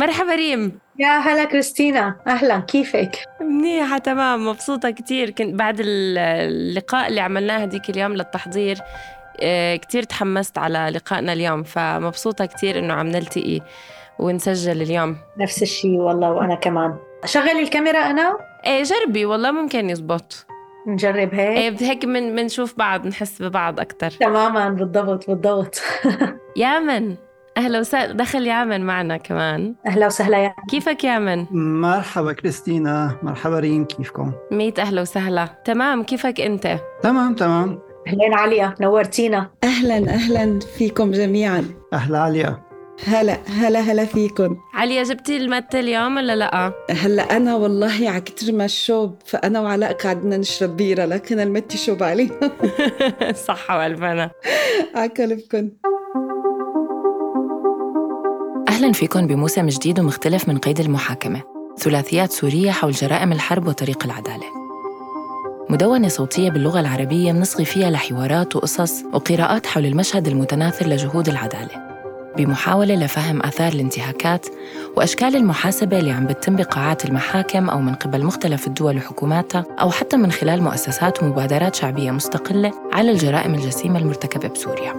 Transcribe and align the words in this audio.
مرحبا 0.00 0.34
ريم. 0.34 0.78
يا 0.98 1.18
هلا 1.18 1.44
كريستينا. 1.44 2.16
أهلا 2.26 2.58
كيفك؟ 2.60 3.16
منيحة 3.40 3.98
تمام. 3.98 4.48
مبسوطة 4.48 4.90
كتير. 4.90 5.30
كنت 5.30 5.54
بعد 5.54 5.76
اللقاء 5.80 7.08
اللي 7.08 7.20
عملناه 7.20 7.58
هذيك 7.58 7.90
اليوم 7.90 8.12
للتحضير 8.12 8.78
آه، 9.42 9.76
كتير 9.76 10.02
تحمست 10.02 10.58
على 10.58 10.90
لقائنا 10.94 11.32
اليوم 11.32 11.62
فمبسوطة 11.62 12.46
كتير 12.46 12.78
إنه 12.78 12.94
عم 12.94 13.06
نلتقي 13.06 13.60
ونسجل 14.18 14.82
اليوم. 14.82 15.16
نفس 15.38 15.62
الشيء 15.62 15.98
والله 15.98 16.30
وأنا 16.30 16.54
كمان. 16.54 16.96
شغلي 17.24 17.62
الكاميرا 17.62 17.98
أنا؟ 18.10 18.38
إيه 18.66 18.82
جربي. 18.82 19.24
والله 19.24 19.50
ممكن 19.50 19.90
يزبط. 19.90 20.46
نجرب 20.86 21.34
هيك. 21.34 21.58
إيه 21.82 21.90
هيك 21.90 22.04
من 22.04 22.36
بنشوف 22.36 22.78
بعض 22.78 23.06
نحس 23.06 23.42
ببعض 23.42 23.80
أكثر 23.80 24.10
تماما. 24.10 24.68
بالضبط 24.68 25.30
بالضبط. 25.30 25.82
يامن 26.56 27.16
أهلا 27.60 27.78
وسهلا. 27.80 28.12
دخل 28.12 28.46
يامن 28.46 28.80
معنا 28.80 29.16
كمان. 29.16 29.74
أهلا 29.86 30.06
وسهلا 30.06 30.38
يا 30.38 30.54
كيفك 30.70 31.04
يامن؟ 31.04 31.46
مرحبا 31.80 32.32
كريستينا. 32.32 33.18
مرحبا 33.22 33.58
ريم 33.58 33.84
كيفكم؟ 33.84 34.32
ميت 34.50 34.78
أهلا 34.78 35.00
وسهلا. 35.00 35.48
تمام 35.64 36.02
كيفك 36.02 36.40
أنت؟ 36.40 36.78
تمام 37.02 37.34
تمام. 37.34 37.78
أهلين 38.08 38.34
عليا 38.34 38.74
نورتينا. 38.80 39.50
أهلا 39.64 39.94
أهلا 39.96 40.58
فيكم 40.78 41.10
جميعا. 41.10 41.64
أهلا 41.92 42.18
عليا. 42.18 42.62
هلا 43.06 43.38
هلا 43.48 43.80
هلا 43.80 44.04
فيكم. 44.04 44.56
عليا 44.74 45.02
جبتي 45.02 45.36
المتة 45.36 45.80
اليوم 45.80 46.16
ولا 46.16 46.36
لا؟ 46.36 46.72
هلا 46.90 47.36
أنا 47.36 47.56
والله 47.56 48.10
على 48.10 48.20
كتر 48.20 48.52
ما 48.52 48.64
الشوب 48.64 49.18
فأنا 49.26 49.60
وعلاء 49.60 49.92
قعدنا 49.92 50.36
نشرب 50.36 50.76
بيرة 50.76 51.04
لكن 51.04 51.40
المتة 51.40 51.76
شوب 51.76 52.02
علينا. 52.02 52.50
صحة 53.48 53.78
والفنا 53.78 54.30
على 54.94 55.08
كلبكم 55.08 55.70
أهلا 58.80 58.92
فيكم 58.92 59.26
بموسم 59.26 59.66
جديد 59.66 60.00
ومختلف 60.00 60.48
من 60.48 60.58
قيد 60.58 60.80
المحاكمة. 60.80 61.42
ثلاثيات 61.78 62.32
سورية 62.32 62.70
حول 62.70 62.92
جرائم 62.92 63.32
الحرب 63.32 63.68
وطريق 63.68 64.04
العدالة. 64.04 64.44
مدونة 65.70 66.08
صوتية 66.08 66.50
باللغة 66.50 66.80
العربية 66.80 67.32
بنصغي 67.32 67.64
فيها 67.64 67.90
لحوارات 67.90 68.56
وقصص 68.56 69.02
وقراءات 69.12 69.66
حول 69.66 69.86
المشهد 69.86 70.28
المتناثر 70.28 70.86
لجهود 70.86 71.28
العدالة. 71.28 71.70
بمحاولة 72.36 72.94
لفهم 72.94 73.42
آثار 73.42 73.72
الانتهاكات 73.72 74.46
وأشكال 74.96 75.36
المحاسبة 75.36 75.98
اللي 75.98 76.10
عم 76.10 76.26
بتتم 76.26 76.56
بقاعات 76.56 77.04
المحاكم 77.04 77.70
أو 77.70 77.80
من 77.80 77.94
قبل 77.94 78.24
مختلف 78.24 78.66
الدول 78.66 78.96
وحكوماتها 78.96 79.64
أو 79.80 79.90
حتى 79.90 80.16
من 80.16 80.32
خلال 80.32 80.62
مؤسسات 80.62 81.22
ومبادرات 81.22 81.74
شعبية 81.74 82.10
مستقلة 82.10 82.72
على 82.92 83.10
الجرائم 83.10 83.54
الجسيمة 83.54 83.98
المرتكبة 83.98 84.48
بسوريا. 84.48 84.94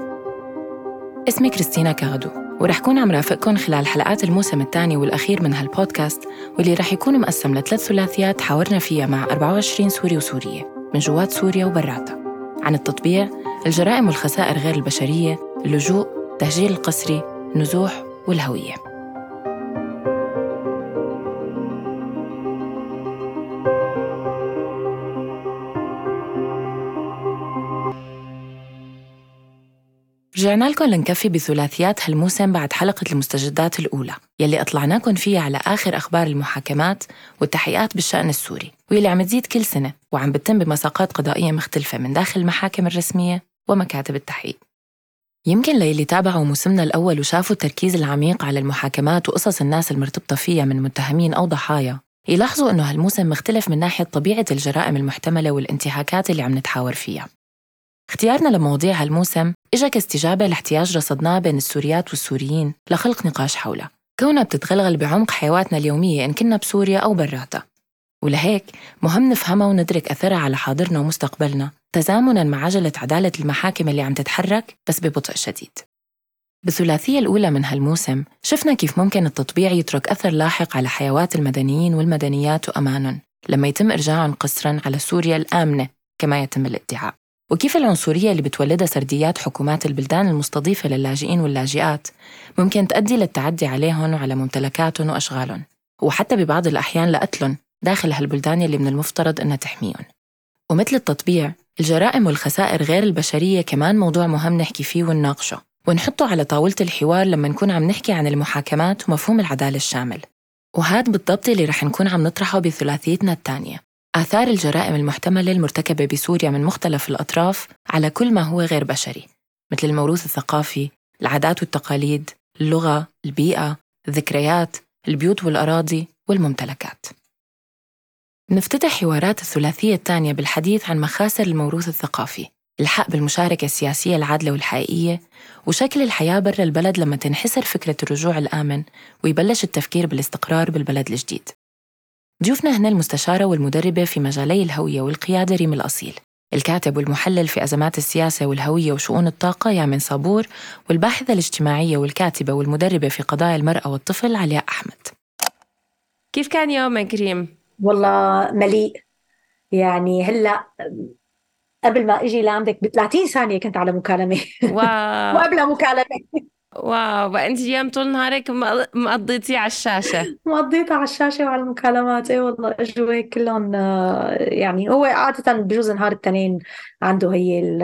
اسمي 1.28 1.50
كريستينا 1.50 1.92
كاغدو. 1.92 2.51
ورح 2.62 2.80
كون 2.80 2.98
عم 2.98 3.12
رافقكم 3.12 3.56
خلال 3.56 3.88
حلقات 3.88 4.23
الموسم 4.23 4.62
الثاني 4.62 4.98
والأخير 4.98 5.44
من 5.44 5.54
هالبودكاست 5.54 6.28
واللي 6.58 6.73
رح 6.73 6.94
يكون 6.94 7.20
مقسم 7.20 7.56
لثلاث 7.56 7.88
ثلاثيات 7.88 8.42
حاورنا 8.42 8.80
فيها 8.80 9.06
مع 9.06 9.23
24 9.23 9.90
سوري 9.90 10.18
وسورية 10.18 10.90
من 10.94 11.00
جوات 11.00 11.31
سوريا 11.31 11.66
وبراتها. 11.66 12.18
عن 12.64 12.76
التطبيع، 12.76 13.30
الجرائم 13.66 14.08
والخسائر 14.08 14.58
غير 14.58 14.76
البشرية، 14.76 15.40
اللجوء، 15.66 16.08
التهجير 16.31 16.70
القسري، 16.70 17.22
النزوح 17.56 18.03
والهوية. 18.28 18.91
رجعنا 30.42 30.70
لكم 30.70 30.86
لنكفي 30.86 31.30
بثلاثيات 31.30 32.09
هالموسم 32.09 32.52
بعد 32.52 32.74
حلقة 32.74 33.12
المستجدات 33.12 33.79
الأولى 33.79 34.16
يلي 34.40 34.62
أطلعناكم 34.62 35.13
فيها 35.13 35.41
على 35.41 35.57
آخر 35.57 35.97
أخبار 35.97 36.28
المحاكمات 36.28 37.03
والتحقيقات 37.41 37.94
بالشأن 37.96 38.29
السوري 38.29 38.72
واللي 38.91 39.07
عم 39.07 39.22
تزيد 39.22 39.46
كل 39.46 39.66
سنة 39.66 39.94
وعم 40.12 40.31
بتتم 40.31 40.59
بمساقات 40.59 41.12
قضائية 41.12 41.51
مختلفة 41.51 41.97
من 41.97 42.13
داخل 42.13 42.41
المحاكم 42.41 42.88
الرسمية 42.88 43.44
ومكاتب 43.69 44.16
التحقيق. 44.16 44.57
يمكن 45.46 45.75
للي 45.75 46.06
تابعوا 46.06 46.46
موسمنا 46.46 46.84
الأول 46.84 47.19
وشافوا 47.19 47.53
التركيز 47.56 47.96
العميق 47.96 48.46
على 48.46 48.59
المحاكمات 48.59 49.30
وقصص 49.30 49.62
الناس 49.62 49.91
المرتبطة 49.91 50.35
فيها 50.35 50.66
من 50.66 50.81
متهمين 50.81 51.34
أو 51.34 51.46
ضحايا 51.46 52.00
يلاحظوا 52.28 52.72
أنه 52.72 52.90
هالموسم 52.90 53.30
مختلف 53.30 53.69
من 53.69 53.80
ناحية 53.80 54.03
طبيعة 54.03 54.46
الجرائم 54.51 54.97
المحتملة 54.97 55.51
والانتهاكات 55.51 56.30
اللي 56.30 56.41
عم 56.41 56.57
نتحاور 56.57 56.94
فيها. 56.94 57.28
اختيارنا 58.12 58.50
لمواضيع 58.50 59.02
هالموسم 59.02 59.54
إجا 59.74 59.88
كاستجابة 59.88 60.48
لاحتياج 60.48 60.98
رصدناه 60.98 61.40
بين 61.40 61.58
السوريات 61.58 62.10
والسوريين 62.10 62.74
لخلق 62.90 63.26
نقاش 63.26 63.56
حولها 63.56 63.90
كونها 64.20 64.44
بتتغلغل 64.44 64.98
بعمق 64.98 65.32
حيواتنا 65.32 65.78
اليومية 65.78 66.26
إن 66.26 66.34
كنا 66.34 66.58
بسوريا 66.58 67.00
أو 67.00 67.14
براتها 67.14 67.66
ولهيك 68.24 68.66
مهم 69.02 69.30
نفهمها 69.30 69.68
وندرك 69.68 70.12
أثرها 70.12 70.38
على 70.38 70.58
حاضرنا 70.58 71.00
ومستقبلنا 71.00 71.72
تزامناً 71.94 72.44
مع 72.44 72.66
عجلة 72.66 72.92
عدالة 72.98 73.32
المحاكم 73.40 73.90
اللي 73.90 74.02
عم 74.02 74.14
تتحرك 74.14 74.76
بس 74.90 75.00
ببطء 75.00 75.36
شديد. 75.36 75.80
بالثلاثية 76.66 77.20
الأولى 77.20 77.52
من 77.52 77.66
هالموسم 77.66 78.24
شفنا 78.44 78.74
كيف 78.74 79.00
ممكن 79.00 79.26
التطبيع 79.26 79.72
يترك 79.72 80.08
أثر 80.08 80.30
لاحق 80.30 80.78
على 80.78 80.90
حيوات 80.90 81.36
المدنيين 81.36 81.94
والمدنيات 81.94 82.70
وأمانهم 82.70 83.20
لما 83.50 83.68
يتم 83.68 83.92
إرجاعهم 83.92 84.34
قسراً 84.34 84.82
على 84.86 85.00
سوريا 85.00 85.38
الآمنة 85.38 85.88
كما 86.22 86.44
يتم 86.44 86.66
الادعاء. 86.66 87.21
وكيف 87.51 87.78
العنصرية 87.78 88.31
اللي 88.31 88.41
بتولدها 88.41 88.88
سرديات 88.88 89.38
حكومات 89.38 89.85
البلدان 89.85 90.28
المستضيفة 90.28 90.89
للاجئين 90.89 91.39
واللاجئات 91.39 92.07
ممكن 92.57 92.88
تؤدي 92.88 93.17
للتعدي 93.17 93.66
عليهم 93.66 94.13
وعلى 94.13 94.35
ممتلكاتهم 94.35 95.09
وأشغالهم 95.09 95.63
وحتى 96.01 96.35
ببعض 96.35 96.67
الأحيان 96.67 97.12
لقتلهم 97.12 97.57
داخل 97.84 98.12
هالبلدان 98.12 98.62
اللي 98.62 98.78
من 98.78 98.88
المفترض 98.88 99.41
إنها 99.41 99.56
تحميهم. 99.56 100.06
ومثل 100.72 100.95
التطبيع 100.95 101.51
الجرائم 101.79 102.28
والخسائر 102.28 102.84
غير 102.84 103.03
البشرية 103.03 103.62
كمان 103.62 104.00
موضوع 104.00 104.28
مهم 104.28 104.57
نحكي 104.57 104.83
فيه 104.83 105.03
ونناقشه 105.03 105.62
ونحطه 105.88 106.31
على 106.31 106.44
طاولة 106.44 106.75
الحوار 106.81 107.25
لما 107.25 107.47
نكون 107.47 107.72
عم 107.72 107.83
نحكي 107.83 108.13
عن 108.13 108.28
المحاكمات 108.28 109.09
ومفهوم 109.09 109.39
العدالة 109.39 109.75
الشامل. 109.75 110.22
وهاد 110.78 111.09
بالضبط 111.09 111.50
اللي 111.50 111.66
رح 111.66 111.83
نكون 111.83 112.07
عم 112.07 112.23
نطرحه 112.23 112.59
بثلاثيتنا 112.59 113.33
الثانية. 113.33 113.91
آثار 114.16 114.48
الجرائم 114.48 114.96
المحتملة 114.96 115.52
المرتكبة 115.52 116.06
بسوريا 116.06 116.50
من 116.50 116.64
مختلف 116.64 117.10
الأطراف 117.10 117.68
على 117.90 118.10
كل 118.10 118.34
ما 118.34 118.42
هو 118.42 118.62
غير 118.62 118.84
بشري 118.84 119.28
مثل 119.72 119.88
الموروث 119.88 120.26
الثقافي، 120.26 120.90
العادات 121.22 121.62
والتقاليد، 121.62 122.30
اللغة، 122.62 123.08
البيئة، 123.26 123.78
الذكريات، 124.08 124.78
البيوت 125.08 125.44
والأراضي 125.44 126.08
والممتلكات. 126.30 127.06
نفتتح 128.52 129.00
حوارات 129.00 129.42
الثلاثية 129.42 129.96
الثانية 129.96 130.34
بالحديث 130.34 130.90
عن 130.90 131.02
مخاسر 131.02 131.44
الموروث 131.44 131.88
الثقافي 131.88 132.48
الحق 132.80 133.10
بالمشاركة 133.10 133.66
السياسية 133.66 134.16
العادلة 134.16 134.52
والحقيقية 134.52 135.22
وشكل 135.66 136.02
الحياة 136.02 136.40
برا 136.40 136.64
البلد 136.64 137.00
لما 137.00 137.16
تنحسر 137.16 137.62
فكرة 137.62 137.96
الرجوع 138.04 138.38
الآمن 138.38 138.84
ويبلش 139.24 139.64
التفكير 139.64 140.08
بالاستقرار 140.08 140.72
بالبلد 140.72 141.10
الجديد. 141.10 141.50
ضيوفنا 142.44 142.78
هنا 142.78 142.90
المستشارة 142.90 143.46
والمدربة 143.46 144.06
في 144.06 144.19
مجالي 144.19 144.63
الهوية 144.63 145.02
والقيادة 145.02 145.56
ريم 145.56 145.74
الأصيل. 145.74 146.13
الكاتب 146.53 146.97
والمحلل 146.97 147.47
في 147.47 147.63
أزمات 147.63 147.97
السياسة 147.97 148.46
والهوية 148.46 148.91
وشؤون 148.91 149.28
الطاقة 149.28 149.72
يامن 149.72 150.00
صابور 150.00 150.47
والباحثة 150.90 151.34
الاجتماعية 151.34 151.97
والكاتبة 151.97 152.53
والمدربة 152.53 153.09
في 153.09 153.24
قضايا 153.24 153.56
المرأة 153.56 153.88
والطفل 153.88 154.35
علياء 154.35 154.63
أحمد. 154.69 155.07
كيف 156.34 156.47
كان 156.47 156.72
يومك 156.72 157.13
ريم؟ 157.13 157.57
والله 157.81 158.51
مليء. 158.51 158.94
يعني 159.72 160.24
هلأ 160.24 160.68
قبل 161.83 162.06
ما 162.06 162.24
إجي 162.24 162.42
لعندك 162.42 162.80
ب 162.81 162.88
30 162.88 163.25
ثانية 163.25 163.60
كنت 163.60 163.77
على 163.77 163.92
مكالمة. 163.92 164.39
واو. 164.63 164.74
وقبل 165.36 165.71
مكالمة. 165.71 166.06
واو 166.75 167.35
انت 167.38 167.59
اليوم 167.59 167.89
طول 167.89 168.12
نهارك 168.12 168.50
مقضيتيه 168.95 169.57
على 169.57 169.68
الشاشة. 169.68 170.38
مقضيتها 170.45 170.95
على 170.95 171.03
الشاشة 171.03 171.45
وعلى 171.45 171.62
المكالمات. 171.62 172.31
اي 172.31 172.39
والله 172.39 172.75
اجوا 172.79 173.21
كلهم 173.21 173.75
آه، 173.75 174.33
يعني 174.39 174.89
هو 174.89 175.03
عادة 175.03 175.53
بجوز 175.53 175.91
نهار 175.91 176.12
الاثنين 176.12 176.59
عنده 177.01 177.33
هي 177.33 177.77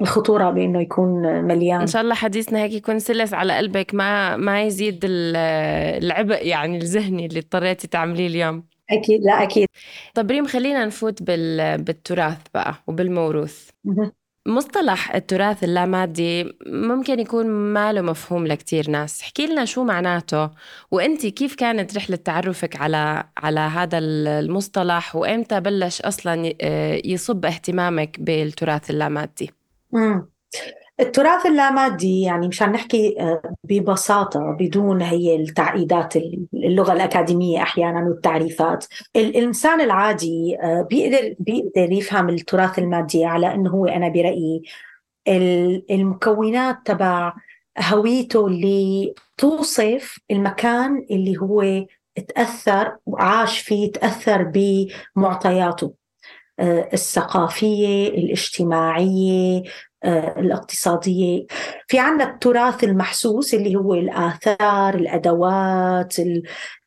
الخطورة 0.00 0.50
بإنه 0.50 0.80
يكون 0.80 1.22
مليان. 1.44 1.80
إن 1.80 1.86
شاء 1.86 2.02
الله 2.02 2.14
حديثنا 2.14 2.58
هيك 2.58 2.72
يكون 2.72 2.98
سلس 2.98 3.34
على 3.34 3.56
قلبك 3.56 3.94
ما 3.94 4.36
ما 4.36 4.62
يزيد 4.62 5.00
العبء 5.04 6.46
يعني 6.46 6.76
الذهني 6.78 7.26
اللي 7.26 7.38
اضطريتي 7.38 7.86
تعمليه 7.88 8.26
اليوم. 8.26 8.64
أكيد 8.90 9.20
لا 9.24 9.42
أكيد. 9.42 9.68
طب 10.14 10.30
ريم 10.30 10.46
خلينا 10.46 10.86
نفوت 10.86 11.22
بال... 11.22 11.82
بالتراث 11.82 12.38
بقى 12.54 12.74
وبالموروث. 12.86 13.70
مصطلح 14.46 15.14
التراث 15.14 15.64
اللامادي 15.64 16.56
ممكن 16.66 17.20
يكون 17.20 17.46
ما 17.46 17.92
له 17.92 18.00
مفهوم 18.00 18.46
لكتير 18.46 18.90
ناس. 18.90 19.22
احكي 19.22 19.46
لنا 19.46 19.64
شو 19.64 19.84
معناته 19.84 20.50
وانت 20.90 21.26
كيف 21.26 21.54
كانت 21.54 21.96
رحلة 21.96 22.16
تعرفك 22.16 22.76
على 22.76 23.24
على 23.36 23.60
هذا 23.60 23.98
المصطلح 23.98 25.16
وإمتى 25.16 25.60
بلش 25.60 26.00
أصلا 26.00 26.54
يصب 27.06 27.44
اهتمامك 27.44 28.20
بالتراث 28.20 28.90
اللامادي؟ 28.90 29.50
التراث 31.02 31.46
اللامادي 31.46 32.20
يعني 32.20 32.48
مشان 32.48 32.72
نحكي 32.72 33.20
آه، 33.20 33.42
ببساطة 33.64 34.56
بدون 34.60 35.02
هي 35.02 35.36
التعقيدات 35.36 36.16
اللغة 36.54 36.92
الأكاديمية 36.92 37.62
أحيانا 37.62 38.08
والتعريفات. 38.08 38.86
الإنسان 39.16 39.80
العادي 39.80 40.58
آه، 40.62 40.86
بيقدر, 40.90 41.34
بيقدر 41.38 41.92
يفهم 41.92 42.28
التراث 42.28 42.78
المادي 42.78 43.24
على 43.24 43.54
أنه 43.54 43.70
هو 43.70 43.86
أنا 43.86 44.08
برأيي 44.08 44.62
المكونات 45.90 46.76
تبع 46.84 47.32
هويته 47.78 48.46
اللي 48.46 49.14
توصف 49.36 50.18
المكان 50.30 51.06
اللي 51.10 51.36
هو 51.36 51.86
تأثر 52.28 52.96
وعاش 53.06 53.58
فيه 53.58 53.92
تأثر 53.92 54.52
بمعطياته. 55.16 56.01
آه، 56.58 56.88
الثقافية 56.92 58.08
الاجتماعية 58.08 59.62
آه، 60.04 60.40
الاقتصادية. 60.40 61.46
في 61.88 61.98
عنا 61.98 62.24
التراث 62.24 62.84
المحسوس 62.84 63.54
اللي 63.54 63.76
هو 63.76 63.94
الآثار 63.94 64.94
الأدوات 64.94 66.16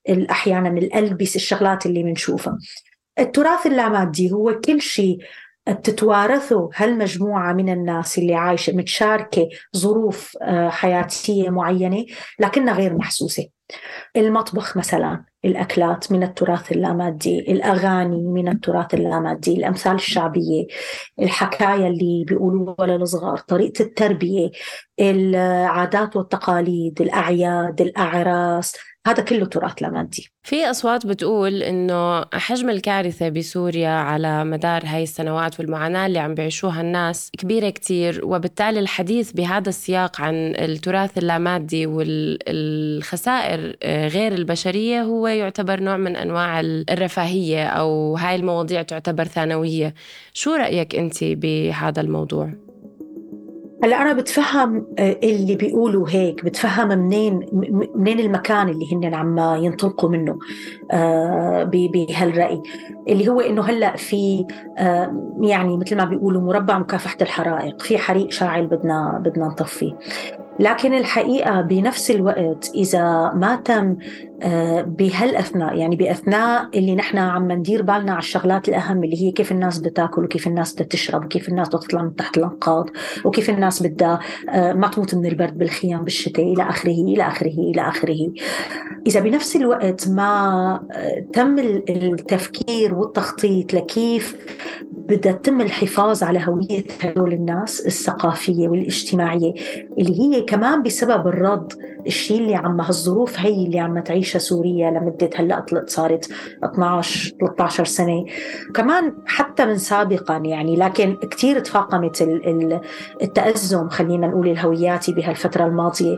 أحيانا 0.10 0.70
الألبس 0.70 1.36
الشغلات 1.36 1.86
اللي 1.86 2.04
بنشوفها 2.04 2.58
التراث 3.20 3.66
اللامادي 3.66 4.32
هو 4.32 4.60
كل 4.60 4.82
شيء 4.82 5.18
بتتوارثه 5.70 6.70
هالمجموعة 6.76 7.54
من 7.54 7.70
الناس 7.70 8.18
اللي 8.18 8.36
عايشة 8.36 8.74
متشاركة 8.74 9.50
ظروف 9.78 10.38
آه، 10.42 10.70
حياتية 10.70 11.50
معينة 11.50 12.06
لكنها 12.40 12.74
غير 12.74 12.98
محسوسة. 12.98 13.48
المطبخ 14.16 14.78
مثلا. 14.78 15.24
الأكلات 15.46 16.12
من 16.12 16.24
التراث 16.24 16.72
اللامادي 16.72 17.40
الأغاني 17.40 18.22
من 18.22 18.48
التراث 18.48 18.94
اللامادي 18.94 19.54
الأمثال 19.58 19.96
الشعبية 19.96 20.68
الحكاية 21.22 21.88
اللي 21.88 22.26
بيقولوها 22.28 22.86
للصغار 22.88 23.38
طريقة 23.38 23.84
التربية 23.84 24.52
العادات 25.00 26.16
والتقاليد 26.16 27.02
الأعياد 27.02 27.82
الأعراس. 27.82 28.76
هذا 29.08 29.24
كله 29.24 29.46
تراث 29.46 29.82
لا 29.82 29.90
مادي 29.90 30.32
في 30.44 30.70
أصوات 30.70 31.06
بتقول 31.06 31.64
إنه 31.64 32.26
حجم 32.34 32.70
الكارثة 32.70 33.30
بسوريا 33.30 33.90
على 33.90 34.46
مدار 34.46 34.82
هاي 34.86 35.04
السنوات 35.04 35.60
والمعاناة 35.60 36.06
اللي 36.06 36.20
عم 36.20 36.34
بيعيشوها 36.34 36.82
الناس 36.82 37.32
كبيرة 37.38 37.70
كتير 37.70 38.22
وبالتالي 38.24 38.80
الحديث 38.80 39.32
بهذا 39.32 39.70
السياق 39.70 40.22
عن 40.22 40.36
التراث 40.56 41.18
اللامادي 41.18 41.86
والخسائر 41.86 43.76
آه، 43.84 44.08
غير 44.08 44.34
البشرية 44.34 45.02
هو 45.02 45.28
يعتبر 45.28 45.80
نوع 45.80 45.98
من 45.98 46.16
أنواع 46.16 46.60
الرفاهية 46.60 47.66
أو 47.68 48.18
هاي 48.18 48.36
المواضيع 48.36 48.82
تعتبر 48.82 49.24
ثانوية 49.24 49.94
شو 50.34 50.54
رأيك 50.54 50.96
أنت 50.96 51.24
بهذا 51.24 52.02
الموضوع؟ 52.02 52.65
هلا 53.84 54.02
أنا 54.02 54.14
بتفهم 54.14 54.88
آه، 55.00 55.18
اللي 55.24 55.56
بيقولوا 55.56 56.10
هيك 56.10 56.46
بتفهم 56.46 56.88
منين 56.88 57.46
منين 57.96 58.20
المكان 58.20 58.70
اللي 58.70 58.94
هن 58.94 59.14
عم 59.14 59.40
ينطلقوا 59.40 60.10
منه 60.10 60.40
آه، 60.92 61.64
بهالرأي. 61.64 62.62
اللي 63.08 63.28
هو 63.28 63.40
إنه 63.40 63.62
هلا 63.62 63.96
في 63.96 64.46
آه، 64.78 65.36
يعني 65.42 65.78
مثل 65.78 65.98
ما 65.98 66.06
بيقولوا 66.06 66.42
مربع 66.42 66.78
مكافحة 66.78 67.18
الحرائق 67.22 67.82
في 67.82 67.98
حريق 67.98 68.32
شاعل 68.32 68.68
بدنا 68.68 69.22
بدنا 69.26 69.48
نطفيه. 69.48 69.98
لكن 70.60 70.94
الحقيقة 70.94 71.62
بنفس 71.62 72.12
الوقت 72.12 72.72
إذا 72.76 73.32
ما 73.36 73.56
تم 73.56 73.98
آه، 74.44 74.82
بهالأثناء 74.82 75.76
يعني 75.78 75.96
بأثناء 75.96 76.70
اللي 76.76 76.96
نحن 76.96 77.18
عم 77.18 77.52
ندير 77.52 77.82
بالنا 77.82 78.12
على 78.12 78.20
الشغلات 78.20 78.70
الأهم 78.70 79.04
اللي 79.04 79.24
هي 79.24 79.32
كيف 79.32 79.52
الناس 79.52 79.80
بتاكل 79.80 80.24
وكيف 80.24 80.48
الناس 80.48 80.74
بدها 80.74 80.88
تشرب 80.88 81.26
وكيف 81.26 81.50
الناس 81.50 81.68
بدها 81.68 81.80
تطلع 81.80 82.04
من 82.04 82.16
تحت 82.16 82.38
الأنقاض 82.38 82.90
وكيف 83.26 83.50
الناس 83.50 83.84
بدها 83.84 84.20
آه، 84.50 84.74
ما 84.74 84.88
تموت 84.88 85.16
من 85.16 85.26
البرد 85.26 85.58
بالخيام 85.58 86.04
بالشتاء 86.04 86.54
إلى 86.54 86.64
آخره 86.64 86.92
إلى 86.92 87.28
آخره 87.28 87.54
إلى 87.58 87.82
آخره. 87.82 88.32
إذا 89.08 89.20
بنفس 89.20 89.56
الوقت 89.56 90.08
ما 90.08 90.80
آه، 90.92 91.26
تم 91.34 91.60
التفكير 91.90 92.96
والتخطيط 92.96 93.74
لكيف 93.74 94.38
بدها 94.92 95.32
تتم 95.32 95.62
الحفاظ 95.62 96.24
على 96.24 96.40
هوية 96.48 96.84
هدول 97.02 97.34
الناس 97.34 97.86
الثقافية 97.86 98.68
والاجتماعية 98.68 99.54
اللي 100.00 100.20
هي 100.20 100.42
كمان 100.46 100.84
بسبب 100.84 101.28
الرد 101.28 101.74
الشيء 102.08 102.38
اللي 102.38 102.56
عم 102.56 102.82
هالظروف 102.82 103.40
هي 103.40 103.66
اللي 103.66 103.80
عم 103.80 104.00
تعيشها 104.00 104.40
سوريا 104.40 104.92
لمدة 104.92 105.30
هلأ 105.36 105.86
صارت 105.88 106.30
12 106.64 107.36
13 107.40 107.86
سنة. 107.86 108.26
كمان 108.74 109.14
حتى 109.26 109.66
من 109.66 109.78
سابقا 109.78 110.38
يعني 110.38 110.76
لكن 110.76 111.16
كثير 111.32 111.60
تفاقمت 111.60 112.22
التأزم 113.22 113.90
خلينا 113.90 114.28
نقول 114.28 114.48
الهوياتي 114.50 115.14
بهالفترة 115.14 115.66
الماضية. 115.66 116.18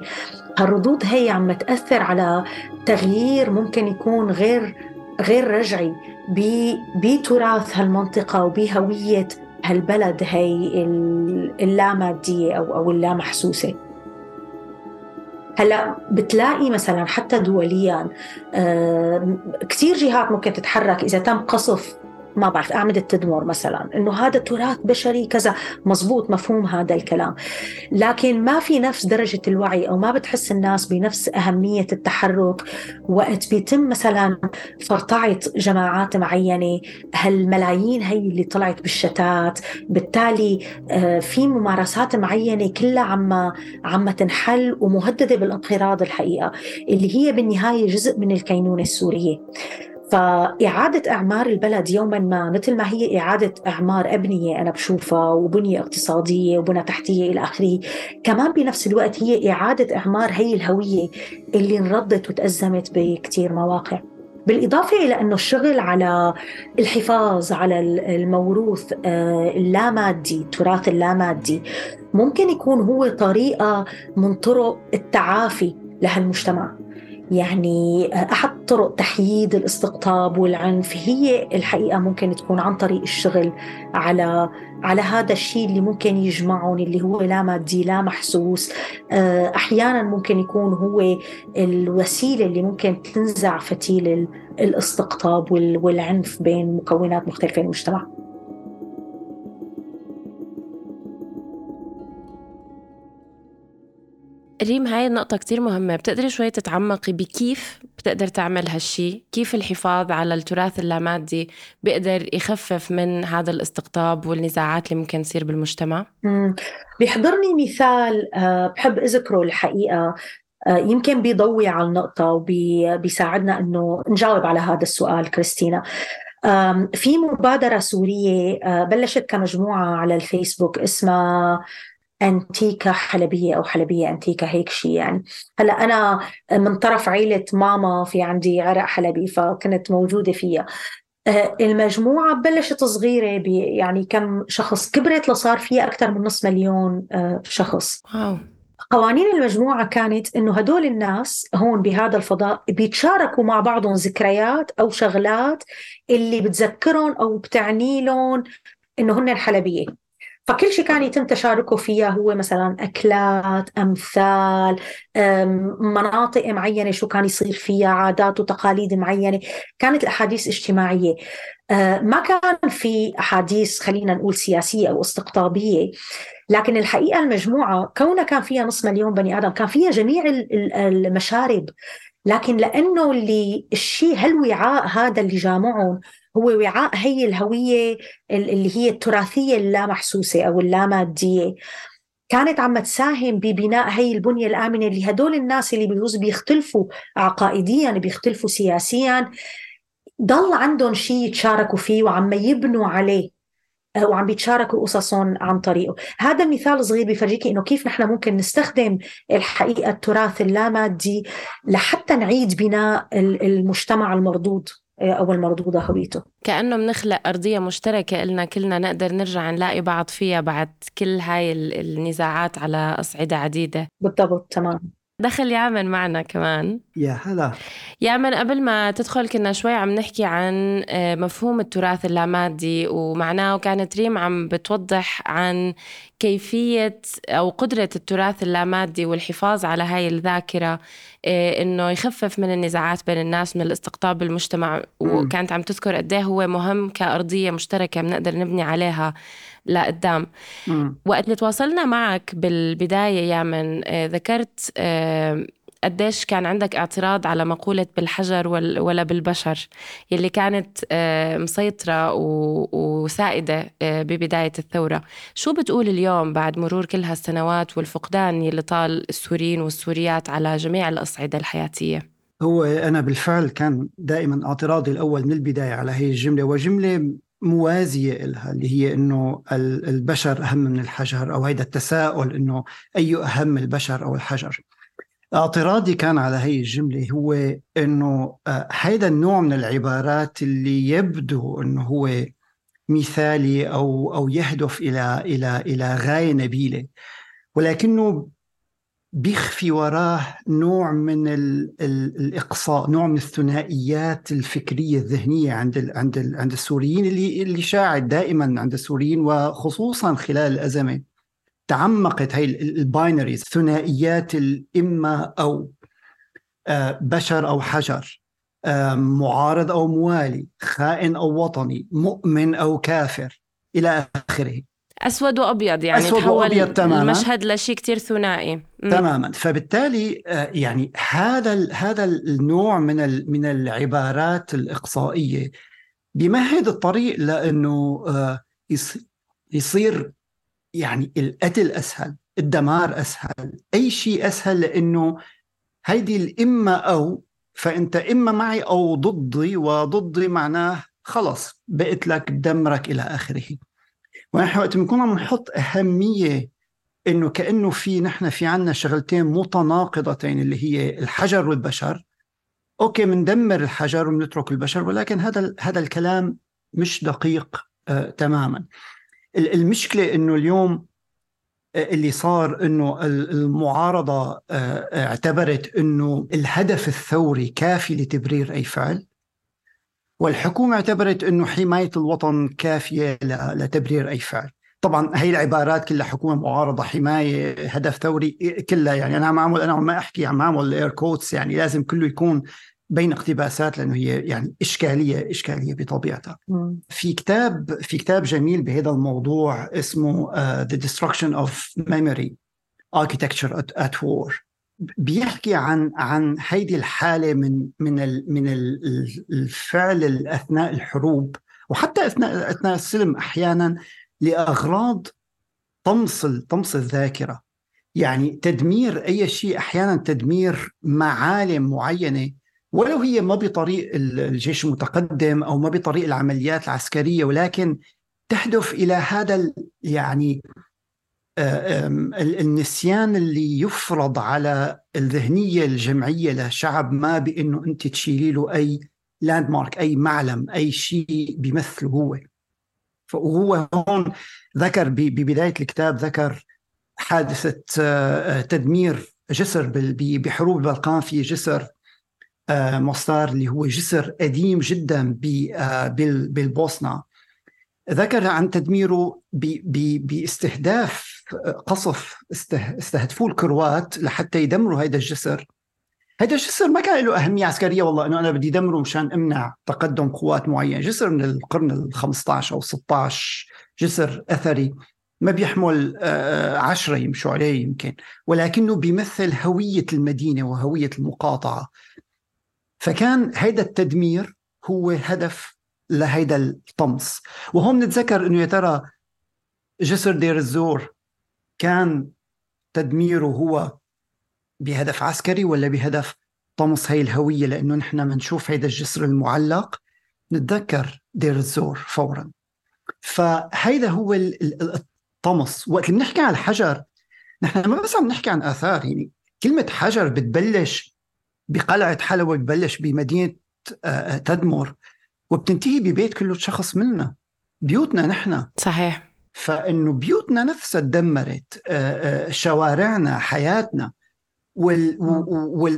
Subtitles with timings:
[0.58, 2.44] هالردود هي عم تأثر على
[2.86, 4.76] تغيير ممكن يكون غير
[5.22, 5.94] غير رجعي
[7.04, 9.28] بتراث هالمنطقة وبهوية
[9.66, 10.84] هالبلد هي
[11.62, 13.87] اللامادية أو أو اللامحسوسة.
[15.58, 18.10] هلا بتلاقي مثلا حتى دوليا
[18.54, 19.38] آه،
[19.70, 21.98] كثير جهات ممكن تتحرك إذا تم قصف
[22.38, 25.56] ما بعرف أعمدة تدمر مثلا إنه هذا تراث بشري كذا.
[25.86, 27.36] مزبوط مفهوم هذا الكلام.
[27.92, 32.62] لكن ما في نفس درجة الوعي أو ما بتحس الناس بنفس أهمية التحرك.
[33.10, 34.38] وقت بيتم مثلا
[34.82, 36.82] فرطعة جماعات معينة
[37.16, 39.60] هالملايين هي اللي طلعت بالشتات.
[39.90, 40.60] بالتالي
[40.92, 43.52] آه، في ممارسات معينة كلها عم
[43.86, 46.52] عم تنحل ومهددة بالانقراض الحقيقة
[46.90, 49.38] اللي هي بالنهاية جزء من الكينونة السورية.
[50.12, 56.58] فإعادة إعمار البلد يوما ما مثل ما هي إعادة إعمار أبنية أنا بشوفها وبنية اقتصادية
[56.60, 57.80] وبنى تحتية إلى آخره
[58.24, 61.08] كمان بنفس الوقت هي إعادة إعمار هي الهوية
[61.56, 64.00] اللي انردت وتأزمت بكتير مواقع.
[64.48, 66.34] بالإضافة إلى أنه الشغل على
[66.80, 67.80] الحفاظ على
[68.16, 71.62] الموروث آه، اللامادي التراث اللامادي
[72.14, 73.86] ممكن يكون هو طريقة
[74.18, 76.87] من طرق التعافي لهالمجتمع.
[77.32, 83.52] يعني أحد طرق تحييد الاستقطاب والعنف هي الحقيقة ممكن تكون عن طريق الشغل
[83.94, 84.50] على
[84.84, 88.74] على هذا الشيء اللي ممكن يجمعهم اللي هو لا مادي لا محسوس.
[89.12, 91.18] آه، أحيانا ممكن يكون هو
[91.58, 94.28] الوسيلة اللي ممكن تنزع فتيل
[94.60, 98.17] الاستقطاب والعنف بين مكونات مختلفة في المجتمع.
[104.64, 105.96] ريم هاي النقطة كتير مهمة.
[105.96, 111.50] بتقدري شوي تتعمقي بكيف بتقدر تعمل هالشي؟ كيف الحفاظ على التراث اللامادي
[111.84, 116.06] بيقدر يخفف من هذا الاستقطاب والنزاعات اللي ممكن تصير بالمجتمع؟
[117.00, 120.16] بيحضرني مثال آه، بحب أذكره الحقيقة.
[120.68, 125.84] آه، يمكن بيضوي على النقطة وبيساعدنا أنه نجاوب على هذا السؤال كريستينا.
[126.94, 131.66] في مبادرة سورية آه، بلشت كمجموعة على الفيسبوك اسمها
[132.22, 135.24] أنتيكا حلبية أو حلبية أنتيكا هيك شيء يعني.
[135.60, 136.20] هلأ أنا
[136.52, 140.66] من طرف عيلة ماما في عندي عرق حلبي فكنت موجودة فيها.
[141.28, 147.42] آه، المجموعة بلشت صغيرة يعني كم شخص كبرت لصار فيها أكثر من نصف مليون آه،
[147.44, 148.02] شخص.
[148.16, 148.38] واو.
[148.92, 155.64] قوانين المجموعة كانت إنه هدول الناس هون بهذا الفضاء بيتشاركوا مع بعضهم ذكريات أو شغلات
[156.10, 158.44] اللي بتذكرهم أو بتعني لهم
[159.00, 159.86] إنه هن الحلبية
[160.48, 164.80] فكل شيء كان يتم تشاركه فيها هو مثلا أكلات أمثال
[165.80, 169.40] مناطق معينة شو كان يصير فيها عادات وتقاليد معينة.
[169.80, 171.16] كانت الأحاديث اجتماعية.
[171.72, 175.92] أه، ما كان في أحاديث خلينا نقول سياسية أو استقطابية.
[176.50, 180.24] لكن الحقيقة المجموعة كونها كان فيها نص مليون بني آدم كان فيها جميع
[180.76, 181.70] المشارب.
[182.26, 186.00] لكن لأنه اللي الشيء هالوعاء هذا اللي جامعهم
[186.38, 187.98] هو وعاء هي الهوية
[188.32, 191.56] اللي هي التراثية اللامحسوسة أو اللامادية
[192.30, 196.86] كانت عم تساهم ببناء هي البنية الآمنة اللي هدول الناس اللي بيجوز بيختلفوا
[197.18, 199.32] عقائديا بيختلفوا سياسيا.
[200.22, 203.30] ضل عندهم شيء يتشاركوا فيه وعم يبنوا عليه
[203.96, 205.96] آه، وعم بيتشاركوا قصصهم عن طريقه.
[206.20, 208.98] هذا مثال صغير بفرجيك إنه كيف نحن ممكن نستخدم
[209.32, 211.24] الحقيقة التراث اللامادي
[211.68, 214.70] لحتى نعيد بناء المجتمع المردود.
[215.02, 220.70] أو المردودة هويته كأنه بنخلق أرضية مشتركة إلنا كلنا نقدر نرجع نلاقي بعض فيها بعد
[220.98, 221.52] كل هاي
[221.82, 223.88] النزاعات على أصعدة عديدة.
[224.02, 224.97] بالضبط تمام.
[225.20, 226.80] دخل يامن معنا كمان.
[226.96, 227.52] يا هلا.
[228.02, 233.98] يامن قبل ما تدخل كنا شوي عم نحكي عن آه، مفهوم التراث اللامادي ومعناه وكانت
[233.98, 235.74] ريم عم بتوضح عن
[236.20, 240.80] كيفية أو قدرة التراث اللامادي والحفاظ على هاي الذاكرة
[241.26, 244.82] آه، إنه يخفف من النزاعات بين الناس من الاستقطاب بالمجتمع.
[245.00, 249.14] وكانت عم تذكر قد إيه هو مهم كأرضية مشتركة بنقدر نبني عليها.
[249.68, 250.28] لقدام.
[251.06, 255.48] وقت اللي تواصلنا معك بالبداية يا من آه، ذكرت آه،
[255.84, 259.68] قديش كان عندك اعتراض على مقولة بالحجر ولا بالبشر
[260.12, 262.14] يلي كانت آه، مسيطرة
[262.74, 265.02] وسائدة ببداية الثورة.
[265.36, 271.38] شو بتقول اليوم بعد مرور كل هالسنوات والفقدان يلي طال السوريين والسوريات على جميع الأصعدة
[271.38, 278.26] الحياتية؟ هو أنا بالفعل كان دائما اعتراضي الأول من البداية على هي الجملة وجملة موازية
[278.26, 282.64] لها اللي هي أنه البشر أهم من الحجر أو هيدا التساؤل أنه
[282.98, 284.62] أي أهم البشر أو الحجر.
[285.34, 291.84] اعتراضي كان على هي الجملة هو أنه آه، هيدا النوع من العبارات اللي يبدو أنه
[291.84, 292.26] هو
[292.90, 296.86] مثالي أو أو يهدف إلى إلى إلى غاية نبيلة.
[297.56, 298.28] ولكنه
[299.14, 306.18] بيخفي وراه نوع من ال ال الإقصاء نوع من الثنائيات الفكرية الذهنية عند ال عند
[306.18, 311.02] ال عند السوريين اللي اللي شاعت دائما عند السوريين وخصوصا خلال الأزمة.
[311.68, 315.72] تعمقت هي الباينريز ثنائيات الاما أو
[316.68, 318.22] آه، بشر أو حجر
[318.66, 323.42] آه، معارض أو موالي خائن أو وطني مؤمن أو كافر
[323.76, 324.62] إلى آخره.
[325.02, 327.02] أسود وأبيض يعني أسود وأبيض تماما.
[327.02, 328.62] المشهد لشيء كثير ثنائي.
[328.82, 329.32] تماما.
[329.32, 335.52] فبالتالي آه، يعني هذا هذا النوع من من العبارات الإقصائية
[336.16, 338.44] بيمهد الطريق لأنه آه،
[339.52, 340.12] يصير
[340.74, 345.18] يعني القتل أسهل الدمار أسهل أي شيء أسهل لأنه
[345.86, 347.24] هيدي الإما أو
[347.54, 353.44] فأنت إما معي أو ضدي وضدي معناه خلص بقت لك دمرك إلى آخره.
[354.38, 356.50] ونحن وقت بنكون عم نحط أهمية
[357.08, 362.04] إنه كأنه في نحن في عنا شغلتين متناقضتين اللي هي الحجر والبشر.
[362.82, 366.38] أوكي بندمر الحجر وبنترك البشر ولكن هذا هذا الكلام
[366.74, 368.66] مش دقيق آه تماما.
[369.38, 370.86] المشكلة إنه اليوم
[371.76, 379.07] آه، اللي صار إنه المعارضة آه، اعتبرت إنه الهدف الثوري كافي لتبرير أي فعل.
[380.20, 384.50] والحكومة اعتبرت أنه حماية الوطن كافية لتبرير أي فعل.
[384.82, 388.32] طبعا هي العبارات كلها حكومة معارضة حماية هدف ثوري
[388.70, 389.18] كلها يعني.
[389.18, 391.56] أنا عم أعمل أنا ما أحكي عم أعمل air quotes يعني.
[391.56, 392.44] لازم كله يكون
[392.90, 396.38] بين اقتباسات لأنه هي يعني إشكالية إشكالية بطبيعتها.
[396.90, 402.32] في كتاب في كتاب جميل بهذا الموضوع اسمه uh, The Destruction of Memory
[402.96, 404.47] Architecture at, at War.
[404.80, 408.48] بيحكي عن عن هيدي الحالة من من ال من
[409.32, 411.36] الفعل أثناء الحروب
[411.70, 413.76] وحتى أثناء أثناء السلم أحيانا
[414.22, 415.08] لأغراض
[415.84, 417.42] طمس طمس الذاكرة.
[417.96, 422.32] يعني تدمير أي شيء أحيانا تدمير معالم معينة
[422.72, 427.78] ولو هي ما بطريق الجيش المتقدم أو ما بطريق العمليات العسكرية ولكن
[428.30, 430.42] تهدف إلى هذا يعني
[431.38, 438.80] النسيان اللي يفرض على الذهنية الجمعية لشعب ما بإنه أنت تشيلي له أي
[439.22, 442.20] لاند مارك أي معلم أي شيء بيمثله هو.
[443.14, 444.12] وهو هون
[444.58, 446.46] ذكر ببدايه الكتاب ذكر
[446.96, 451.68] حادثة آه، تدمير جسر بحروب البلقان في جسر
[452.50, 455.20] آه، مصار اللي هو جسر قديم جدا
[455.54, 457.04] آه، بالبوسنة.
[457.92, 461.17] ذكر عن تدميره بإستهداف
[461.68, 465.46] قصف استهدفوه الكروات لحتى يدمروا هذا الجسر.
[466.22, 470.10] هذا الجسر ما كان له أهمية عسكرية والله أنه أنا بدي دمره مشان أمنع تقدم
[470.10, 470.80] قوات معينة.
[470.80, 473.48] جسر من القرن ال 15 أو 16
[473.80, 474.74] جسر أثري.
[475.22, 477.96] ما بيحمل آه، عشرة يمشوا عليه يمكن.
[478.28, 481.68] ولكنه بيمثل هوية المدينة وهوية المقاطعة.
[482.80, 485.58] فكان هذا التدمير هو هدف
[485.90, 486.36] لهيدا
[486.70, 487.22] الطمس.
[487.54, 488.82] وهون نتذكر إنه يا ترى
[489.82, 490.97] جسر دير الزور
[491.58, 492.10] كان
[492.74, 493.78] تدميره هو
[494.60, 496.16] بهدف عسكري ولا بهدف
[496.58, 499.82] طمس هي الهوية؟ لأنه نحن بنشوف هيدا الجسر المعلق.
[500.32, 502.32] نتذكر دير الزور فورا.
[503.02, 505.68] فهيدا هو الطمس.
[505.68, 506.84] وقت اللي بنحكي عن الحجر
[507.42, 509.12] نحن ما بس عم نحكي عن آثار يعني
[509.44, 510.98] كلمة حجر بتبلش
[511.50, 513.36] بقلعة حلوة بتبلش بمدينة
[513.86, 514.74] آه، آه، تدمر
[515.30, 517.16] وبتنتهي ببيت كل شخص منا
[517.62, 518.46] بيوتنا نحن.
[518.58, 519.07] صحيح.
[519.38, 523.92] فإنه بيوتنا نفسها تدمرت آه، شوارعنا حياتنا.
[524.56, 524.98] وال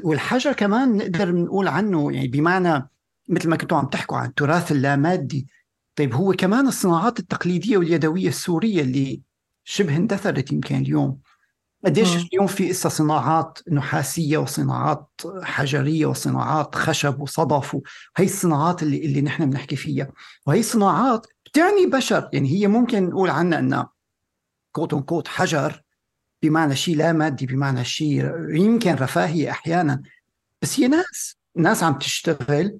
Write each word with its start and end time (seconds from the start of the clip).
والحجر 0.03 0.53
كمان 0.53 0.97
نقدر 0.97 1.31
نقول 1.35 1.67
عنه 1.67 2.11
يعني 2.11 2.27
بمعنى 2.27 2.89
مثل 3.27 3.49
ما 3.49 3.55
كنتوا 3.55 3.77
عم 3.77 3.85
تحكوا 3.85 4.17
عن 4.17 4.29
التراث 4.29 4.71
اللامادي. 4.71 5.47
طيب 5.95 6.13
هو 6.13 6.33
كمان 6.33 6.67
الصناعات 6.67 7.19
التقليدية 7.19 7.77
واليدوية 7.77 8.27
السورية 8.27 8.81
اللي 8.81 9.21
شبه 9.63 9.95
اندثرت 9.95 10.51
يمكن 10.51 10.75
اليوم. 10.75 11.19
قديش 11.85 12.15
اليوم 12.15 12.47
في 12.47 12.69
إسا 12.71 12.89
صناعات 12.89 13.59
نحاسية 13.71 14.37
وصناعات 14.37 15.09
حجرية 15.43 16.05
وصناعات 16.05 16.75
خشب 16.75 17.21
وصدف 17.21 17.73
وهي 17.73 18.25
الصناعات 18.25 18.83
اللي 18.83 19.05
اللي 19.05 19.21
نحن 19.21 19.49
بنحكي 19.49 19.75
فيها. 19.75 20.11
وهي 20.47 20.59
الصناعات 20.59 21.27
بتعني 21.49 21.85
بشر 21.85 22.29
يعني 22.33 22.49
هي 22.49 22.67
ممكن 22.67 23.09
نقول 23.09 23.29
عنها 23.29 23.59
إنها 23.59 23.89
كوت 24.71 24.95
كوت 24.95 25.27
حجر 25.27 25.81
بمعنى 26.43 26.75
شيء 26.75 26.95
لا 26.95 27.13
مادي 27.13 27.45
بمعنى 27.45 27.85
شيء 27.85 28.31
يمكن 28.49 28.93
رفاهية 28.93 29.51
أحيانا. 29.51 30.01
بس 30.61 30.79
هي 30.79 30.87
ناس 30.87 31.37
ناس 31.57 31.83
عم 31.83 31.97
تشتغل 31.97 32.79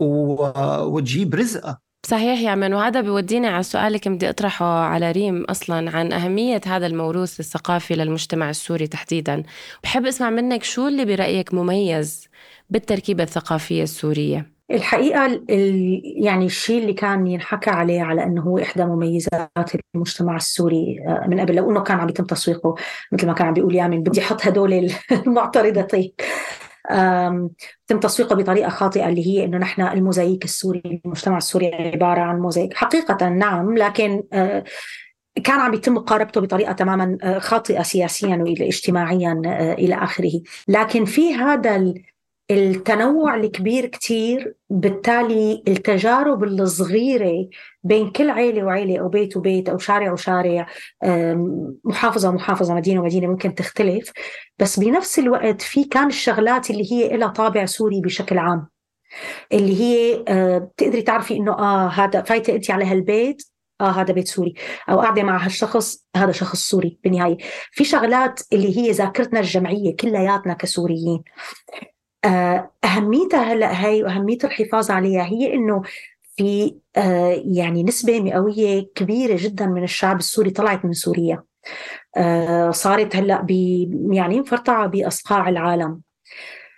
وتجيب 0.00 1.34
رزقها. 1.34 1.80
صحيح 2.06 2.40
يا 2.40 2.54
من 2.54 2.74
وهذا 2.74 3.00
بوديني 3.00 3.46
على 3.46 3.60
السؤال 3.60 3.86
اللي 3.86 3.98
كنت 3.98 4.14
بدي 4.14 4.30
أطرحه 4.30 4.66
على 4.66 5.12
ريم 5.12 5.44
أصلا 5.44 5.96
عن 5.96 6.12
أهمية 6.12 6.60
هذا 6.66 6.86
الموروث 6.86 7.40
الثقافي 7.40 7.94
للمجتمع 7.94 8.50
السوري 8.50 8.86
تحديدا. 8.86 9.42
بحب 9.82 10.06
أسمع 10.06 10.30
منك 10.30 10.62
شو 10.62 10.88
اللي 10.88 11.04
برأيك 11.04 11.54
مميز 11.54 12.28
بالتركيبة 12.70 13.22
الثقافية 13.22 13.82
السورية؟ 13.82 14.52
الحقيقة 14.70 15.44
يعني 16.16 16.46
الشيء 16.46 16.82
اللي 16.82 16.92
كان 16.92 17.26
ينحكى 17.26 17.70
عليه 17.70 18.02
على 18.02 18.24
أنه 18.24 18.42
هو 18.42 18.58
إحدى 18.58 18.84
مميزات 18.84 19.70
المجتمع 19.94 20.36
السوري 20.36 20.96
آه، 21.08 21.26
من 21.28 21.40
قبل 21.40 21.54
لو 21.54 21.70
أنه 21.70 21.80
كان 21.80 21.98
عم 21.98 22.08
يتم 22.08 22.24
تسويقه 22.24 22.74
مثل 23.12 23.26
ما 23.26 23.32
كان 23.32 23.46
عم 23.46 23.54
بيقول 23.54 23.74
يامن. 23.74 24.02
بدي 24.02 24.20
أحط 24.20 24.46
هدول 24.46 24.72
المعترضتين. 25.26 26.12
تم 27.86 28.00
تسويقه 28.00 28.36
بطريقة 28.36 28.68
خاطئة 28.68 29.08
اللي 29.08 29.26
هي 29.26 29.44
أنه 29.44 29.58
نحن 29.58 29.82
الموزايك 29.82 30.44
السوري 30.44 31.00
المجتمع 31.04 31.36
السوري 31.36 31.74
عبارة 31.74 32.20
عن 32.20 32.40
موزايك. 32.40 32.74
حقيقة 32.74 33.28
نعم 33.28 33.78
لكن 33.78 34.22
آه، 34.32 34.64
كان 35.44 35.60
عم 35.60 35.74
يتم 35.74 35.94
مقاربته 35.94 36.40
بطريقة 36.40 36.72
تماما 36.72 37.18
آه، 37.22 37.38
خاطئة 37.38 37.82
سياسيا 37.82 38.36
واجتماعيا 38.36 39.42
إلى 39.78 39.94
آخره، 39.94 40.40
لكن 40.68 41.04
في 41.04 41.34
هذا 41.34 41.94
التنوع 42.50 43.34
الكبير 43.34 43.86
كتير 43.86 44.54
بالتالي 44.70 45.62
التجارب 45.68 46.44
الصغيرة 46.44 47.48
بين 47.82 48.10
كل 48.10 48.30
عيلة 48.30 48.64
وعيلة 48.64 49.00
أو 49.00 49.08
بيت 49.08 49.36
وبيت 49.36 49.68
أو 49.68 49.78
شارع 49.78 50.12
وشارع 50.12 50.66
محافظة 51.84 52.28
ومحافظة 52.28 52.74
مدينة 52.74 53.00
ومدينة 53.00 53.26
ممكن 53.26 53.54
تختلف. 53.54 54.12
بس 54.58 54.78
بنفس 54.80 55.18
الوقت 55.18 55.62
في 55.62 55.84
كان 55.84 56.06
الشغلات 56.06 56.70
اللي 56.70 56.92
هي 56.92 57.16
لها 57.16 57.28
طابع 57.28 57.66
سوري 57.66 58.00
بشكل 58.00 58.38
عام 58.38 58.66
اللي 59.52 59.80
هي 59.80 60.24
آه، 60.28 60.58
بتقدري 60.58 61.02
تعرفي 61.02 61.36
إنه 61.36 61.52
آه 61.52 61.88
هذا 61.88 62.22
فايتة 62.22 62.54
انت 62.54 62.70
على 62.70 62.84
هالبيت 62.84 63.42
آه 63.80 63.90
هذا 63.90 64.12
بيت 64.12 64.28
سوري 64.28 64.54
أو 64.90 65.00
قاعدة 65.00 65.22
مع 65.22 65.44
هالشخص 65.44 66.06
هذا 66.16 66.32
شخص 66.32 66.70
سوري 66.70 66.98
بالنهاية. 67.04 67.36
في 67.72 67.84
شغلات 67.84 68.40
اللي 68.52 68.78
هي 68.78 68.90
ذاكرتنا 68.90 69.40
الجمعية 69.40 69.96
كلياتنا 69.96 70.54
كسوريين. 70.54 71.22
آه، 72.24 72.70
أهميتها 72.84 73.42
هلا 73.42 73.86
هي 73.86 74.02
وأهمية 74.02 74.38
الحفاظ 74.44 74.90
عليها 74.90 75.24
هي 75.24 75.54
إنه 75.54 75.82
في 76.36 76.76
آه، 76.96 77.42
يعني 77.44 77.82
نسبة 77.82 78.20
مئوية 78.20 78.86
كبيرة 78.94 79.36
جدا 79.40 79.66
من 79.66 79.82
الشعب 79.82 80.18
السوري 80.18 80.50
طلعت 80.50 80.84
من 80.84 80.92
سوريا. 80.92 81.42
آه، 82.16 82.70
صارت 82.70 83.16
هلأ 83.16 83.46
يعني 84.10 84.40
مفرطعة 84.40 84.86
بأصقاع 84.86 85.48
العالم. 85.48 86.00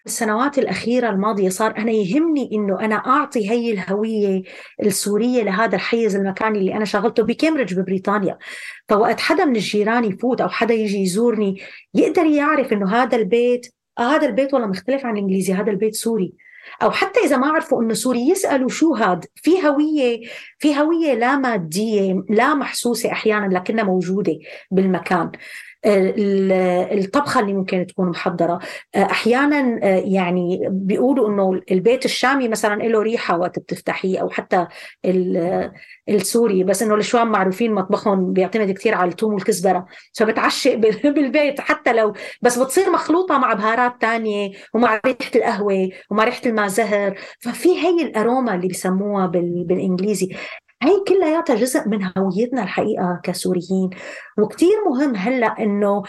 السنوات 0.07 0.59
الأخيرة 0.59 1.11
الماضية 1.11 1.49
صار 1.49 1.77
أنا 1.79 1.93
يهمني 1.93 2.51
إنه 2.53 2.81
أنا 2.81 2.95
أعطي 2.95 3.51
هي 3.51 3.73
الهوية 3.73 4.43
السورية 4.83 5.43
لهذا 5.43 5.75
الحيز 5.75 6.17
المكاني 6.17 6.59
اللي 6.59 6.75
أنا 6.75 6.85
شغلته 6.85 7.23
بكامبريدج 7.23 7.75
ببريطانيا. 7.75 8.39
فوقت 8.89 9.21
حدا 9.21 9.45
من 9.45 9.57
الجيران 9.57 10.05
يفوت 10.05 10.41
أو 10.41 10.49
حدا 10.49 10.75
يجي 10.75 10.99
يزورني 11.03 11.63
يقدر 11.95 12.27
يعرف 12.27 12.73
إنه 12.73 12.95
هذا 12.95 13.17
البيت 13.17 13.75
آه 13.99 14.03
هذا 14.03 14.27
البيت 14.27 14.55
والله 14.55 14.69
مختلف 14.69 15.07
عن 15.07 15.13
الانجليزي 15.13 15.53
هذا 15.53 15.71
البيت 15.71 15.95
سوري. 15.95 16.33
أو 16.83 16.91
حتى 16.91 17.21
إذا 17.21 17.37
ما 17.37 17.47
عرفوا 17.47 17.83
إنه 17.83 17.95
سوري 17.95 18.29
يسألوا 18.29 18.69
شو 18.69 18.95
هاد؟ 18.95 19.25
في 19.35 19.69
هوية 19.69 20.21
في 20.59 20.81
هوية 20.81 21.15
لا 21.15 21.37
مادية 21.37 22.25
لا 22.31 22.55
محسوسة 22.55 23.13
أحيانا 23.13 23.55
لكنها 23.55 23.85
موجودة 23.85 24.39
بالمكان. 24.71 25.33
الطبخة 25.87 27.41
اللي 27.41 27.53
ممكن 27.53 27.87
تكون 27.87 28.09
محضرة. 28.09 28.59
أحيانا 28.97 29.79
يعني 29.99 30.69
بيقولوا 30.71 31.29
إنه 31.29 31.61
البيت 31.71 32.05
الشامي 32.05 32.49
مثلا 32.49 32.83
له 32.83 33.03
ريحة 33.03 33.39
وقت 33.39 33.59
بتفتحيه 33.59 34.19
أو 34.21 34.31
حتى 34.31 34.67
السوري 36.09 36.65
بس 36.65 36.83
إنه 36.83 36.95
الشوام 36.95 37.29
معروفين 37.31 37.75
مطبخهم 37.75 38.33
بيعتمد 38.33 38.71
كثير 38.71 38.95
على 38.95 39.11
الثوم 39.11 39.35
والكزبرة. 39.35 39.87
فبتعشق 40.15 40.75
بالبيت 41.15 41.61
حتى 41.61 41.93
لو 41.93 42.13
بس 42.43 42.59
بتصير 42.59 42.91
مخلوطة 42.93 43.39
مع 43.39 43.53
بهارات 43.53 44.01
تانية 44.01 44.51
ومع 44.75 45.01
ريحة 45.07 45.31
القهوة 45.37 45.89
ومع 46.11 46.25
ريحة 46.25 46.41
الماء 46.47 46.67
زهر. 46.69 47.19
ففي 47.41 47.69
هي 47.69 48.03
الأروما 48.03 48.55
اللي 48.55 48.69
بسموها 48.69 49.27
بالإنجليزي. 49.27 50.37
هي 50.83 51.01
كلياتها 51.09 51.57
جزء 51.57 51.89
من 51.89 52.11
هويتنا 52.19 52.63
الحقيقة 52.63 53.21
كسوريين. 53.23 53.91
وكثير 54.39 54.85
مهم 54.87 55.17
هلأ 55.17 55.63
إنه 55.63 56.03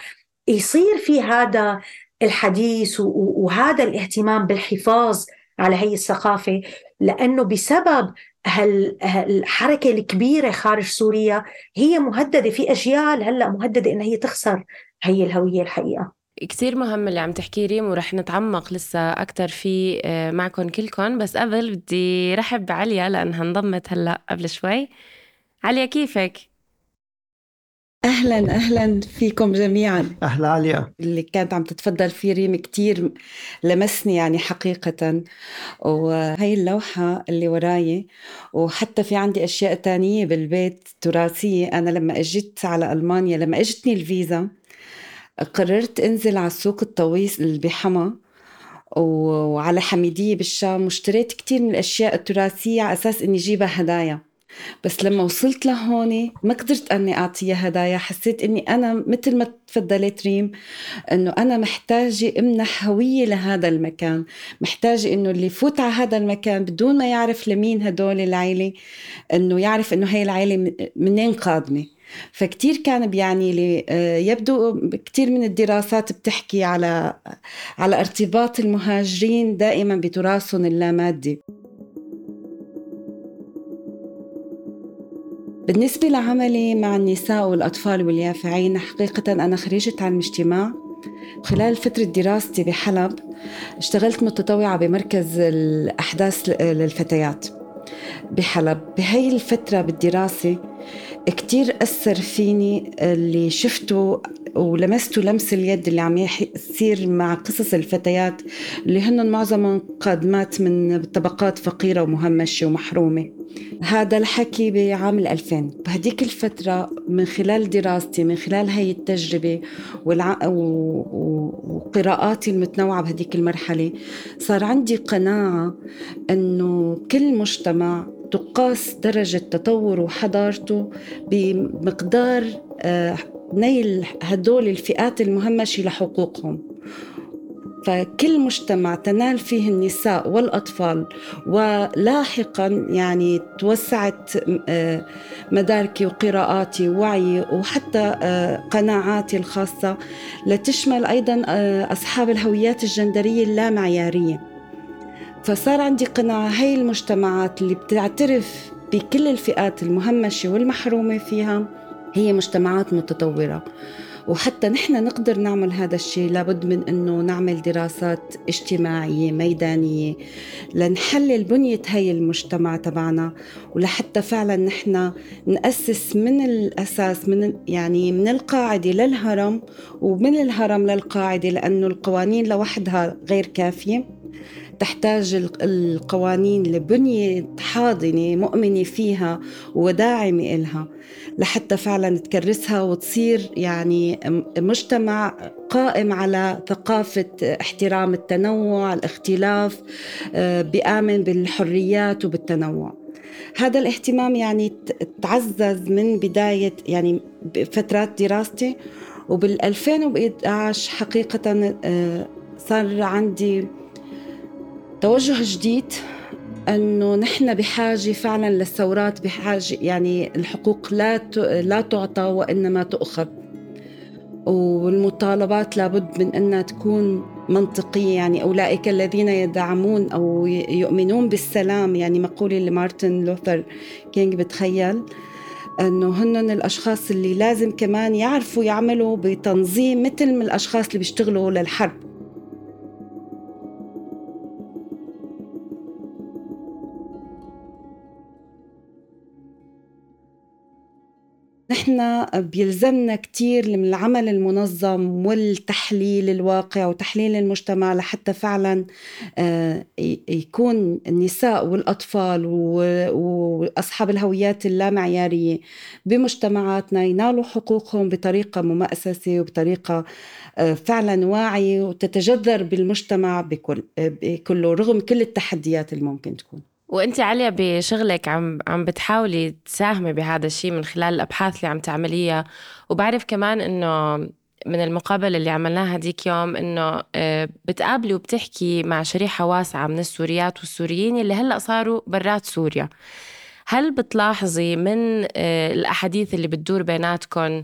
يصير 0.47 0.97
في 0.97 1.21
هذا 1.21 1.81
الحديث 2.21 3.01
وهذا 3.15 3.83
الاهتمام 3.83 4.47
بالحفاظ 4.47 5.25
على 5.59 5.75
هي 5.75 5.93
الثقافة 5.93 6.61
لأنه 6.99 7.43
بسبب 7.43 8.13
هالحركة 8.45 9.91
الكبيرة 9.91 10.51
خارج 10.51 10.83
سوريا 10.83 11.43
هي 11.75 11.99
مهددة 11.99 12.49
في 12.49 12.71
أجيال 12.71 13.23
هلأ 13.23 13.49
مهددة 13.49 13.91
انها 13.91 14.05
هي 14.05 14.17
تخسر 14.17 14.63
هي 15.03 15.23
الهوية 15.23 15.61
الحقيقة. 15.61 16.22
كتير 16.41 16.75
مهم 16.75 17.07
اللي 17.07 17.19
عم 17.19 17.31
تحكيه 17.31 17.65
ريم 17.65 17.85
ورح 17.85 18.13
نتعمق 18.13 18.73
لسه 18.73 18.99
أكتر 18.99 19.47
فيه 19.47 20.01
آه، 20.05 20.31
معكم 20.31 20.69
كلكم 20.69 21.17
بس 21.17 21.37
قبل 21.37 21.75
بدي 21.75 22.35
رحب 22.35 22.65
بعليا 22.65 23.09
لأنها 23.09 23.43
انضمت 23.43 23.93
هلأ 23.93 24.21
قبل 24.29 24.49
شوي. 24.49 24.89
عليا 25.63 25.85
كيفك؟ 25.85 26.37
أهلا 28.05 28.37
أهلا 28.55 29.01
فيكم 29.01 29.53
جميعا. 29.53 30.15
أهلا 30.23 30.47
عليا. 30.47 30.93
اللي 30.99 31.23
كانت 31.23 31.53
عم 31.53 31.63
تتفضل 31.63 32.09
فيه 32.09 32.33
ريم 32.33 32.55
كتير 32.55 33.11
لمسني 33.63 34.15
يعني 34.15 34.39
حقيقة. 34.39 35.23
وهي 35.79 36.53
اللوحة 36.53 37.23
اللي 37.29 37.47
وراي. 37.47 38.07
وحتى 38.53 39.03
في 39.03 39.15
عندي 39.15 39.43
أشياء 39.43 39.73
تانية 39.73 40.25
بالبيت 40.25 40.89
تراثية. 41.01 41.67
أنا 41.67 41.89
لما 41.89 42.19
أجيت 42.19 42.59
على 42.63 42.91
ألمانيا 42.91 43.37
لما 43.37 43.59
أجتني 43.59 43.93
الفيزا 43.93 44.49
قررت 45.41 45.99
أنزل 45.99 46.37
على 46.37 46.47
السوق 46.47 46.81
الطويس 46.81 47.39
اللي 47.39 47.57
بحما 47.57 48.13
وعلى 48.97 49.81
حميدية 49.81 50.35
بالشام 50.35 50.83
واشتريت 50.83 51.33
كتير 51.33 51.61
من 51.61 51.69
الأشياء 51.69 52.15
التراثية 52.15 52.81
على 52.81 52.93
أساس 52.93 53.21
إني 53.21 53.37
جيبها 53.37 53.81
هدايا. 53.81 54.19
بس 54.83 55.03
لما 55.03 55.23
وصلت 55.23 55.65
لهون 55.65 56.31
ما 56.43 56.53
قدرت 56.53 56.91
أني 56.91 57.17
أعطيها 57.17 57.67
هدايا 57.67 57.97
حسيت 57.97 58.43
إني 58.43 58.59
أنا 58.59 59.03
مثل 59.07 59.37
ما 59.37 59.53
تفضلت 59.67 60.25
ريم 60.25 60.51
إنه 61.11 61.33
أنا 61.37 61.57
محتاجة 61.57 62.33
أمنح 62.39 62.85
هوية 62.85 63.25
لهذا 63.25 63.67
المكان. 63.67 64.25
محتاجة 64.61 65.13
إنه 65.13 65.29
اللي 65.29 65.45
يفوت 65.45 65.79
على 65.79 65.93
هذا 65.93 66.17
المكان 66.17 66.65
بدون 66.65 66.97
ما 66.97 67.09
يعرف 67.09 67.47
لمين 67.47 67.81
هدول 67.81 68.19
العيلة 68.19 68.73
إنه 69.33 69.59
يعرف 69.59 69.93
إنه 69.93 70.07
هي 70.07 70.23
العيلة 70.23 70.73
منين 70.95 71.33
قادمة. 71.33 71.85
فكتير 72.31 72.77
كان 72.85 73.07
بيعني 73.07 73.51
لي 73.51 73.85
آه، 73.89 74.17
يبدو 74.17 74.89
كتير 75.05 75.31
من 75.31 75.43
الدراسات 75.43 76.11
بتحكي 76.11 76.63
على 76.63 77.13
على 77.77 77.99
ارتباط 77.99 78.59
المهاجرين 78.59 79.57
دائما 79.57 79.95
بتراثهم 79.95 80.65
اللامادي. 80.65 81.41
بالنسبة 85.67 86.07
لعملي 86.07 86.75
مع 86.75 86.95
النساء 86.95 87.47
والأطفال 87.49 88.05
واليافعين 88.05 88.77
حقيقة 88.77 89.31
أنا 89.31 89.55
خريجة 89.55 89.93
علم 90.01 90.17
اجتماع. 90.17 90.73
خلال 91.43 91.75
فترة 91.75 92.03
دراستي 92.03 92.63
بحلب 92.63 93.19
اشتغلت 93.77 94.23
متطوعة 94.23 94.77
بمركز 94.77 95.39
الأحداث 95.39 96.49
للفتيات. 96.61 97.62
بحلب. 98.31 98.79
بهي 98.97 99.27
الفترة 99.27 99.81
بالدراسة 99.81 100.57
كتير 101.25 101.75
أثر 101.81 102.15
فيني 102.15 102.91
اللي 103.01 103.49
شفته 103.49 104.21
ولمسته 104.55 105.21
لمس 105.21 105.53
اليد 105.53 105.87
اللي 105.87 106.01
عم 106.01 106.17
يصير 106.17 107.07
مع 107.07 107.33
قصص 107.33 107.73
الفتيات 107.73 108.41
اللي 108.85 109.01
هن 109.01 109.29
معظمهم 109.29 109.81
قادمات 109.99 110.61
من 110.61 111.03
طبقات 111.03 111.59
فقيرة 111.59 112.01
ومهمشة 112.01 112.67
ومحرومة. 112.67 113.29
هذا 113.81 114.17
الحكي 114.17 114.71
بعام 114.71 115.19
2000 115.19 115.71
بهديك 115.85 116.21
الفترة 116.21 116.89
من 117.07 117.25
خلال 117.25 117.69
دراستي 117.69 118.23
من 118.23 118.35
خلال 118.35 118.69
هاي 118.69 118.91
التجربة 118.91 119.61
والع... 120.05 120.47
وقراءاتي 121.63 122.51
المتنوعة 122.51 123.01
بهديك 123.01 123.35
المرحلة 123.35 123.91
صار 124.39 124.63
عندي 124.63 124.95
قناعة 124.95 125.75
أنه 126.29 126.97
كل 127.11 127.37
مجتمع 127.37 128.07
تقاس 128.31 128.93
درجة 128.93 129.37
تطوره 129.37 130.01
وحضارته 130.01 130.89
بمقدار 131.31 132.43
آه، 132.81 133.17
نيل 133.55 134.05
هدول 134.23 134.67
الفئات 134.67 135.21
المهمشة 135.21 135.83
لحقوقهم. 135.83 136.73
فكل 137.85 138.39
مجتمع 138.39 138.95
تنال 138.95 139.39
فيه 139.39 139.69
النساء 139.69 140.29
والأطفال 140.29 141.05
ولاحقا 141.47 142.67
يعني 142.89 143.41
توسعت 143.59 144.31
آه، 144.69 145.05
مداركي 145.51 146.05
وقراءاتي 146.05 146.89
ووعي 146.89 147.45
وحتى 147.51 148.15
آه، 148.23 148.63
قناعاتي 148.71 149.37
الخاصة 149.37 149.97
لتشمل 150.47 151.05
أيضا 151.05 151.41
أصحاب 151.91 152.29
الهويات 152.29 152.83
الجندرية 152.83 153.43
اللامعيارية. 153.43 154.41
فصار 155.43 155.81
عندي 155.81 156.05
قناعة 156.05 156.47
هاي 156.47 156.75
المجتمعات 156.75 157.61
اللي 157.61 157.75
بتعترف 157.75 158.71
بكل 158.93 159.27
الفئات 159.27 159.83
المهمشة 159.83 160.49
والمحرومة 160.49 161.17
فيها. 161.17 161.82
هي 162.13 162.33
مجتمعات 162.33 162.93
متطورة. 162.93 163.63
وحتى 164.27 164.69
نحن 164.69 165.03
نقدر 165.03 165.39
نعمل 165.39 165.71
هذا 165.71 165.95
الشيء 165.95 166.31
لابد 166.31 166.65
من 166.65 166.83
إنه 166.89 167.21
نعمل 167.21 167.61
دراسات 167.61 168.35
اجتماعية 168.49 169.31
ميدانية 169.31 170.13
لنحلل 170.73 171.43
بنية 171.43 171.81
هي 171.87 172.11
المجتمع 172.11 172.75
تبعنا. 172.75 173.33
ولحتى 173.75 174.21
فعلا 174.21 174.55
نحن 174.55 175.11
نأسس 175.45 176.15
من 176.15 176.45
الأساس 176.45 177.29
من 177.29 177.53
يعني 177.67 178.11
من 178.11 178.27
القاعدة 178.27 178.91
للهرم 178.91 179.61
ومن 180.01 180.35
الهرم 180.35 180.87
للقاعدة 180.87 181.49
لأنه 181.49 181.87
القوانين 181.87 182.47
لوحدها 182.47 183.17
غير 183.29 183.45
كافية. 183.45 184.05
تحتاج 184.83 185.49
القوانين 185.61 186.63
لبنية 186.63 187.45
حاضنة 187.59 188.35
مؤمنة 188.35 188.83
فيها 188.83 189.39
وداعمة 189.75 190.55
إلها 190.55 190.87
لحتى 191.37 191.77
فعلا 191.77 192.17
تكرسها 192.17 192.81
وتصير 192.81 193.49
يعني 193.57 194.19
مجتمع 194.57 195.29
قائم 195.69 196.13
على 196.13 196.59
ثقافة 196.69 197.25
احترام 197.61 198.13
التنوع 198.13 198.93
الاختلاف 198.93 199.81
آه، 200.35 200.61
بآمن 200.61 201.23
بالحريات 201.23 202.25
وبالتنوع. 202.25 202.93
هذا 203.57 203.79
الاهتمام 203.79 204.35
يعني 204.35 204.73
تعزز 205.21 205.89
من 205.89 206.19
بداية 206.19 206.73
يعني 206.87 207.21
فترات 207.71 208.21
دراستي 208.21 208.75
وبال 209.29 209.65
2011 209.65 210.91
حقيقة 210.91 211.73
آه، 211.83 212.27
صار 212.57 213.01
عندي 213.01 213.67
توجه 215.03 215.35
جديد 215.41 215.93
أنه 216.69 217.15
نحن 217.15 217.53
بحاجة 217.53 218.11
فعلا 218.11 218.49
للثورات 218.49 219.23
بحاجة 219.23 219.77
يعني 219.81 220.31
الحقوق 220.35 220.93
لا 220.93 221.17
لا 221.61 221.81
تعطى 221.81 222.21
وإنما 222.21 222.83
تؤخذ. 222.83 223.27
والمطالبات 224.45 225.77
لابد 225.77 226.19
من 226.19 226.35
أنها 226.35 226.61
تكون 226.61 227.25
منطقية. 227.49 228.15
يعني 228.15 228.43
أولئك 228.43 228.87
الذين 228.89 229.29
يدعمون 229.29 230.11
أو 230.11 230.45
يؤمنون 230.69 231.29
بالسلام 231.29 231.95
يعني 231.95 232.19
مقولة 232.19 232.59
لمارتن 232.59 233.23
لوثر 233.23 233.63
كينج 234.11 234.35
بتخيل 234.35 235.01
أنه 235.79 236.23
هن 236.23 236.51
الأشخاص 236.51 237.11
اللي 237.11 237.33
لازم 237.33 237.71
كمان 237.71 238.15
يعرفوا 238.15 238.63
يعملوا 238.63 239.17
بتنظيم 239.17 240.03
مثل 240.03 240.25
من 240.25 240.41
الأشخاص 240.41 240.85
اللي 240.85 240.97
بيشتغلوا 240.97 241.51
للحرب. 241.51 242.12
نحن 251.73 252.25
بيلزمنا 252.35 253.15
كثير 253.15 253.77
من 253.77 253.85
العمل 253.85 254.29
المنظم 254.29 255.25
والتحليل 255.25 256.29
الواقع 256.29 256.85
وتحليل 256.85 257.35
المجتمع 257.35 257.93
لحتى 257.93 258.33
فعلا 258.33 258.85
آه، 259.37 259.85
يكون 260.29 260.99
النساء 261.07 261.65
والأطفال 261.65 262.45
وأصحاب 263.13 264.09
الهويات 264.09 264.65
اللامعيارية 264.65 265.59
بمجتمعاتنا 266.05 267.03
ينالوا 267.03 267.43
حقوقهم 267.43 268.09
بطريقة 268.09 268.61
ممأسسة 268.61 269.39
وبطريقة 269.39 270.05
آه، 270.57 270.73
فعلا 270.73 271.27
واعية 271.27 271.81
وتتجذر 271.81 272.63
بالمجتمع 272.63 273.41
بكل 273.41 273.83
كله 274.43 274.73
رغم 274.73 274.99
كل 274.99 275.21
التحديات 275.21 275.93
الممكن 275.93 276.37
تكون. 276.37 276.72
وأنت 276.93 277.19
عليا 277.19 277.55
بشغلك 277.57 278.27
عم 278.27 278.59
عم 278.67 278.85
بتحاولي 278.85 279.55
تساهمي 279.65 280.13
بهذا 280.13 280.45
الشيء 280.45 280.71
من 280.71 280.83
خلال 280.85 281.13
الأبحاث 281.13 281.55
اللي 281.55 281.67
عم 281.67 281.79
تعمليها. 281.79 282.43
وبعرف 282.89 283.23
كمان 283.23 283.61
إنه 283.61 284.17
من 284.65 284.83
المقابله 284.83 285.37
اللي 285.37 285.49
عملناها 285.49 285.95
هديك 285.95 286.27
يوم 286.27 286.55
إنه 286.55 287.03
آه، 287.15 287.49
بتقابلي 287.65 288.13
وبتحكي 288.13 288.83
مع 288.83 289.03
شريحة 289.03 289.45
واسعة 289.45 289.87
من 289.87 289.99
السوريات 289.99 290.59
والسوريين 290.59 291.17
اللي 291.17 291.33
هلأ 291.33 291.59
صاروا 291.59 292.01
برات 292.07 292.45
سوريا. 292.45 292.89
هل 293.67 293.91
بتلاحظي 293.91 294.75
من 294.75 295.27
آه، 295.35 295.73
الأحاديث 295.73 296.33
اللي 296.33 296.47
بتدور 296.47 296.83
بيناتكم 296.83 297.63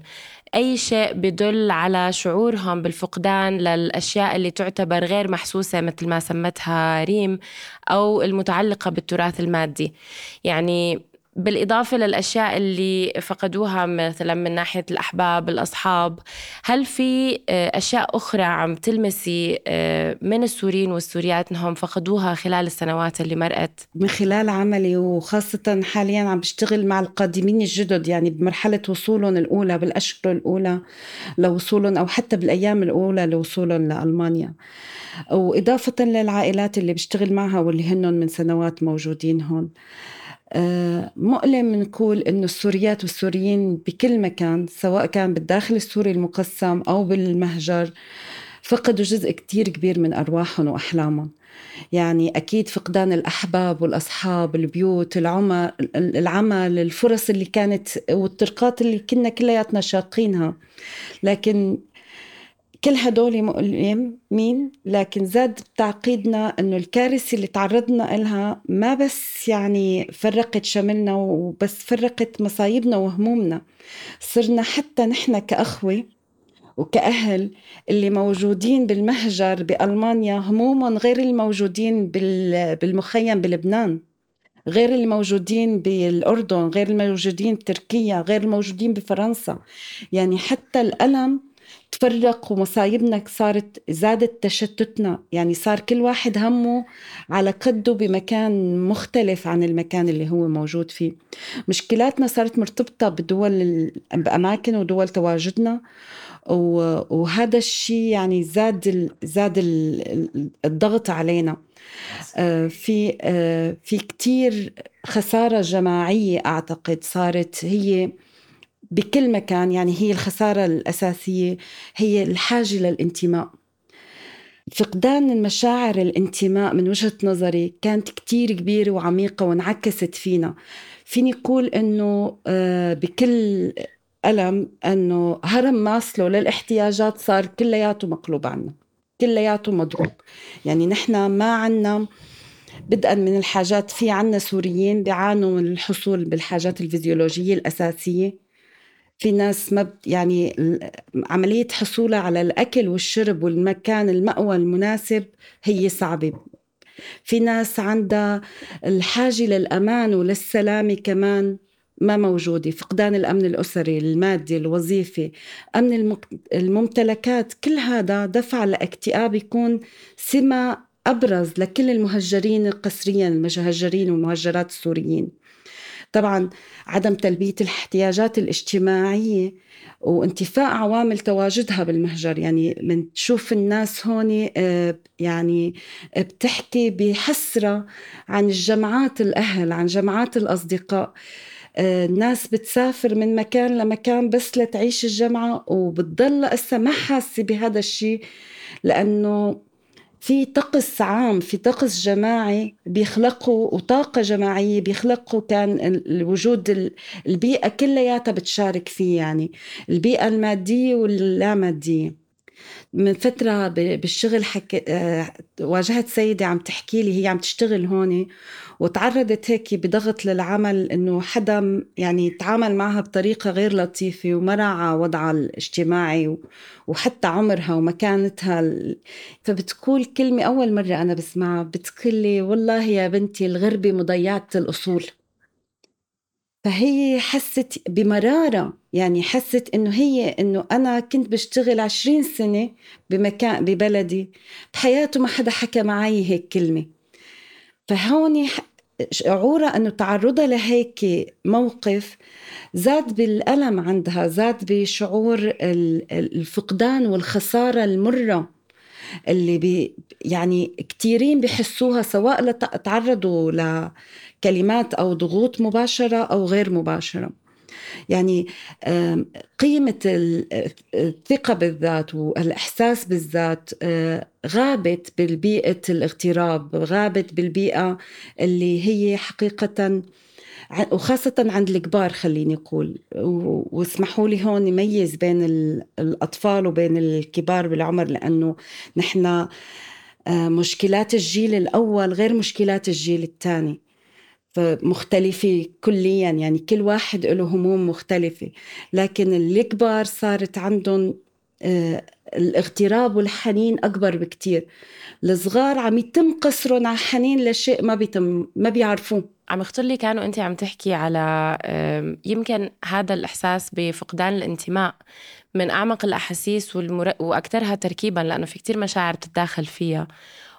أي 0.56 0.78
شيء 0.78 1.14
بدل 1.14 1.72
على 1.72 2.12
شعورهم 2.14 2.82
بالفقدان 2.82 3.58
للأشياء 3.58 4.36
اللي 4.36 4.52
تعتبر 4.52 5.06
غير 5.06 5.32
محسوسة 5.32 5.82
مثل 5.82 6.08
ما 6.08 6.20
سمتها 6.20 7.04
ريم 7.04 7.40
أو 7.90 8.22
المتعلقة 8.22 8.92
بالتراث 8.92 9.40
المادي. 9.40 9.94
يعني 10.44 11.09
بالإضافة 11.36 11.98
للأشياء 11.98 12.58
اللي 12.58 13.14
فقدوها 13.22 13.86
مثلا 13.86 14.34
من 14.34 14.56
ناحية 14.56 14.86
الأحباب 14.92 15.50
الأصحاب 15.50 16.20
هل 16.64 16.86
في 16.86 17.40
آه، 17.50 17.78
أشياء 17.78 18.18
أخرى 18.18 18.44
عم 18.44 18.76
تلمسي 18.76 19.60
آه، 19.68 20.18
من 20.22 20.44
السوريين 20.44 20.92
والسوريات 20.92 21.52
أنهم 21.52 21.74
فقدوها 21.74 22.34
خلال 22.34 22.66
السنوات 22.66 23.22
اللي 23.22 23.36
مرقت؟ 23.36 23.88
من 23.96 24.08
خلال 24.08 24.50
عملي 24.50 24.98
وخاصة 24.98 25.82
حاليا 25.84 26.22
عم 26.22 26.40
بشتغل 26.40 26.86
مع 26.86 27.00
القادمين 27.00 27.62
الجدد 27.62 28.08
يعني 28.08 28.30
بمرحلة 28.30 28.82
وصولهم 28.90 29.38
الأولى 29.38 29.78
بالأشهر 29.78 30.32
الأولى 30.32 30.80
لوصولهم 31.38 31.98
أو 31.98 32.08
حتى 32.08 32.38
بالأيام 32.38 32.84
الأولى 32.84 33.26
لوصولهم 33.26 33.88
لألمانيا. 33.88 34.54
وإضافة 35.32 36.06
للعائلات 36.06 36.78
اللي 36.78 36.94
بشتغل 36.94 37.34
معها 37.34 37.60
واللي 37.60 37.84
هن 37.84 38.14
من 38.14 38.28
سنوات 38.28 38.84
موجودين 38.84 39.42
هون. 39.42 39.70
مؤلم 41.16 41.76
نقول 41.76 42.20
إنه 42.20 42.46
السوريات 42.46 43.04
والسوريين 43.04 43.76
بكل 43.76 44.20
مكان 44.20 44.66
سواء 44.68 45.06
كان 45.06 45.34
بالداخل 45.34 45.76
السوري 45.76 46.12
المقسم 46.12 46.82
أو 46.88 47.04
بالمهجر 47.04 47.92
فقدوا 48.62 49.06
جزء 49.06 49.32
كتير 49.32 49.70
كبير 49.70 50.00
من 50.00 50.14
أرواحهم 50.14 50.68
وأحلامهم. 50.68 51.32
يعني 51.92 52.30
أكيد 52.30 52.68
فقدان 52.68 53.14
الأحباب 53.14 53.82
والأصحاب 53.82 54.56
البيوت 54.56 55.18
العمل 55.18 55.72
العمل 55.96 56.80
الفرص 56.80 57.30
اللي 57.30 57.46
كانت 57.46 57.88
والطرقات 58.12 58.82
اللي 58.82 59.00
كنا 59.00 59.30
كلياتنا 59.30 59.82
شاقينها. 59.82 60.54
لكن 61.24 61.78
كل 62.84 62.96
هدول 62.96 63.44
مؤلم 63.44 64.18
مين؟ 64.32 64.72
لكن 64.86 65.26
زاد 65.26 65.60
تعقيدنا 65.78 66.48
إنه 66.60 66.78
الكارثة 66.78 67.36
اللي 67.36 67.48
تعرضنا 67.48 68.18
لها 68.18 68.62
ما 68.70 68.94
بس 68.94 69.48
يعني 69.48 70.08
فرقت 70.14 70.66
شملنا 70.66 71.16
وبس 71.16 71.76
فرقت 71.76 72.42
مصايبنا 72.42 72.98
وهمومنا. 72.98 73.62
صرنا 74.20 74.62
حتى 74.62 75.06
نحن 75.06 75.40
كأخوة 75.40 76.04
وكأهل 76.78 77.52
اللي 77.90 78.10
موجودين 78.10 78.88
بالمهجر 78.88 79.64
بألمانيا 79.64 80.38
همومهم 80.38 80.98
غير 80.98 81.20
الموجودين 81.20 82.08
بالمخيم 82.82 83.42
بلبنان 83.42 84.00
غير 84.68 84.96
الموجودين 84.96 85.80
بالأردن 85.80 86.70
غير 86.70 86.90
الموجودين 86.90 87.56
بتركيا 87.56 88.22
غير 88.22 88.44
الموجودين 88.44 88.94
بفرنسا. 88.94 89.60
يعني 90.12 90.38
حتى 90.38 90.82
الألم 90.82 91.49
تفرق 91.92 92.52
ومصايبنا 92.52 93.24
صارت 93.28 93.84
زادت 93.90 94.44
تشتتنا. 94.44 95.20
يعني 95.32 95.54
صار 95.54 95.80
كل 95.80 96.02
واحد 96.02 96.38
همه 96.38 96.86
على 97.30 97.52
قده 97.52 97.94
بمكان 97.94 98.80
مختلف 98.88 99.48
عن 99.48 99.64
المكان 99.64 100.10
اللي 100.10 100.30
هو 100.30 100.48
موجود 100.48 100.92
فيه. 100.92 101.14
مشكلاتنا 101.68 102.28
صارت 102.28 102.60
مرتبطة 102.60 103.10
بدول 103.10 103.92
بأماكن 104.14 104.76
ودول 104.76 105.10
تواجدنا. 105.10 105.82
وهذا 107.10 107.58
الشيء 107.58 108.12
يعني 108.12 108.44
زاد 108.44 109.12
زاد 109.24 109.58
الضغط 110.66 111.10
علينا. 111.10 111.58
آه، 112.36 112.68
في 112.68 113.18
آه، 113.22 113.78
في 113.84 113.98
كتير 113.98 114.74
خسارة 115.06 115.62
جماعية 115.62 116.42
أعتقد 116.46 117.04
صارت 117.04 117.66
هي 117.66 118.12
بكل 118.92 119.32
مكان 119.32 119.72
يعني 119.72 119.96
هي 120.02 120.12
الخسارة 120.12 120.66
الأساسية 120.66 121.58
هي 121.96 122.24
الحاجة 122.24 122.76
للانتماء. 122.76 123.50
فقدان 124.76 125.32
المشاعر 125.32 125.96
الانتماء 125.96 126.74
من 126.74 126.90
وجهة 126.90 127.14
نظري 127.24 127.74
كانت 127.82 128.10
كتير 128.10 128.52
كبيرة 128.52 128.92
وعميقة 128.92 129.46
وانعكست 129.46 130.16
فينا. 130.16 130.56
فيني 131.06 131.34
أقول 131.34 131.66
أنه 131.66 132.38
آه، 132.48 132.94
بكل 132.94 133.74
ألم 134.26 134.72
أنه 134.86 135.40
هرم 135.44 135.74
ماسلو 135.74 136.28
للاحتياجات 136.28 137.18
صار 137.18 137.46
كلياته 137.46 138.08
مقلوب 138.08 138.48
عنا 138.48 138.74
كلياته 139.22 139.72
مضروب. 139.72 140.12
يعني 140.66 140.88
نحن 140.88 141.26
ما 141.26 141.56
عنا 141.56 142.08
بدءا 142.90 143.16
من 143.16 143.38
الحاجات 143.38 143.92
في 143.92 144.12
عنا 144.12 144.40
سوريين 144.40 145.04
بيعانوا 145.04 145.52
من 145.60 145.68
الحصول 145.68 146.26
بالحاجات 146.26 146.82
الفيزيولوجية 146.82 147.54
الأساسية. 147.54 148.49
في 149.20 149.32
ناس 149.32 149.74
ما 149.74 149.88
يعني 150.06 150.56
عملية 151.30 151.68
حصولها 151.72 152.20
على 152.20 152.42
الأكل 152.42 152.88
والشرب 152.88 153.44
والمكان 153.44 154.10
المأوى 154.10 154.56
المناسب 154.56 155.24
هي 155.64 155.90
صعبة. 155.90 156.34
في 157.24 157.40
ناس 157.40 157.80
عندها 157.80 158.42
الحاجة 158.86 159.44
للأمان 159.44 160.14
وللسلامة 160.14 160.94
كمان 160.94 161.58
ما 162.02 162.18
موجودة. 162.18 162.72
فقدان 162.72 163.16
الأمن 163.16 163.46
الأسري 163.46 163.98
المادي 163.98 164.58
الوظيفي 164.58 165.32
أمن 165.76 166.18
الممتلكات 166.54 167.54
كل 167.64 167.78
هذا 167.78 168.26
دفع 168.26 168.64
لاكتئاب 168.66 169.36
يكون 169.36 169.80
سمة 170.18 170.78
أبرز 171.08 171.50
لكل 171.58 171.90
المهجرين 171.90 172.70
قسريا 172.70 173.28
المهجرين 173.28 174.12
والمهجرات 174.12 174.70
السوريين. 174.70 175.39
طبعا 176.12 176.50
عدم 176.88 177.16
تلبية 177.16 177.56
الاحتياجات 177.62 178.38
الاجتماعية 178.38 179.54
وانتفاء 180.02 180.66
عوامل 180.66 181.20
تواجدها 181.20 181.84
بالمهجر. 181.84 182.40
يعني 182.40 182.80
من 182.84 183.14
تشوف 183.14 183.54
الناس 183.54 184.08
هون 184.08 184.50
آه، 184.58 185.00
يعني 185.20 185.74
بتحكي 186.18 186.90
بحسرة 186.90 187.86
عن 188.28 188.46
الجماعات 188.46 189.22
الأهل 189.22 189.72
عن 189.72 189.86
جماعات 189.86 190.38
الأصدقاء. 190.38 191.14
آه، 191.78 192.06
الناس 192.06 192.48
بتسافر 192.48 193.16
من 193.16 193.36
مكان 193.36 193.78
لمكان 193.78 194.30
بس 194.30 194.58
لتعيش 194.58 195.06
الجامعة 195.06 195.66
وبتضل 195.68 196.46
هسه 196.46 196.78
ما 196.78 196.92
حاسة 196.92 197.44
بهذا 197.44 197.80
الشيء 197.80 198.24
لأنه 198.84 199.62
في 200.20 200.46
طقس 200.46 201.02
عام 201.02 201.40
في 201.40 201.58
طقس 201.58 202.02
جماعي 202.02 202.76
بيخلقوا 202.86 203.74
وطاقة 203.76 204.22
جماعية 204.22 204.82
بيخلقوا 204.82 205.42
كان 205.42 205.80
الوجود 206.06 206.92
البيئة 207.28 207.68
كلياتها 207.68 208.32
بتشارك 208.32 208.90
فيه 208.90 209.18
يعني 209.18 209.52
البيئة 209.90 210.28
المادية 210.28 210.96
واللامادية 210.96 212.16
من 212.94 213.14
فترة 213.14 213.68
بالشغل 213.68 214.46
حكي 214.46 214.84
آه، 214.88 215.34
واجهت 215.62 216.08
سيدة 216.08 216.46
عم 216.46 216.60
تحكي 216.60 217.04
لي 217.04 217.22
هي 217.24 217.28
عم 217.28 217.38
تشتغل 217.38 217.86
هون 217.86 218.28
وتعرضت 218.80 219.52
هيك 219.52 219.74
بضغط 219.74 220.26
للعمل 220.26 220.92
إنه 220.92 221.22
حدا 221.22 221.86
يعني 221.98 222.30
تعامل 222.30 222.76
معها 222.76 223.02
بطريقة 223.02 223.50
غير 223.50 223.76
لطيفة 223.76 224.34
وما 224.36 224.56
راعى 224.56 224.96
وضعها 224.96 225.32
الاجتماعي 225.32 226.38
وحتى 226.88 227.28
عمرها 227.28 227.74
ومكانتها 227.74 228.74
فبتقول 229.44 230.06
كلمة 230.06 230.44
أول 230.44 230.74
مرة 230.74 231.02
أنا 231.02 231.14
بسمعها 231.14 231.64
بتقول 231.64 232.16
لي 232.16 232.42
والله 232.42 232.84
يا 232.84 233.08
بنتي 233.08 233.46
الغربة 233.46 233.92
مضيعة 233.92 234.48
الأصول. 234.56 235.06
فهي 236.64 237.20
حست 237.20 237.82
بمرارة 237.90 238.74
يعني 238.94 239.24
حست 239.24 239.70
إنه 239.74 239.90
هي 239.90 240.30
إنه 240.30 240.66
أنا 240.72 241.00
كنت 241.00 241.30
بشتغل 241.30 241.80
عشرين 241.80 242.24
سنة 242.24 242.70
بمكان 243.10 243.66
ببلدي 243.66 244.30
بحياته 244.74 245.20
ما 245.20 245.28
حدا 245.28 245.52
حكى 245.52 245.84
معي 245.84 246.30
هيك 246.30 246.48
كلمة. 246.48 246.86
فهون 247.88 248.48
شعورها 249.12 249.78
إنه 249.78 249.90
تعرضها 249.90 250.48
لهيك 250.48 251.06
موقف 251.46 252.18
زاد 252.74 253.16
بالألم 253.16 253.80
عندها 253.80 254.28
زاد 254.28 254.74
بشعور 254.74 255.54
الفقدان 256.12 257.06
والخسارة 257.06 257.84
المرة 257.84 258.50
اللي 259.28 259.58
بي 259.58 259.96
يعني 260.26 260.68
كتيرين 260.90 261.42
بحسوها 261.42 262.02
سواء 262.02 262.52
تعرضوا 262.52 263.52
لكلمات 264.40 264.94
أو 264.94 265.14
ضغوط 265.14 265.62
مباشرة 265.62 266.18
أو 266.18 266.46
غير 266.46 266.70
مباشرة. 266.70 267.30
يعني 268.10 268.48
قيمة 269.60 270.00
الثقة 270.96 271.54
بالذات 271.54 272.16
والإحساس 272.16 273.06
بالذات 273.06 273.70
آه، 273.82 274.28
غابت 274.48 275.14
بالبيئة 275.18 275.82
الاغتراب 275.90 276.76
غابت 276.76 277.34
بالبيئة 277.34 277.98
اللي 278.40 278.88
هي 278.88 279.18
حقيقة 279.18 280.02
وخاصة 280.92 281.34
عند 281.40 281.70
الكبار 281.70 282.10
خليني 282.10 282.56
أقول. 282.56 282.98
واسمحوا 283.72 284.28
لي 284.28 284.46
هون 284.46 284.62
نميز 284.62 285.16
بين 285.16 285.44
الأطفال 286.00 286.68
وبين 286.68 286.98
الكبار 286.98 287.68
بالعمر 287.68 288.08
لأنه 288.08 288.56
نحن 288.98 289.26
آه، 290.28 290.50
مشكلات 290.50 291.14
الجيل 291.14 291.56
الأول 291.56 292.14
غير 292.14 292.34
مشكلات 292.34 292.88
الجيل 292.88 293.24
الثاني. 293.24 293.89
فمختلفة 294.60 295.66
كليا 295.82 296.30
يعني 296.32 296.60
كل 296.60 296.82
واحد 296.82 297.26
له 297.26 297.44
هموم 297.44 297.90
مختلفة. 297.90 298.52
لكن 298.94 299.34
الكبار 299.34 300.06
صارت 300.06 300.58
عندهم 300.58 301.14
آه، 301.62 302.04
الاغتراب 302.36 303.16
والحنين 303.16 303.78
أكبر 303.84 304.18
بكتير. 304.18 304.66
الصغار 305.24 305.80
عم 305.80 305.98
يتم 305.98 306.34
قصرهم 306.42 306.88
على 306.88 306.98
حنين 306.98 307.50
لشيء 307.50 307.84
ما 307.84 307.96
بيتم 307.96 308.48
ما 308.56 308.70
بيعرفوه. 308.70 309.24
عم 309.50 309.62
يخطر 309.62 309.84
لي 309.84 309.98
كانوا 309.98 310.26
انت 310.26 310.40
عم 310.40 310.56
تحكي 310.56 310.94
على 310.94 311.58
يمكن 312.26 312.70
هذا 312.86 313.14
الإحساس 313.14 313.70
بفقدان 313.74 314.34
الانتماء 314.34 314.96
من 315.56 315.70
أعمق 315.70 316.06
الأحاسيس 316.06 316.76
والمر... 316.76 317.14
واكثرها 317.20 317.76
تركيبا 317.76 318.20
لأنه 318.20 318.46
في 318.46 318.60
كتير 318.60 318.78
مشاعر 318.78 319.16
بتتداخل 319.16 319.66
فيها. 319.66 320.08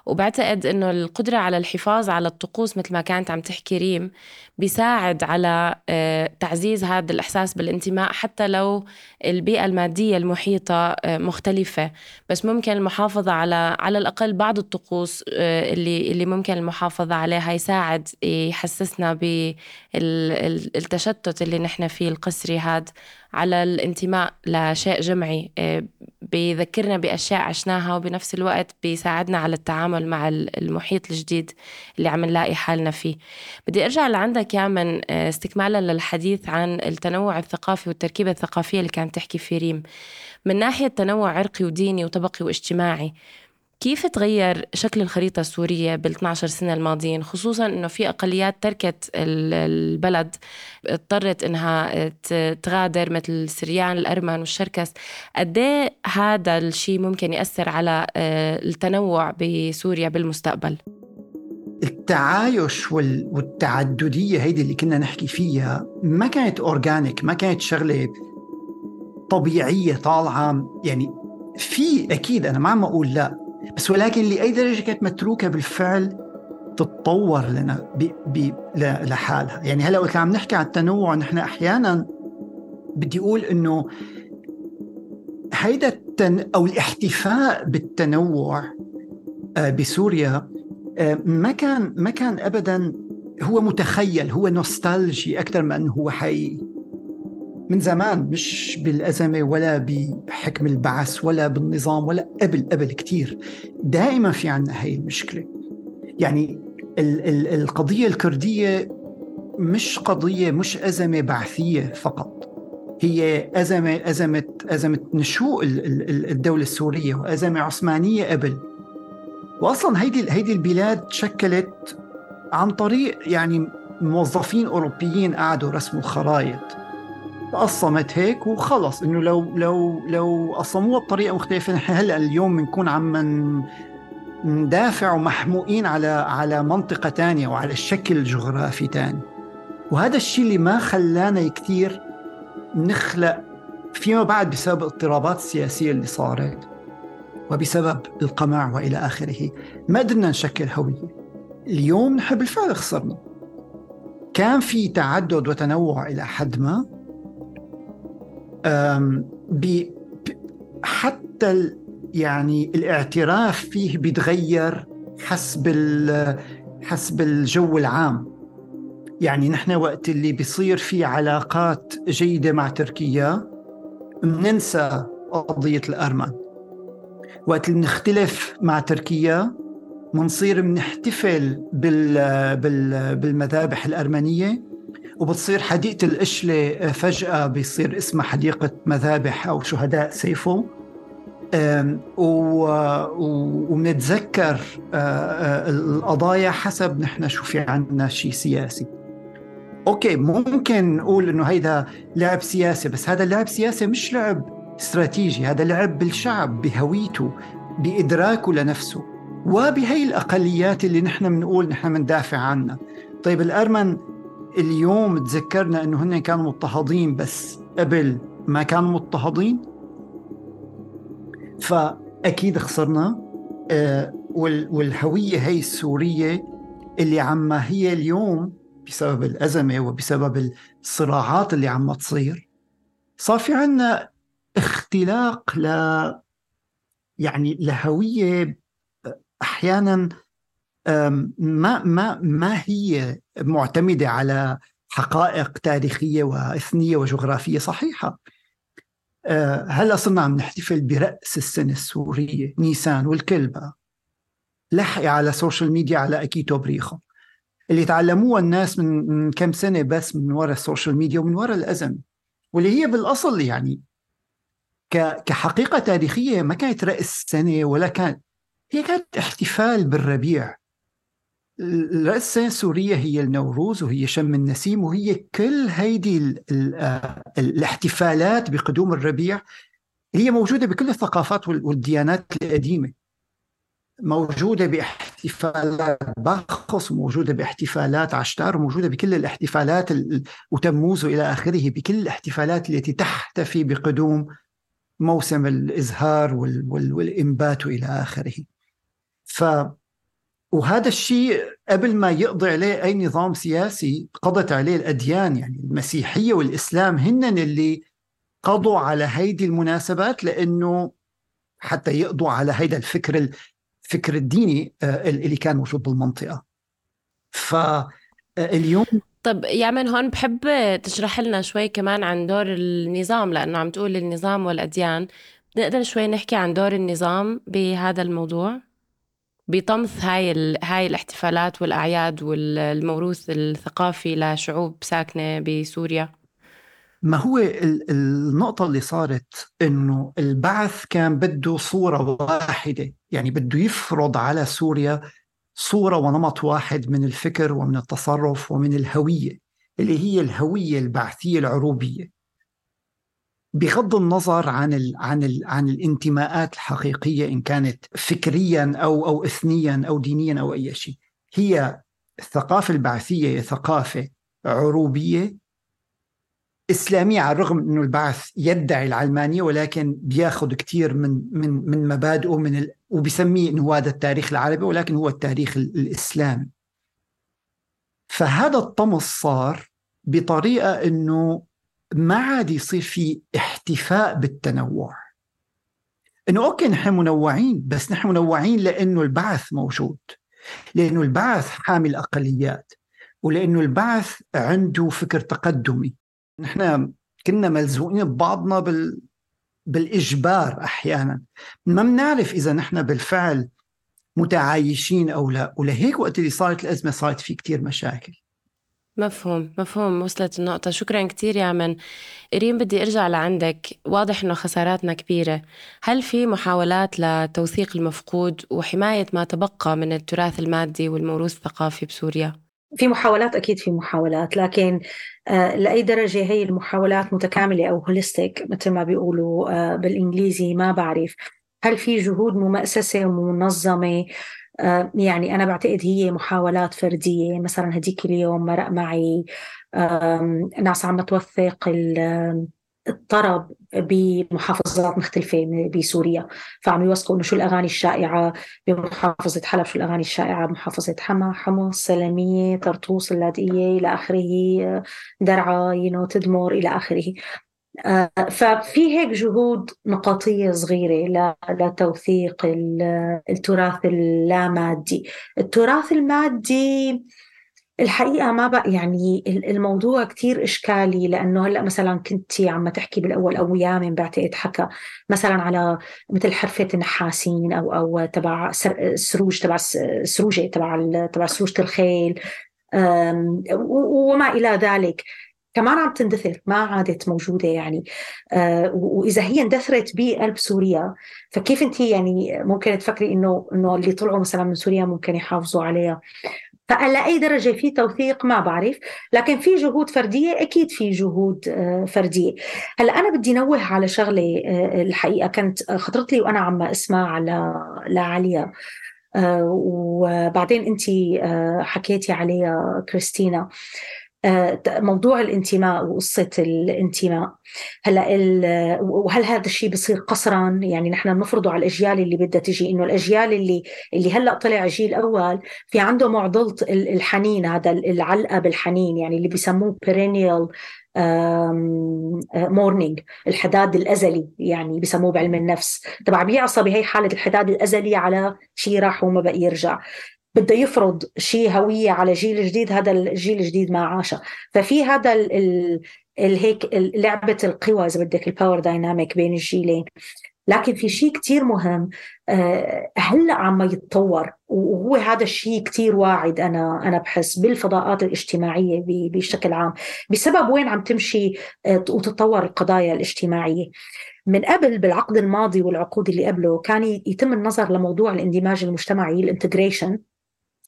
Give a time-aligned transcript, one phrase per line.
[0.05, 4.11] وبعتقد إنه القدرة على الحفاظ على الطقوس مثل ما كانت عم تحكي ريم
[4.57, 8.85] بيساعد على آه، تعزيز هذا الإحساس بالانتماء حتى لو
[9.25, 11.91] البيئة المادية المحيطة آه، مختلفة.
[12.29, 18.09] بس ممكن المحافظة على على الأقل بعض الطقوس آه، اللي اللي ممكن المحافظة عليها يساعد
[18.23, 19.13] يحسسنا
[19.93, 22.85] بالتشتت اللي نحن فيه القسري هذا
[23.33, 25.51] على الانتماء لشيء جمعي.
[26.21, 31.51] بيذكرنا بأشياء عشناها وبنفس الوقت بيساعدنا على التعامل مع المحيط الجديد
[31.97, 33.15] اللي عم نلاقي حالنا فيه.
[33.67, 39.15] بدي أرجع لعندك يا من آه، استكمالا للحديث عن التنوع الثقافي والتركيبة الثقافية اللي كانت
[39.15, 39.83] تحكي في ريم.
[40.45, 43.13] من ناحية تنوع عرقي وديني وطبقي واجتماعي
[43.81, 50.35] كيف تغير شكل الخريطة السورية بال 12 سنة الماضيين؟ خصوصا إنه في أقليات تركت البلد
[50.87, 52.09] اضطرت إنها
[52.63, 54.93] تغادر مثل السريان الأرمن والشركس.
[55.35, 60.77] قد إيه هذا الشيء ممكن يأثر على آه، التنوع بسوريا بالمستقبل؟
[61.83, 68.09] التعايش والتعددية هيدي اللي كنا نحكي فيها ما كانت أورجانيك ما كانت شغلة
[69.29, 70.81] طبيعية طالعة.
[70.85, 71.13] يعني
[71.57, 73.37] في أكيد أنا ما عم أقول لا
[73.77, 76.17] بس ولكن لأي درجة كانت متروكة بالفعل
[76.77, 79.61] تتطور لنا بي بي لحالها.
[79.63, 82.05] يعني هلأ وقت عم نحكي عن التنوع نحن أحيانا
[82.95, 83.85] بدي أقول إنه
[85.53, 88.63] هيدا التن أو الاحتفاء بالتنوع
[89.57, 90.47] آه، بسوريا
[91.25, 92.93] ما كان ما كان ابدا
[93.41, 96.57] هو متخيل هو nostalgic أكثر من هو حقيقي.
[97.69, 99.77] من زمان مش بالأزمة ولا
[100.27, 103.37] بحكم البعث ولا بالنظام ولا قبل قبل كتير.
[103.83, 105.45] دائما في عنا هاي المشكلة.
[106.19, 106.59] يعني
[106.99, 108.87] ال- ال- القضية الكردية
[109.59, 112.41] مش قضية مش أزمة بعثية فقط.
[113.01, 115.63] هي أزمة أزمة أزمة نشوء
[116.31, 118.57] الدولة السورية وأزمة عثمانية قبل.
[119.61, 121.97] وأصلا هيدي هيدي البلاد شكلت
[122.53, 123.69] عن طريق يعني
[124.01, 126.77] موظفين أوروبيين قعدوا رسموا خرائط
[127.51, 129.03] تقسمت هيك وخلص.
[129.03, 133.65] إنه لو لو لو قسموها بطريقة مختلفة نحن هلأ اليوم بنكون عم
[134.45, 139.19] ندافع ومحموقين على على منطقة ثانية وعلى شكل جغرافي ثاني
[139.91, 142.01] وهذا الشيء اللي ما خلانا كثير
[142.75, 143.41] نخلق
[143.93, 146.70] فيما بعد بسبب الاضطرابات السياسيه اللي صارت.
[147.51, 149.51] وبسبب القمع وإلى آخره.
[149.89, 151.07] ما قدرنا نشكل هويه
[151.67, 153.17] اليوم نحن بالفعل خسرنا
[154.33, 156.85] كان في تعدد وتنوع إلى حد ما.
[160.83, 161.75] حتى
[162.13, 164.87] يعني الاعتراف فيه بيتغير
[165.19, 165.67] حسب
[166.83, 168.31] حسب الجو العام.
[169.21, 173.47] يعني نحن وقت اللي بيصير في علاقات جيدة مع تركيا
[174.23, 176.31] بننسى قضية الأرمن
[177.47, 179.51] وقت اللي بنختلف مع تركيا
[180.13, 182.13] بنصير بنحتفل بال
[182.57, 184.61] بال بالمذابح الأرمنية
[185.17, 190.63] وبتصير حديقة القشلة فجأة بيصير اسمها حديقة مذابح أو شهداء سيفو.
[193.69, 194.59] وبنتذكر
[194.93, 198.85] آه، القضايا حسب نحن شو في عندنا شيء سياسي.
[199.87, 205.45] أوكي ممكن نقول إنه هيدا لعب سياسي بس هذا اللعب سياسي مش لعب استراتيجي.
[205.45, 207.31] هذا لعب بالشعب بهويته
[207.79, 209.03] بإدراكه لنفسه
[209.45, 212.79] وبهي الأقليات اللي نحن بنقول نحن بندافع عنها.
[213.23, 213.97] طيب الأرمن
[214.57, 218.17] اليوم تذكرنا إنه هن كانوا مضطهدين بس قبل
[218.47, 219.61] ما كانوا مضطهدين
[221.61, 223.21] فأكيد خسرنا.
[223.71, 226.43] آه، والهوية هي السورية
[226.99, 228.53] اللي عما هي اليوم
[228.87, 232.49] بسبب الأزمة وبسبب الصراعات اللي عم تصير.
[233.17, 234.10] صار في عنا
[234.57, 235.65] اختلاق ل
[237.17, 238.59] يعني لهويه
[239.41, 240.09] أحيانا
[241.37, 244.57] ما ما ما هي معتمدة على
[244.89, 248.19] حقائق تاريخية وإثنية وجغرافية صحيحة.
[249.25, 253.77] أه، هلأ صرنا عم نحتفل برأس السنة السورية نيسان والكل بقى
[254.71, 256.97] لحقي على ال social media على اكيتو بريخو
[257.69, 261.57] اللي تعلموها الناس من, من كم سنة بس من وراء ال social media ومن وراء
[261.57, 261.97] الازمه
[262.53, 263.81] واللي هي بالأصل يعني
[265.25, 268.21] كحقيقة تاريخية ما كانت رأس سنه ولا كانت
[268.71, 270.55] هي كانت احتفال بالربيع.
[271.59, 276.43] راس السنة السورية هي النوروز وهي شم النسيم وهي كل هيدي
[276.75, 279.41] آه، الاحتفالات بقدوم الربيع
[280.15, 282.93] هي موجودة بكل الثقافات والديانات القديمة.
[284.01, 289.89] موجودة باحتفالات باخص وموجوده باحتفالات عشتار وموجوده بكل الاحتفالات
[290.51, 294.27] وتموز إلى آخره بكل الاحتفالات التي تحتفي بقدوم
[295.01, 298.33] موسم الإزهار والإنبات والى آخره.
[299.23, 299.43] ف
[300.51, 306.97] وهذا الشيء قبل ما يقضي عليه أي نظام سياسي قضت عليه الأديان يعني المسيحية والإسلام
[306.97, 307.81] هن اللي
[308.43, 310.91] قضوا على هيدي المناسبات لأنه
[311.59, 313.29] حتى يقضوا على هيدا الفكر
[313.85, 316.45] الفكر الديني آه، اللي كان موجود بالمنطقة
[317.31, 320.39] فاليوم آه، طب يعمل هون بحب
[320.83, 325.07] تشرح لنا شوي كمان عن دور النظام لأنه عم تقول النظام والأديان.
[325.57, 328.61] نقدر شوي نحكي عن دور النظام بهذا الموضوع؟
[329.47, 336.09] بطمس هاي هاي الاحتفالات والأعياد والموروث الثقافي لشعوب ساكنة بسوريا؟
[337.03, 337.37] ما هو
[337.89, 345.01] النقطة اللي صارت إنه البعث كان بده صورة واحدة، يعني بده يفرض على سوريا
[345.53, 349.39] صورة ونمط واحد من الفكر ومن التصرف ومن الهوية
[349.79, 352.11] اللي هي الهوية البعثية العروبية.
[353.53, 359.83] بغض النظر عن ال عن ال عن الانتماءات الحقيقية إن كانت فكريا أو أو إثنيا
[359.87, 360.95] أو دينيا أو أي شيء.
[361.33, 361.81] هي
[362.19, 364.09] الثقافة البعثية هي ثقافة
[364.45, 365.35] عروبية
[366.71, 372.67] إسلامية على الرغم أنه البعث يدعي العلمانية ولكن بياخذ كثير من من من مبادئه من.
[372.91, 376.49] وبسميه أنه هذا التاريخ العربي ولكن هو التاريخ الإسلامي.
[378.07, 379.69] فهذا الطمس صار
[380.03, 381.43] بطريقة أنه
[381.93, 384.95] ما عاد يصير في احتفاء بالتنوع.
[386.29, 389.97] إنه أوكي نحن منوعين بس نحن منوعين لأنه البعث موجود
[390.75, 392.73] لأنه البعث حامل أقليات
[393.23, 395.95] ولأنه البعث عنده فكر تقدمي.
[396.39, 396.91] نحن
[397.25, 399.01] كنا ملزوقين ببعضنا بال
[399.65, 401.21] بالإجبار أحيانا.
[401.65, 403.49] ما بنعرف إذا نحن بالفعل
[404.17, 405.53] متعايشين أو لا.
[405.57, 408.13] ولهيك وقت اللي صارت الأزمة صارت في كتير مشاكل.
[408.97, 410.71] مفهوم مفهوم وصلت النقطة.
[410.71, 411.75] شكرا كتير يا من.
[412.35, 413.67] ريم بدي أرجع لعندك.
[413.85, 415.41] واضح أنه خساراتنا كبيرة.
[415.83, 422.87] هل في محاولات لتوثيق المفقود وحماية ما تبقى من التراث المادي والموروث الثقافي بسوريا؟ في
[422.87, 424.79] محاولات أكيد في محاولات لكن
[425.27, 431.15] آه، لأي درجة هي المحاولات متكاملة أو هوليستيك مثل ما بيقولوا آه، بالإنجليزي ما بعرف.
[431.63, 434.05] هل في جهود مؤسسه ومنظمة؟
[434.59, 437.39] آه، يعني أنا بعتقد هي محاولات فردية.
[437.39, 439.25] مثلا هديك اليوم مرق معي
[440.59, 441.69] ناس عم توثق
[442.87, 446.27] الطرب بمحافظات مختلفة بسوريا.
[446.61, 448.33] فعم يوثقوا إنه شو الأغاني الشائعة
[448.67, 454.83] بمحافظة حلب شو الأغاني الشائعة بمحافظة حما حمص سلمية طرطوس اللاذقية إلى آخره
[455.21, 457.13] درعا ينو تدمر إلى آخره.
[457.85, 462.45] آه، ففي هيك جهود نقاطية صغيرة لتوثيق
[463.29, 467.03] التراث اللامادي التراث المادي
[467.81, 473.55] الحقيقة ما بقى يعني الموضوع كتير إشكالي لأنه هلأ مثلا كنت عم تحكي بالأول أو
[473.55, 474.67] يامن بعتقد حكى
[475.09, 475.77] مثلا على
[476.09, 478.51] مثل حرفة النحاسين أو أو تبع
[478.95, 479.57] سروج تبع
[480.03, 482.19] سروجة تبع تبع سروجة الخيل
[483.53, 485.03] وما إلى ذلك.
[485.53, 487.83] كمان عم تندثر ما عادت موجودة يعني.
[488.31, 490.93] آه وإذا هي اندثرت بقلب سوريا
[491.31, 496.01] فكيف انت يعني ممكن تفكري إنه إنه اللي طلعوا مثلا من سوريا ممكن يحافظوا عليها؟
[496.71, 498.79] فإلى أي درجة في توثيق ما بعرف
[499.13, 502.35] لكن في جهود فردية أكيد في جهود آه، فردية.
[502.79, 507.53] هلا أنا بدي نوه على شغلة آه، الحقيقة كانت خطرت لي وأنا عم أسمع على
[507.87, 508.51] لعليا.
[509.15, 510.81] آه، وبعدين أنت
[511.65, 513.37] حكيتي عليها كريستينا.
[513.37, 513.49] آه،
[514.67, 517.29] موضوع الانتماء وقصة الانتماء.
[517.83, 518.07] هلا
[518.81, 523.33] وهل هذا الشيء بصير قصرا يعني نحن بنفرضه على الأجيال اللي بدها تجي إنه الأجيال
[523.33, 523.63] اللي
[523.93, 529.77] اللي هلأ طلع الجيل الأول في عنده معضله الحنين هذا العلقة بالحنين يعني اللي بيسموه
[529.85, 530.47] perennial
[532.35, 535.81] mourning الحداد الأزلي يعني بسموه بعلم النفس.
[536.05, 539.79] تبع بيعصى بهي حالة الحداد الأزلي على شيء راح وما بقى يرجع.
[540.35, 544.21] بده يفرض شيء هوية على جيل جديد هذا الجيل الجديد ما عاشه.
[544.53, 545.81] ففي هذا ال
[546.19, 549.85] هيك لعبة القوى إذا بدك ال power dynamic بين الجيلين.
[550.47, 551.89] لكن في شيء كتير مهم
[552.29, 559.53] آه، هلأ عم يتطور وهو هذا الشيء كتير واعد أنا أنا بحس بالفضاءات الاجتماعية بشكل
[559.53, 559.73] عام.
[560.09, 561.33] بسبب وين عم تمشي
[561.65, 563.69] آه، وتتطور القضايا الاجتماعية.
[564.25, 569.99] من قبل بالعقد الماضي والعقود اللي قبله كان يتم النظر لموضوع الاندماج المجتمعي الانتجريشن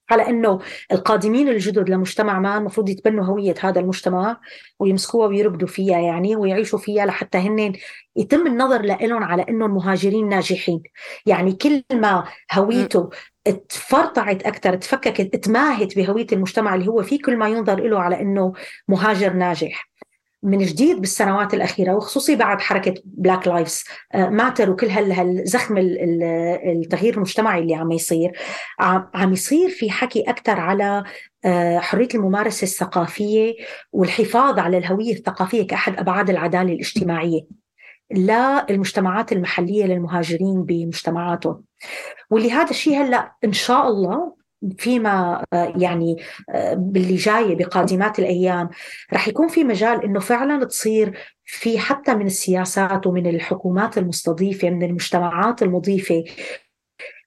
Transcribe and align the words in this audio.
على 0.10 0.30
أنه 0.30 0.60
القادمين 0.92 1.50
الجدد 1.50 1.90
لمجتمع 1.90 2.40
ما 2.40 2.58
المفروض 2.58 2.90
يتبنوا 2.90 3.26
هوية 3.26 3.56
هذا 3.60 3.80
المجتمع 3.80 4.42
ويمسكوها 4.80 5.28
ويربدوا 5.28 5.68
فيها 5.68 6.00
يعني 6.00 6.36
ويعيشوا 6.36 6.80
فيها 6.80 7.06
لحتى 7.06 7.38
هن 7.38 7.74
يتم 8.16 8.48
النظر 8.48 8.82
لهم 8.82 9.24
على 9.24 9.46
أنهم 9.50 9.76
مهاجرين 9.76 10.30
ناجحين. 10.30 10.84
يعني 11.26 11.54
كل 11.54 11.84
ما 11.94 12.24
هويته 12.54 13.10
تفرطعت 13.70 14.44
أكثر 14.44 14.76
تفككت 14.76 15.36
تماهت 15.36 15.96
بهوية 15.96 16.28
المجتمع 16.32 16.76
اللي 16.76 16.88
هو 16.88 17.04
فيه 17.04 17.22
كل 17.22 17.38
ما 17.38 17.50
ينظر 17.50 17.80
له 17.88 18.00
على 18.00 18.22
أنه 18.22 18.54
مهاجر 18.88 19.34
ناجح. 19.34 19.90
من 20.44 20.58
جديد 20.58 21.02
بالسنوات 21.02 21.54
الأخيرة 21.54 21.96
وخصوصي 21.96 22.36
بعد 22.36 22.62
حركة 22.62 22.94
Black 23.06 23.48
Lives 23.48 23.84
Matter 24.16 24.70
وكل 24.70 24.88
هالزخم 24.88 25.78
التغيير 25.78 27.14
المجتمعي 27.14 27.60
اللي 27.62 27.76
عم 27.76 27.92
يصير. 27.92 28.32
عم 29.14 29.34
يصير 29.34 29.70
في 29.70 29.92
حكي 29.92 30.22
أكثر 30.22 30.60
على 30.60 31.04
آه، 31.46 31.80
حرية 31.80 32.08
الممارسة 32.16 32.66
الثقافية 32.66 33.54
والحفاظ 33.92 34.60
على 34.60 34.78
الهوية 34.78 35.14
الثقافية 35.14 35.68
كأحد 35.68 36.00
أبعاد 36.00 36.30
العدالة 36.30 36.74
الاجتماعية 36.74 37.42
للمجتمعات 38.12 39.32
المحلية 39.32 39.86
للمهاجرين 39.86 40.64
بمجتمعاتهم. 40.64 41.64
واللي 42.30 42.52
هذا 42.52 42.70
الشيء 42.70 43.02
هلأ 43.02 43.36
إن 43.44 43.54
شاء 43.54 43.88
الله 43.88 44.43
فيما 44.78 45.44
آه، 45.54 45.74
يعني 45.78 46.16
آه، 46.50 46.74
باللي 46.74 47.16
جاي 47.16 47.56
بقادمات 47.56 48.20
الأيام 48.20 48.70
رح 49.14 49.28
يكون 49.28 49.48
في 49.48 49.64
مجال 49.64 50.04
إنه 50.04 50.20
فعلا 50.20 50.66
تصير 50.66 51.18
في 51.46 51.80
حتى 51.80 52.16
من 52.16 52.26
السياسات 52.26 53.08
ومن 53.08 53.28
الحكومات 53.28 53.98
المستضيفة 53.98 54.70
من 54.70 54.84
المجتمعات 54.84 55.64
المضيفة 55.64 56.24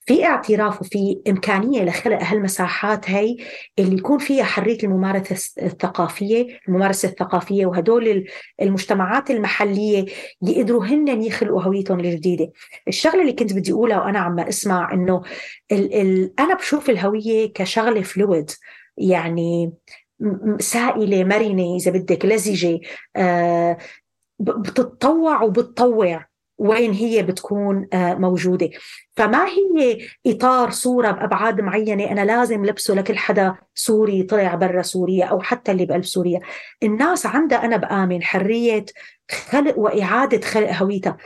في 0.07 0.25
اعتراف 0.25 0.81
وفي 0.81 1.23
إمكانية 1.29 1.85
لخلق 1.85 2.19
هالمساحات 2.23 3.11
هي 3.11 3.37
اللي 3.79 3.97
يكون 3.97 4.19
فيها 4.19 4.45
حرية 4.45 4.79
الممارسة 4.85 5.53
الثقافية 5.63 6.59
الممارسة 6.69 7.09
الثقافية 7.09 7.67
وهدول 7.67 8.25
المجتمعات 8.63 9.31
المحلية 9.31 10.07
يقدروا 10.43 10.85
هن 10.87 11.23
يخلقوا 11.23 11.63
هويتهم 11.63 12.01
الجديدة. 12.01 12.53
الشغلة 12.89 13.21
اللي 13.21 13.33
كنت 13.33 13.53
بدي 13.53 13.73
أقولها 13.73 14.01
وأنا 14.01 14.19
عم 14.19 14.41
أسمع 14.41 14.93
إنه 14.93 15.23
ال 15.73 15.95
ال 15.95 16.41
أنا 16.41 16.55
بشوف 16.55 16.91
الهوية 16.91 17.53
كشغلة 17.53 18.03
فلويد 18.03 18.51
يعني 18.99 19.73
سائلة 20.61 21.25
مرنة 21.25 21.77
إذا 21.77 21.91
بدك 21.91 22.25
لزجة 22.25 22.81
آه 23.17 23.79
بتتطوع 24.39 25.43
وبتطوع. 25.43 26.36
وين 26.59 26.93
هي 26.93 27.23
بتكون 27.23 27.89
آه، 27.93 28.15
موجودة. 28.15 28.71
فما 29.17 29.47
هي 29.47 29.99
إطار 30.27 30.71
صورة 30.71 31.11
بأبعاد 31.11 31.61
معينة 31.61 32.11
أنا 32.11 32.25
لازم 32.25 32.65
لبسه 32.65 32.95
لكل 32.95 33.17
حدا 33.19 33.55
سوري 33.75 34.23
طلع 34.23 34.55
برا 34.55 34.83
سوريا 34.83 35.25
أو 35.25 35.41
حتى 35.41 35.73
اللي 35.73 35.87
بقلب 35.87 36.05
سوريا. 36.05 36.41
الناس 36.83 37.27
عندها 37.27 37.65
أنا 37.65 37.77
بآمن 37.77 38.23
حرية 38.23 38.85
خلق 39.31 39.79
وإعادة 39.79 40.41
خلق 40.41 40.73
هويتها. 40.73 41.17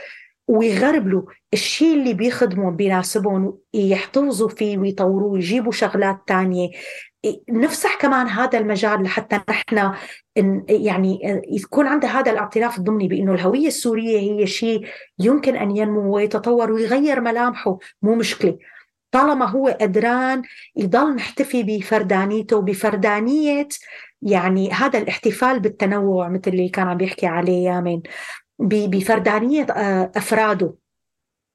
ويغربلوا 0.47 1.21
الشيء 1.53 1.93
اللي 1.93 2.13
بيخدمهم 2.13 2.75
بيناسبهم 2.75 3.57
يحتفظوا 3.73 4.49
فيه 4.49 4.77
ويطوروه 4.77 5.31
ويجيبوا 5.31 5.71
شغلات 5.71 6.17
تانية. 6.27 6.69
نفسح 7.49 7.95
كمان 7.95 8.27
هذا 8.27 8.59
المجال 8.59 9.03
لحتى 9.03 9.39
نحن 9.49 9.93
يعني 10.69 11.41
يكون 11.51 11.87
عندها 11.87 12.19
هذا 12.19 12.31
الاعتراف 12.31 12.77
الضمني 12.77 13.07
بإنه 13.07 13.33
الهوية 13.33 13.67
السورية 13.67 14.19
هي 14.19 14.47
شيء 14.47 14.87
يمكن 15.19 15.55
أن 15.55 15.77
ينمو 15.77 16.15
ويتطور 16.15 16.71
ويغير 16.71 17.21
ملامحه 17.21 17.77
مو 18.01 18.15
مشكلة. 18.15 18.57
طالما 19.11 19.45
هو 19.45 19.77
قدران 19.81 20.41
يضل 20.75 21.15
محتفي 21.15 21.63
بفردانيته 21.63 22.57
وبفردانية 22.57 23.67
يعني 24.21 24.71
هذا 24.71 24.99
الاحتفال 24.99 25.59
بالتنوع 25.59 26.29
مثل 26.29 26.41
اللي 26.47 26.69
كان 26.69 26.87
عم 26.87 26.97
بيحكي 26.97 27.27
عليه 27.27 27.65
يامن 27.65 28.01
بفردانية 28.59 29.63
آه، 29.63 30.11
أفراده. 30.15 30.73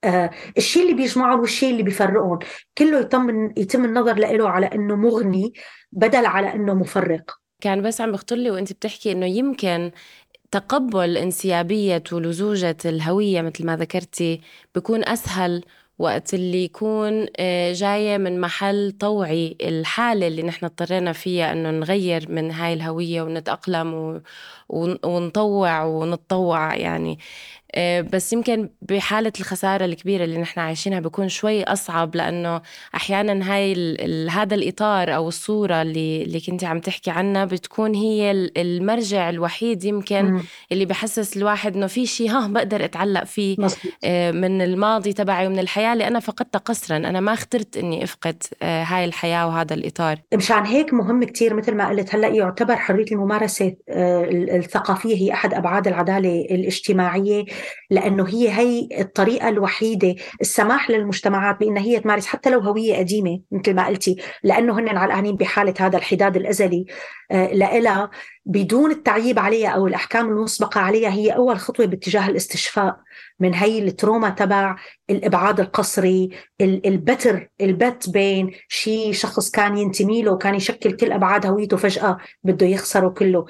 آه 0.06 0.30
الشيء 0.56 0.82
اللي 0.82 0.94
بيجمعهم 0.94 1.40
والشيء 1.40 1.70
اللي 1.70 1.82
بيفرقهم. 1.82 2.38
كله 2.78 3.00
يتم 3.00 3.52
يتم 3.56 3.84
النظر 3.84 4.14
له 4.14 4.48
على 4.48 4.66
إنه 4.66 4.96
مغني 4.96 5.52
بدل 5.92 6.26
على 6.26 6.54
إنه 6.54 6.74
مفرق. 6.74 7.30
كان 7.60 7.82
بس 7.82 8.00
عم 8.00 8.12
بخطر 8.12 8.36
لي 8.36 8.50
وأنت 8.50 8.72
بتحكي 8.72 9.12
إنه 9.12 9.26
يمكن 9.26 9.90
تقبل 10.50 11.16
انسيابية 11.16 12.02
ولزوجة 12.12 12.76
الهوية 12.84 13.42
مثل 13.42 13.66
ما 13.66 13.76
ذكرتي 13.76 14.40
بيكون 14.74 15.08
أسهل 15.08 15.64
وقت 15.98 16.34
اللي 16.34 16.64
يكون 16.64 17.26
آه، 17.38 17.72
جاية 17.72 18.18
من 18.18 18.40
محل 18.40 18.92
طوعي. 19.00 19.56
الحالة 19.62 20.26
اللي 20.26 20.42
نحن 20.42 20.64
اضطرينا 20.64 21.12
فيها 21.12 21.52
إنه 21.52 21.70
نغير 21.70 22.30
من 22.32 22.50
هاي 22.50 22.72
الهوية 22.72 23.22
ونتأقلم 23.22 24.22
ونطوع 24.68 25.84
ونتطوع 25.84 26.74
يعني. 26.76 27.18
بس 28.12 28.32
يمكن 28.32 28.68
بحالة 28.82 29.32
الخسارة 29.40 29.84
الكبيرة 29.84 30.24
اللي 30.24 30.38
نحن 30.38 30.60
عايشينها 30.60 31.00
بيكون 31.00 31.28
شوي 31.28 31.64
أصعب 31.64 32.16
لأنه 32.16 32.60
أحيانا 32.94 33.54
هاي 33.54 33.72
ال 33.72 34.30
هذا 34.30 34.54
الإطار 34.54 35.14
أو 35.14 35.28
الصورة 35.28 35.82
اللي, 35.82 36.22
اللي 36.22 36.40
كنت 36.40 36.64
عم 36.64 36.80
تحكي 36.80 37.10
عنها 37.10 37.44
بتكون 37.44 37.94
هي 37.94 38.30
المرجع 38.56 39.30
الوحيد 39.30 39.84
يمكن. 39.84 40.40
اللي 40.72 40.84
بحسس 40.84 41.36
الواحد 41.36 41.76
إنه 41.76 41.86
في 41.86 42.06
شيء 42.06 42.30
ها 42.30 42.46
بقدر 42.46 42.84
أتعلق 42.84 43.24
فيه. 43.24 43.56
آه، 44.04 44.30
من 44.30 44.62
الماضي 44.62 45.12
تبعي 45.12 45.46
ومن 45.46 45.58
الحياة 45.58 45.92
اللي 45.92 46.06
أنا 46.06 46.20
فقدتها 46.20 46.58
قسرا 46.58 46.96
أنا 46.96 47.20
ما 47.20 47.32
اخترت 47.32 47.76
إني 47.76 48.04
أفقد 48.04 48.42
آه، 48.62 48.82
هاي 48.82 49.04
الحياة 49.04 49.46
وهذا 49.46 49.74
الإطار 49.74 50.18
مشان 50.34 50.66
هيك 50.66 50.94
مهم 50.94 51.24
كتير 51.24 51.54
مثل 51.54 51.74
ما 51.74 51.88
قلت 51.88 52.14
هلأ 52.14 52.28
يعتبر 52.28 52.76
حرية 52.76 53.06
الممارسة 53.12 53.76
الثقافية 53.88 55.16
هي 55.16 55.32
أحد 55.32 55.54
أبعاد 55.54 55.86
العدالة 55.86 56.46
الاجتماعية 56.50 57.44
لأنه 57.90 58.28
هي 58.28 58.50
هي 58.50 58.88
الطريقة 59.00 59.48
الوحيدة 59.48 60.14
السماح 60.40 60.90
للمجتمعات 60.90 61.60
بان 61.60 61.76
هي 61.76 62.00
تمارس 62.00 62.26
حتى 62.26 62.50
لو 62.50 62.60
هوية 62.60 62.96
قديمة 62.96 63.40
مثل 63.52 63.74
ما 63.74 63.86
قلتي. 63.86 64.16
لأنه 64.42 64.78
هن 64.78 64.88
علقانين 64.88 65.36
بحالة 65.36 65.74
هذا 65.80 65.98
الحداد 65.98 66.36
الأزلي 66.36 66.86
آه، 67.30 67.52
لإلها 67.52 68.10
بدون 68.46 68.90
التعييب 68.90 69.38
عليها 69.38 69.68
أو 69.68 69.86
الأحكام 69.86 70.28
المسبقة 70.28 70.80
عليها 70.80 71.10
هي 71.10 71.30
أول 71.30 71.58
خطوة 71.58 71.86
باتجاه 71.86 72.28
الاستشفاء. 72.28 72.96
من 73.40 73.54
هي 73.54 73.78
التروما 73.78 74.28
تبع 74.30 74.76
الإبعاد 75.10 75.60
القسري 75.60 76.30
البتر 76.60 77.50
البت 77.60 78.10
بين 78.10 78.50
شيء 78.68 79.12
شخص 79.12 79.50
كان 79.50 79.78
ينتمي 79.78 80.22
له 80.22 80.32
وكان 80.32 80.54
يشكل 80.54 80.92
كل 80.92 81.12
ابعاد 81.12 81.46
هويته 81.46 81.76
فجأة 81.76 82.18
بده 82.42 82.66
يخسره 82.66 83.08
كله. 83.08 83.44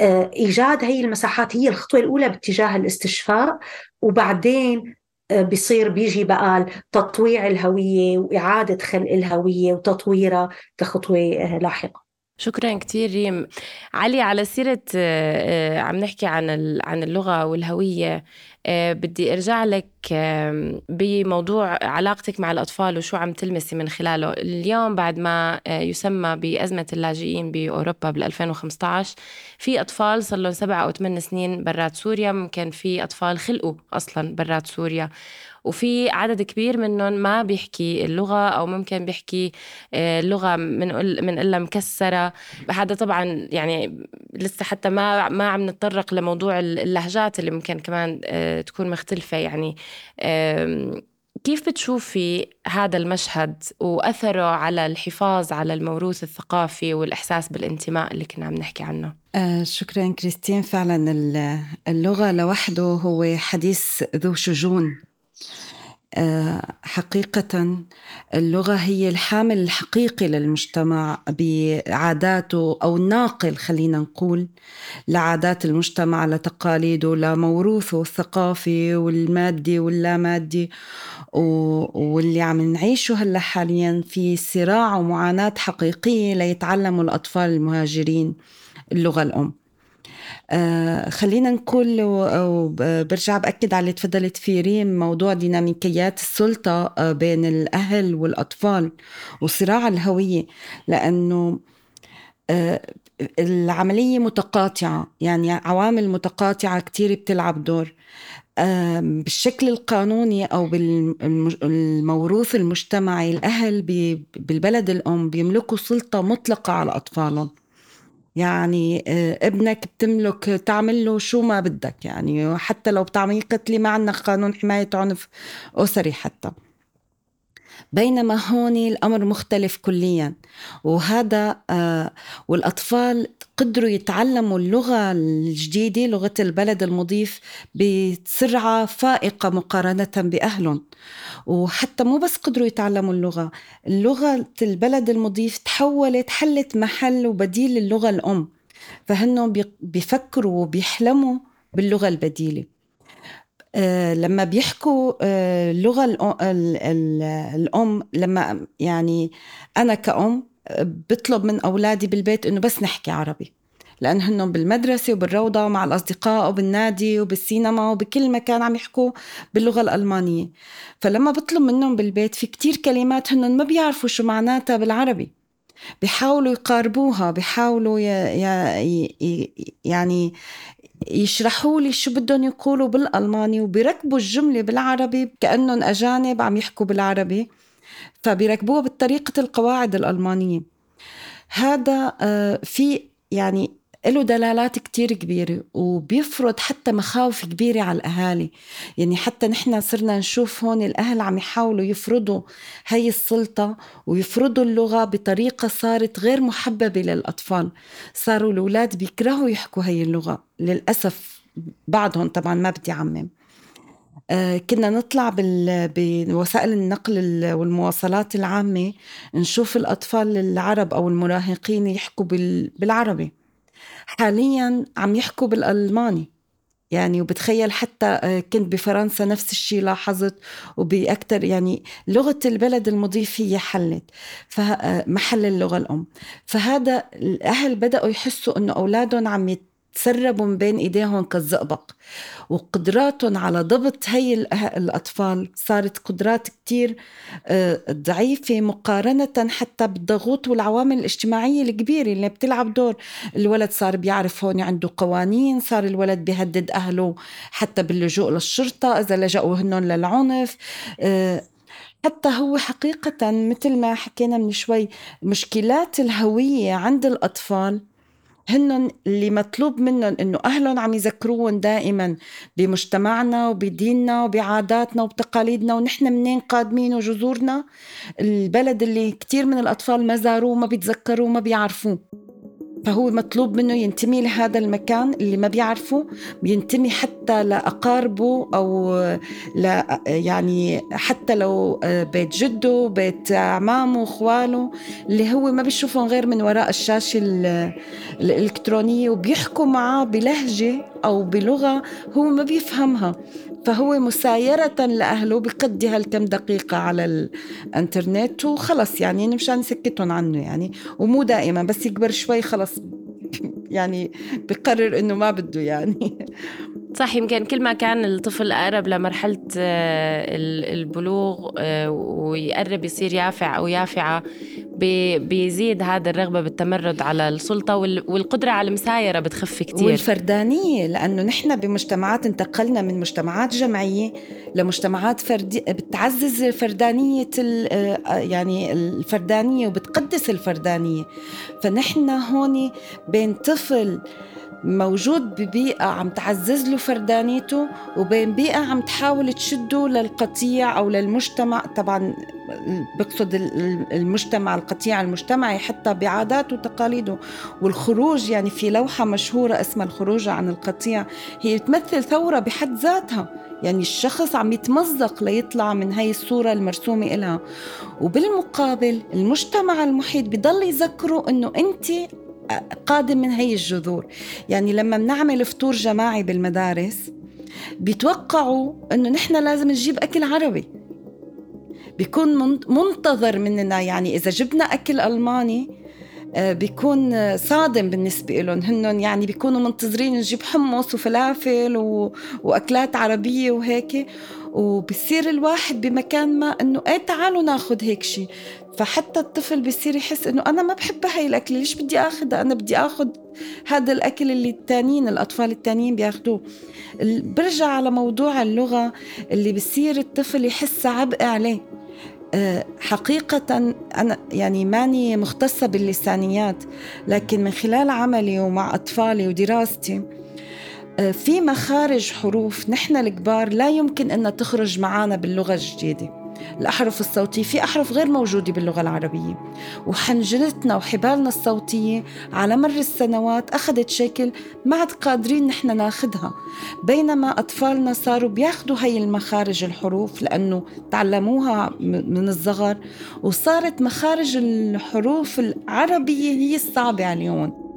آه، 0.00 0.30
إيجاد 0.36 0.84
هي 0.84 1.00
المساحات 1.00 1.56
هي 1.56 1.68
الخطوة 1.68 2.00
الأولى 2.00 2.28
باتجاه 2.28 2.76
الاستشفاء 2.76 3.58
وبعدين 4.02 4.94
آه، 5.30 5.42
بصير 5.42 5.88
بيجي 5.88 6.24
بقى 6.24 6.66
تطويع 6.92 7.46
الهوية 7.46 8.18
وإعادة 8.18 8.84
خلق 8.84 9.10
الهوية 9.12 9.72
وتطويرها 9.72 10.48
كخطوة 10.78 11.18
آه، 11.18 11.58
لاحقة. 11.58 12.08
شكرا 12.40 12.78
كثير 12.78 13.10
ريم. 13.10 13.46
علي 13.94 14.20
على 14.20 14.44
سيرة 14.44 14.82
عم 15.80 15.96
نحكي 15.96 16.26
عن 16.26 16.78
عن 16.84 17.02
اللغة 17.02 17.44
والهوية 17.46 18.24
بدي 18.92 19.32
ارجع 19.32 19.64
لك 19.64 19.88
بموضوع 20.88 21.78
علاقتك 21.84 22.40
مع 22.40 22.50
الأطفال 22.50 22.98
وشو 22.98 23.16
عم 23.16 23.32
تلمسي 23.32 23.76
من 23.76 23.88
خلاله. 23.88 24.30
اليوم 24.32 24.94
بعد 24.94 25.18
ما 25.18 25.60
آه، 25.66 25.80
يسمى 25.80 26.36
بأزمة 26.36 26.86
اللاجئين 26.92 27.52
بأوروبا 27.52 28.10
بال 28.10 28.22
2015 28.22 29.14
في 29.58 29.80
أطفال 29.80 30.24
صار 30.24 30.38
لهم 30.38 30.52
سبع 30.52 30.82
أو 30.84 30.90
ثمان 30.90 31.20
سنين 31.20 31.64
برات 31.64 31.96
سوريا. 31.96 32.32
ممكن 32.32 32.70
في 32.70 33.04
أطفال 33.04 33.38
خلقوا 33.38 33.74
أصلا 33.92 34.34
برات 34.34 34.66
سوريا. 34.66 35.10
وفي 35.64 36.10
عدد 36.10 36.42
كبير 36.42 36.76
منهم 36.78 37.12
ما 37.12 37.42
بيحكي 37.42 38.04
اللغة 38.04 38.48
أو 38.48 38.66
ممكن 38.66 39.04
بيحكي 39.04 39.52
اللغة 39.94 40.52
آه، 40.52 40.56
من 40.56 40.88
من 41.24 41.38
إلا 41.38 41.58
مكسرة. 41.58 42.32
هذا 42.70 42.94
طبعا 42.94 43.24
يعني 43.50 44.06
لسه 44.32 44.64
حتى 44.64 44.88
ما 44.88 45.28
ما 45.28 45.48
عم 45.48 45.66
نتطرق 45.66 46.14
لموضوع 46.14 46.58
اللهجات 46.58 47.38
اللي 47.38 47.50
ممكن 47.50 47.78
كمان 47.78 48.20
تكون 48.66 48.90
مختلفة. 48.90 49.36
يعني 49.36 49.76
كيف 51.44 51.68
بتشوفي 51.68 52.46
هذا 52.66 52.96
المشهد 52.96 53.62
وأثره 53.80 54.42
على 54.42 54.86
الحفاظ 54.86 55.52
على 55.52 55.74
الموروث 55.74 56.22
الثقافي 56.22 56.94
والإحساس 56.94 57.48
بالانتماء 57.48 58.12
اللي 58.12 58.24
كنا 58.24 58.46
عم 58.46 58.54
نحكي 58.54 58.82
عنه؟ 58.82 59.14
آه 59.34 59.62
شكرا 59.62 60.14
كريستين. 60.18 60.62
فعلا 60.62 60.96
اللغة 61.88 62.32
لوحده 62.32 62.82
هو 62.82 63.36
حديث 63.36 64.02
ذو 64.16 64.34
شجون. 64.34 64.84
آه، 64.84 65.07
حقيقة 66.82 67.78
اللغة 68.34 68.74
هي 68.74 69.08
الحامل 69.08 69.58
الحقيقي 69.58 70.28
للمجتمع 70.28 71.22
بعاداته 71.28 72.78
أو 72.82 72.96
الناقل 72.96 73.56
خلينا 73.56 73.98
نقول 73.98 74.48
لعادات 75.08 75.64
المجتمع 75.64 76.26
لتقاليده 76.26 77.16
لموروثه 77.16 78.00
الثقافي 78.00 78.96
والمادي 78.96 79.78
واللامادي 79.78 80.70
واللي 81.32 82.40
عم 82.40 82.60
نعيشه 82.72 83.14
هلأ 83.14 83.38
حاليا 83.38 84.02
في 84.06 84.36
صراع 84.36 84.96
ومعاناة 84.96 85.54
حقيقية 85.56 86.34
ليتعلموا 86.34 87.04
الأطفال 87.04 87.50
المهاجرين 87.50 88.34
اللغة 88.92 89.22
الأم. 89.22 89.67
آه 90.50 91.10
خلينا 91.10 91.50
نقول 91.50 91.96
وبرجع 92.02 93.38
بأكد 93.38 93.74
على 93.74 93.80
اللي 93.80 93.92
تفضلت 93.92 94.36
فيه 94.36 94.60
ريم 94.60 94.98
موضوع 94.98 95.32
ديناميكيات 95.32 96.18
السلطة 96.20 96.94
آه 96.98 97.12
بين 97.12 97.44
الأهل 97.44 98.14
والأطفال 98.14 98.92
وصراع 99.40 99.88
الهوية. 99.88 100.46
لأنه 100.88 101.60
آه 102.50 102.80
العملية 103.38 104.18
متقاطعة 104.18 105.06
يعني 105.20 105.52
عوامل 105.52 106.08
متقاطعة 106.08 106.80
كتير 106.80 107.14
بتلعب 107.14 107.64
دور. 107.64 107.94
بالشكل 109.00 109.68
القانوني 109.68 110.44
أو 110.44 110.66
بالموروث 110.66 112.54
المجتمعي 112.54 113.30
الأهل 113.30 113.82
بالبلد 114.36 114.90
الأم 114.90 115.30
بيملكوا 115.30 115.76
سلطة 115.76 116.22
مطلقة 116.22 116.72
على 116.72 116.90
أطفالهم. 116.90 117.50
يعني 118.38 119.04
آه، 119.06 119.38
ابنك 119.42 119.84
بتملك 119.98 120.44
تعمل 120.44 121.04
له 121.04 121.18
شو 121.18 121.42
ما 121.42 121.60
بدك 121.60 122.04
يعني. 122.04 122.58
حتى 122.58 122.90
لو 122.90 123.04
بتعملي 123.04 123.40
قتلي 123.40 123.78
ما 123.78 123.88
عندنا 123.88 124.12
قانون 124.12 124.54
حماية 124.54 124.90
عنف 124.94 125.28
أسري 125.74 126.12
حتى. 126.12 126.50
بينما 127.92 128.34
هون 128.34 128.76
الأمر 128.76 129.24
مختلف 129.24 129.76
كليا. 129.76 130.34
وهذا 130.84 131.60
آه 131.70 132.10
والأطفال 132.48 133.26
قدروا 133.58 133.88
يتعلموا 133.88 134.58
اللغة 134.58 135.12
الجديدة 135.12 136.06
لغة 136.06 136.34
البلد 136.40 136.82
المضيف 136.82 137.40
بسرعة 137.74 138.86
فائقة 138.86 139.50
مقارنة 139.50 140.08
بأهلهم. 140.16 140.84
وحتى 141.46 142.04
مو 142.04 142.18
بس 142.18 142.36
قدروا 142.36 142.66
يتعلموا 142.66 143.14
اللغة 143.14 143.50
اللغة 143.86 144.46
البلد 144.62 145.10
المضيف 145.10 145.58
تحولت 145.58 146.30
حلت 146.30 146.76
محل 146.76 147.26
وبديل 147.26 147.78
اللغة 147.78 148.10
الأم. 148.10 148.48
فهنهم 149.06 149.52
بيفكروا 149.80 150.62
وبيحلموا 150.62 151.38
باللغة 151.74 152.08
البديلة. 152.08 152.64
آه 153.74 154.14
لما 154.14 154.44
بيحكوا 154.44 155.12
آه 155.22 155.70
اللغة 155.70 156.04
الأم 157.54 158.02
لما 158.12 158.66
يعني 158.80 159.30
أنا 159.76 159.94
كأم 159.94 160.32
آه، 160.32 160.47
بطلب 161.10 161.44
من 161.44 161.60
أولادي 161.60 162.06
بالبيت 162.06 162.46
إنه 162.46 162.60
بس 162.60 162.82
نحكي 162.82 163.10
عربي 163.10 163.52
لأن 164.00 164.20
هن 164.20 164.52
بالمدرسة 164.52 165.12
وبالروضة 165.12 165.68
مع 165.68 165.84
الأصدقاء 165.84 166.48
وبالنادي 166.48 167.20
وبالسينما 167.20 167.90
وبكل 167.90 168.30
مكان 168.30 168.62
عم 168.62 168.74
يحكوا 168.74 169.10
باللغة 169.54 169.80
الألمانية. 169.80 170.48
فلما 171.00 171.30
بطلب 171.30 171.62
منهم 171.62 171.96
بالبيت 171.96 172.34
في 172.34 172.46
كتير 172.46 172.76
كلمات 172.76 173.32
هن 173.32 173.56
ما 173.56 173.64
بيعرفوا 173.64 174.08
شو 174.08 174.22
معناتها 174.22 174.76
بالعربي. 174.76 175.30
بيحاولوا 176.02 176.52
يقاربوها 176.52 177.30
بيحاولوا 177.30 177.98
يعني 179.84 180.34
يشرحوا 181.10 181.80
لي 181.80 181.92
شو 181.92 182.10
بدهم 182.10 182.44
يقولوا 182.44 182.88
بالألماني 182.88 183.60
وبيركبوا 183.60 184.18
الجملة 184.18 184.60
بالعربي 184.60 185.32
كأنهم 185.40 185.82
أجانب 185.82 186.42
عم 186.42 186.56
يحكوا 186.56 186.86
بالعربي. 186.86 187.48
فبيركبوها 188.22 188.80
بطريقة 188.80 189.40
القواعد 189.40 189.94
الألمانية. 189.94 190.60
هذا 191.48 192.12
آه، 192.20 192.60
في 192.64 193.02
يعني 193.30 193.70
له 194.06 194.22
دلالات 194.22 194.78
كتير 194.78 195.12
كبيرة 195.12 195.64
وبيفرض 195.74 196.60
حتى 196.60 196.92
مخاوف 196.92 197.44
كبيرة 197.44 197.80
على 197.80 197.98
الأهالي. 197.98 198.50
يعني 198.98 199.16
حتى 199.16 199.48
نحن 199.48 199.80
صرنا 199.80 200.18
نشوف 200.18 200.64
هون 200.64 200.82
الأهل 200.82 201.20
عم 201.20 201.38
يحاولوا 201.38 201.84
يفرضوا 201.84 202.40
هاي 202.88 203.08
السلطة 203.08 203.76
ويفرضوا 204.06 204.64
اللغة 204.64 205.04
بطريقة 205.04 205.68
صارت 205.68 206.20
غير 206.20 206.40
محببة 206.40 207.00
للأطفال. 207.00 207.70
صاروا 208.14 208.52
الأولاد 208.52 208.98
بيكرهوا 208.98 209.48
يحكوا 209.48 209.82
هاي 209.84 210.02
اللغة. 210.02 210.44
للأسف 210.60 211.42
بعضهم 211.88 212.28
طبعا 212.28 212.54
ما 212.54 212.70
بدي 212.70 212.92
عمم 212.92 213.16
آه 213.16 213.37
كنا 214.70 214.90
نطلع 214.90 215.32
بوسائل 215.36 216.72
النقل 216.72 217.44
والمواصلات 217.52 218.34
العامة 218.34 218.92
نشوف 219.34 219.76
الأطفال 219.76 220.36
العرب 220.36 220.94
أو 220.94 221.08
المراهقين 221.08 221.86
يحكوا 221.86 222.26
بالعربي. 222.78 223.32
حاليا 224.06 224.84
عم 224.96 225.16
يحكوا 225.16 225.48
بالألماني. 225.48 226.30
يعني 226.90 227.20
وبتخيل 227.20 227.72
حتى 227.72 228.06
آه، 228.06 228.40
كنت 228.40 228.72
بفرنسا 228.72 229.24
نفس 229.24 229.52
الشيء 229.52 229.82
لاحظت 229.82 230.34
وبأكثر 230.76 231.44
يعني 231.44 231.82
لغة 232.08 232.38
البلد 232.44 232.88
المضيف 232.88 233.40
هي 233.40 233.58
حلت. 233.58 234.10
فمحل 234.48 235.44
آه، 235.44 235.48
اللغة 235.48 235.76
الأم. 235.76 236.06
فهذا 236.46 237.04
الأهل 237.14 237.76
بدأوا 237.76 238.08
يحسوا 238.08 238.58
أنه 238.58 238.72
أولادهم 238.72 239.28
عم 239.28 239.48
تسربوا 239.94 240.46
من 240.46 240.58
بين 240.58 240.76
إيديهم 240.78 241.24
كالزئبق. 241.24 241.90
وقدراتهم 242.50 243.36
على 243.38 243.60
ضبط 243.60 244.08
هي 244.08 244.34
الأطفال 244.76 245.50
صارت 245.54 245.98
قدرات 245.98 246.48
كتير 246.48 246.96
آه، 247.46 247.80
ضعيفة 247.90 248.60
مقارنة 248.60 249.48
حتى 249.48 249.86
بالضغوط 249.86 250.48
والعوامل 250.48 250.98
الاجتماعية 250.98 251.62
الكبيرة 251.62 252.12
اللي 252.12 252.28
بتلعب 252.28 252.74
دور. 252.74 252.94
الولد 253.36 253.70
صار 253.70 253.96
بيعرف 253.96 254.44
هون 254.44 254.60
عنده 254.60 254.90
قوانين 254.96 255.60
صار 255.60 255.84
الولد 255.84 256.18
بيهدد 256.18 256.70
أهله 256.70 257.14
حتى 257.50 257.82
باللجوء 257.82 258.30
للشرطة 258.30 259.00
إذا 259.00 259.16
لجأوا 259.16 259.56
هنن 259.56 259.88
للعنف 259.88 260.56
آه، 261.00 261.42
حتى 262.04 262.28
هو 262.28 262.56
حقيقة 262.56 263.30
مثل 263.30 263.76
ما 263.76 263.94
حكينا 263.94 264.38
من 264.38 264.52
شوي 264.52 264.88
مشكلات 265.22 266.00
الهوية 266.00 266.74
عند 266.74 267.06
الأطفال 267.06 267.80
هن 268.48 268.90
اللي 269.06 269.30
مطلوب 269.30 269.80
منهم 269.80 270.16
إنه 270.20 270.38
اهلهم 270.44 270.78
عم 270.78 270.94
يذكروهم 270.94 271.60
دائما 271.60 272.16
بمجتمعنا 272.56 273.48
وبديننا 273.48 274.24
وبعاداتنا 274.24 275.02
وبتقاليدنا 275.02 275.74
ونحن 275.74 276.04
منين 276.04 276.40
قادمين 276.40 276.94
وجذورنا؟ 276.94 277.64
البلد 278.20 278.82
اللي 278.82 279.12
كتير 279.12 279.46
من 279.46 279.58
الأطفال 279.58 280.06
ما 280.06 280.16
زاروه 280.16 280.54
ما 280.54 280.66
بيتذكروه 280.66 281.28
ما 281.28 281.40
بيعرفوه. 281.40 281.98
فهو 282.84 283.10
مطلوب 283.10 283.56
منه 283.56 283.74
ينتمي 283.74 284.20
لهذا 284.22 284.58
المكان 284.58 285.14
اللي 285.14 285.36
ما 285.36 285.48
بيعرفه 285.48 286.06
بينتمي 286.42 286.90
حتى 286.90 287.42
لأقاربه 287.42 288.48
أو 288.54 288.98
ل 289.56 289.82
يعني 290.06 290.80
حتى 290.92 291.34
لو 291.34 291.80
بيت 291.84 292.36
جده 292.36 292.88
بيت 292.88 293.32
عمامه 293.32 294.02
وخواله 294.02 294.70
اللي 295.08 295.32
هو 295.34 295.52
ما 295.52 295.62
بيشوفهم 295.62 296.08
غير 296.08 296.26
من 296.26 296.42
وراء 296.42 296.68
الشاشة 296.68 297.18
الإلكترونية 298.20 299.10
وبيحكوا 299.10 299.64
معاه 299.64 300.04
بلهجة 300.04 300.84
أو 301.04 301.22
بلغة 301.22 301.82
هو 302.16 302.22
ما 302.22 302.42
بيفهمها. 302.42 303.12
فهو 303.64 303.98
مسايرة 303.98 304.86
لأهله 304.86 305.40
بقضي 305.40 305.88
هالكم 305.88 306.24
دقيقة 306.24 306.76
على 306.76 307.04
الإنترنت 307.04 308.44
وخلص 308.44 309.00
يعني 309.00 309.28
مشان 309.28 309.58
نسكتهم 309.58 310.12
عنه 310.12 310.42
يعني. 310.42 310.72
ومو 310.98 311.22
دائما 311.22 311.62
بس 311.62 311.86
يكبر 311.86 312.10
شوي 312.10 312.42
خلص 312.42 312.74
يعني 313.70 314.12
بقرر 314.48 314.98
إنه 314.98 315.14
ما 315.14 315.30
بده 315.30 315.60
يعني. 315.60 316.18
صح 316.98 317.16
يمكن 317.16 317.44
كل 317.44 317.62
ما 317.62 317.72
كان 317.72 318.04
الطفل 318.04 318.52
أقرب 318.52 318.88
لمرحلة 318.88 319.38
آه، 319.56 320.26
البلوغ 320.74 321.50
آه، 321.58 321.90
ويقرب 321.90 322.84
يصير 322.84 323.14
يافع 323.14 323.56
أو 323.56 323.66
يافعة 323.66 324.22
بيزيد 325.18 325.82
هذا 325.82 326.10
الرغبة 326.10 326.40
بالتمرد 326.40 327.02
على 327.02 327.28
السلطة 327.28 327.76
والقدرة 327.76 328.50
على 328.50 328.68
المسايرة 328.68 329.20
بتخف 329.20 329.62
كتير. 329.62 329.86
والفردانية 329.86 330.86
لأنه 330.86 331.22
نحن 331.22 331.56
بمجتمعات 331.56 332.26
انتقلنا 332.26 332.82
من 332.82 333.00
مجتمعات 333.00 333.54
جمعية 333.54 334.12
لمجتمعات 334.54 335.20
فردية 335.20 335.60
بتعزز 335.60 336.44
فردانية 336.44 337.30
آه، 337.38 337.98
يعني 338.16 338.72
الفردانية 338.72 339.66
وبتقدس 339.66 340.30
الفردانية. 340.30 341.04
فنحن 341.62 342.10
هون 342.10 342.70
بين 343.08 343.34
طفل 343.34 344.00
موجود 344.64 345.42
ببيئة 345.42 345.84
عم 345.84 346.08
تعزز 346.08 346.68
له 346.68 346.76
فردانيته 346.76 347.68
وبين 347.96 348.32
بيئة 348.32 348.58
عم 348.58 348.80
تحاول 348.80 349.32
تشده 349.32 349.88
للقطيع 349.88 350.78
أو 350.78 350.90
للمجتمع. 350.90 351.60
طبعا 351.76 352.14
بقصد 352.98 353.34
المجتمع 353.92 354.54
القطيع 354.54 355.00
المجتمعي 355.00 355.58
حتى 355.58 355.94
بعاداته 355.94 356.56
وتقاليده. 356.56 357.18
والخروج 357.62 358.30
يعني 358.30 358.50
في 358.50 358.70
لوحة 358.70 359.04
مشهورة 359.04 359.54
اسمها 359.54 359.86
الخروج 359.86 360.28
عن 360.28 360.48
القطيع 360.48 361.06
هي 361.40 361.58
تمثل 361.58 362.04
ثورة 362.04 362.38
بحد 362.38 362.74
ذاتها. 362.74 363.28
يعني 363.62 363.80
الشخص 363.80 364.34
عم 364.36 364.52
يتمزق 364.52 365.24
ليطلع 365.24 365.74
من 365.74 365.92
هاي 365.92 366.10
الصورة 366.10 366.52
المرسومة 366.52 367.14
إلها. 367.14 367.40
وبالمقابل 368.00 369.02
المجتمع 369.14 369.84
المحيط 369.84 370.28
بضل 370.28 370.62
يذكره 370.62 371.24
أنه 371.28 371.52
أنت 371.56 371.86
قادم 372.86 373.18
من 373.18 373.30
هي 373.30 373.52
الجذور. 373.52 374.06
يعني 374.48 374.72
لما 374.72 374.96
بنعمل 374.96 375.44
فطور 375.44 375.74
جماعي 375.74 376.22
بالمدارس 376.22 377.10
بيتوقعوا 377.80 378.72
إنه 378.92 379.08
نحن 379.08 379.44
لازم 379.44 379.70
نجيب 379.70 379.98
أكل 379.98 380.22
عربي. 380.24 380.64
بيكون 381.98 382.58
منتظر 382.68 383.38
مننا 383.38 383.80
يعني 383.80 384.16
إذا 384.16 384.30
جبنا 384.30 384.64
أكل 384.64 385.00
ألماني 385.00 385.78
آه، 386.34 386.52
بيكون 386.52 387.36
صادم 387.36 387.90
بالنسبة 387.90 388.40
لهم. 388.40 388.60
هن 388.60 389.00
يعني 389.00 389.26
بيكونوا 389.26 389.60
منتظرين 389.60 390.14
نجيب 390.14 390.42
حمص 390.42 390.94
وفلافل 390.94 391.76
و... 391.76 392.12
وأكلات 392.42 392.96
عربية 392.96 393.50
وهيك. 393.50 394.06
وبصير 394.52 395.30
الواحد 395.30 395.80
بمكان 395.80 396.38
ما 396.38 396.46
إنه 396.46 396.82
إيه 396.86 396.96
تعالوا 396.96 397.42
ناخذ 397.42 397.84
هيك 397.84 398.02
شيء 398.02 398.26
فحتى 398.78 399.20
الطفل 399.20 399.62
بصير 399.62 399.96
يحس 399.96 400.26
إنه 400.26 400.42
أنا 400.46 400.62
ما 400.62 400.74
بحب 400.74 401.06
هاي 401.06 401.26
الأكل 401.26 401.54
ليش 401.54 401.74
بدي 401.74 401.98
آخذها؟ 401.98 402.40
أنا 402.40 402.54
بدي 402.54 402.76
آخذ 402.76 403.08
هذا 403.66 403.92
الأكل 403.92 404.30
اللي 404.30 404.50
التانيين 404.50 405.08
الأطفال 405.08 405.50
التانيين 405.50 405.96
بياخذوه 405.96 406.40
برجع 407.22 407.66
على 407.66 407.90
موضوع 407.90 408.42
اللغة 408.42 408.92
اللي 409.30 409.52
بصير 409.52 409.96
الطفل 409.98 410.44
يحس 410.44 410.86
عبء 410.86 411.22
عليه. 411.24 411.60
آه، 412.34 412.64
حقيقة 412.80 413.74
أنا 413.96 414.16
يعني 414.32 414.64
ماني 414.64 415.16
مختصة 415.16 415.66
باللسانيات 415.66 416.64
لكن 417.08 417.44
من 417.44 417.50
خلال 417.50 417.90
عملي 417.90 418.40
ومع 418.40 418.74
أطفالي 418.74 419.28
ودراستي 419.28 420.02
في 420.98 421.40
مخارج 421.40 422.12
حروف 422.12 422.70
نحن 422.70 422.96
الكبار 422.96 423.48
لا 423.48 423.68
يمكن 423.70 424.10
أن 424.10 424.36
تخرج 424.36 424.80
معنا 424.80 425.16
باللغة 425.16 425.54
الجديدة. 425.54 426.18
الأحرف 426.60 427.00
الصوتية 427.00 427.42
في 427.42 427.64
أحرف 427.64 427.92
غير 427.92 428.06
موجودة 428.06 428.52
باللغة 428.52 428.80
العربية. 428.80 429.38
وحنجرتنا 429.86 430.76
وحبالنا 430.76 431.28
الصوتية 431.28 432.04
على 432.32 432.56
مر 432.56 432.70
السنوات 432.70 433.50
أخذت 433.50 433.90
شكل 433.90 434.32
ما 434.64 434.76
عاد 434.76 434.92
قادرين 434.92 435.46
نحن 435.46 435.76
ناخدها. 435.76 436.34
بينما 436.84 437.30
أطفالنا 437.30 437.92
صاروا 437.92 438.30
بياخدوا 438.30 438.76
هاي 438.80 438.98
المخارج 438.98 439.64
الحروف 439.64 440.22
لأنه 440.22 440.62
تعلموها 440.90 441.70
من 441.80 442.28
الصغر. 442.28 442.76
وصارت 443.22 443.82
مخارج 443.82 444.36
الحروف 444.36 445.38
العربية 445.38 446.30
هي 446.30 446.54
الصعبة 446.54 447.06
عليهم. 447.06 447.67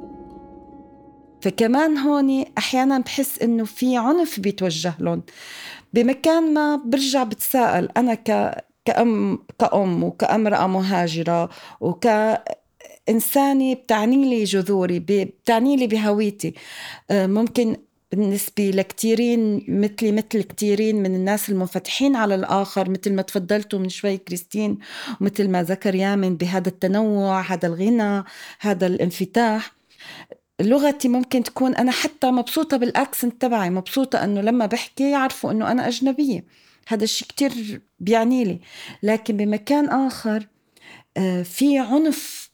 فكمان 1.42 1.98
هون 1.98 2.44
أحيانا 2.58 2.98
بحس 2.98 3.38
إنه 3.38 3.64
في 3.64 3.96
عنف 3.96 4.40
بيتوجه 4.40 4.94
لهم. 5.00 5.22
بمكان 5.94 6.54
ما 6.54 6.76
برجع 6.76 7.22
بتساءل. 7.22 7.88
أنا 7.96 8.14
ك 8.14 8.54
كأم 8.84 9.38
كأم 9.58 10.04
وكامرأة 10.04 10.66
مهاجرة 10.66 11.50
وك 11.80 12.06
إنسانة 13.08 13.74
بتعني 13.74 14.30
لي 14.30 14.44
جذوري 14.44 14.98
بتعني 14.98 15.76
لي 15.76 15.86
بهويتي. 15.86 16.54
آه، 17.10 17.26
ممكن 17.26 17.76
بالنسبة 18.12 18.70
لكتيرين 18.70 19.64
مثلي 19.68 20.12
مثل 20.12 20.42
كتيرين 20.42 20.96
من 21.02 21.14
الناس 21.14 21.50
المنفتحين 21.50 22.16
على 22.16 22.34
الآخر 22.34 22.90
مثل 22.90 23.12
ما 23.12 23.22
تفضلتوا 23.22 23.78
من 23.78 23.88
شوي 23.88 24.16
كريستين 24.16 24.78
ومثل 25.20 25.48
ما 25.48 25.62
ذكر 25.62 25.94
يامن 25.94 26.36
بهذا 26.36 26.68
التنوع 26.68 27.40
هذا 27.40 27.66
الغنى 27.66 28.24
هذا 28.60 28.86
الانفتاح. 28.86 29.72
لغتي 30.62 31.08
ممكن 31.08 31.42
تكون 31.42 31.74
أنا 31.74 31.90
حتى 31.92 32.30
مبسوطة 32.30 32.76
بالأكسنت 32.76 33.42
تبعي 33.42 33.70
مبسوطة 33.70 34.24
أنه 34.24 34.40
لما 34.40 34.66
بحكي 34.66 35.10
يعرفوا 35.10 35.50
أنه 35.50 35.72
أنا 35.72 35.88
أجنبية. 35.88 36.44
هذا 36.88 37.04
الشيء 37.04 37.28
كتير 37.28 37.80
بيعني 38.00 38.44
لي. 38.44 38.60
لكن 39.02 39.36
بمكان 39.36 39.88
آخر 39.88 40.48
آه، 41.16 41.42
في 41.42 41.78
عنف 41.78 42.50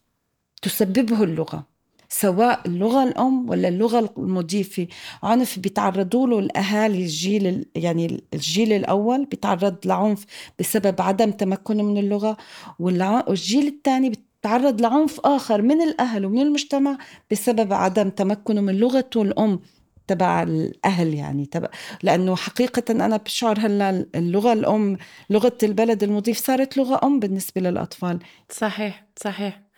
تسببه 0.62 1.22
اللغة. 1.24 1.66
سواء 2.08 2.60
اللغة 2.66 3.04
الأم 3.04 3.50
ولا 3.50 3.68
اللغة 3.68 4.10
المضيفة. 4.18 4.86
عنف 5.22 5.58
بيتعرضوا 5.58 6.26
له 6.26 6.38
الأهالي 6.38 7.02
الجيل 7.02 7.66
يعني 7.74 8.24
الجيل 8.34 8.72
الأول 8.72 9.24
بيتعرض 9.24 9.76
لعنف 9.84 10.24
بسبب 10.58 11.02
عدم 11.02 11.30
تمكنه 11.30 11.82
من 11.82 11.98
اللغة 11.98 12.36
والجيل 12.78 13.66
الثاني 13.66 14.10
تعرض 14.42 14.80
لعنف 14.80 15.20
آخر 15.20 15.62
من 15.62 15.82
الأهل 15.82 16.26
ومن 16.26 16.40
المجتمع 16.40 16.98
بسبب 17.30 17.72
عدم 17.72 18.10
تمكنه 18.10 18.60
من 18.60 18.74
لغته 18.74 19.22
الأم 19.22 19.60
تبع 20.06 20.42
الأهل 20.42 21.14
يعني 21.14 21.46
تبع. 21.46 21.68
لأنه 22.02 22.36
حقيقة 22.36 22.82
أنا 22.90 23.16
بشعر 23.16 23.58
هلأ 23.58 24.06
اللغة 24.14 24.52
الأم 24.52 24.96
لغة 25.30 25.58
البلد 25.62 26.02
المضيف 26.02 26.38
صارت 26.38 26.76
لغة 26.76 27.00
أم 27.06 27.20
بالنسبة 27.20 27.60
للأطفال. 27.60 28.18
صحيح 28.50 29.06
صحيح. 29.16 29.68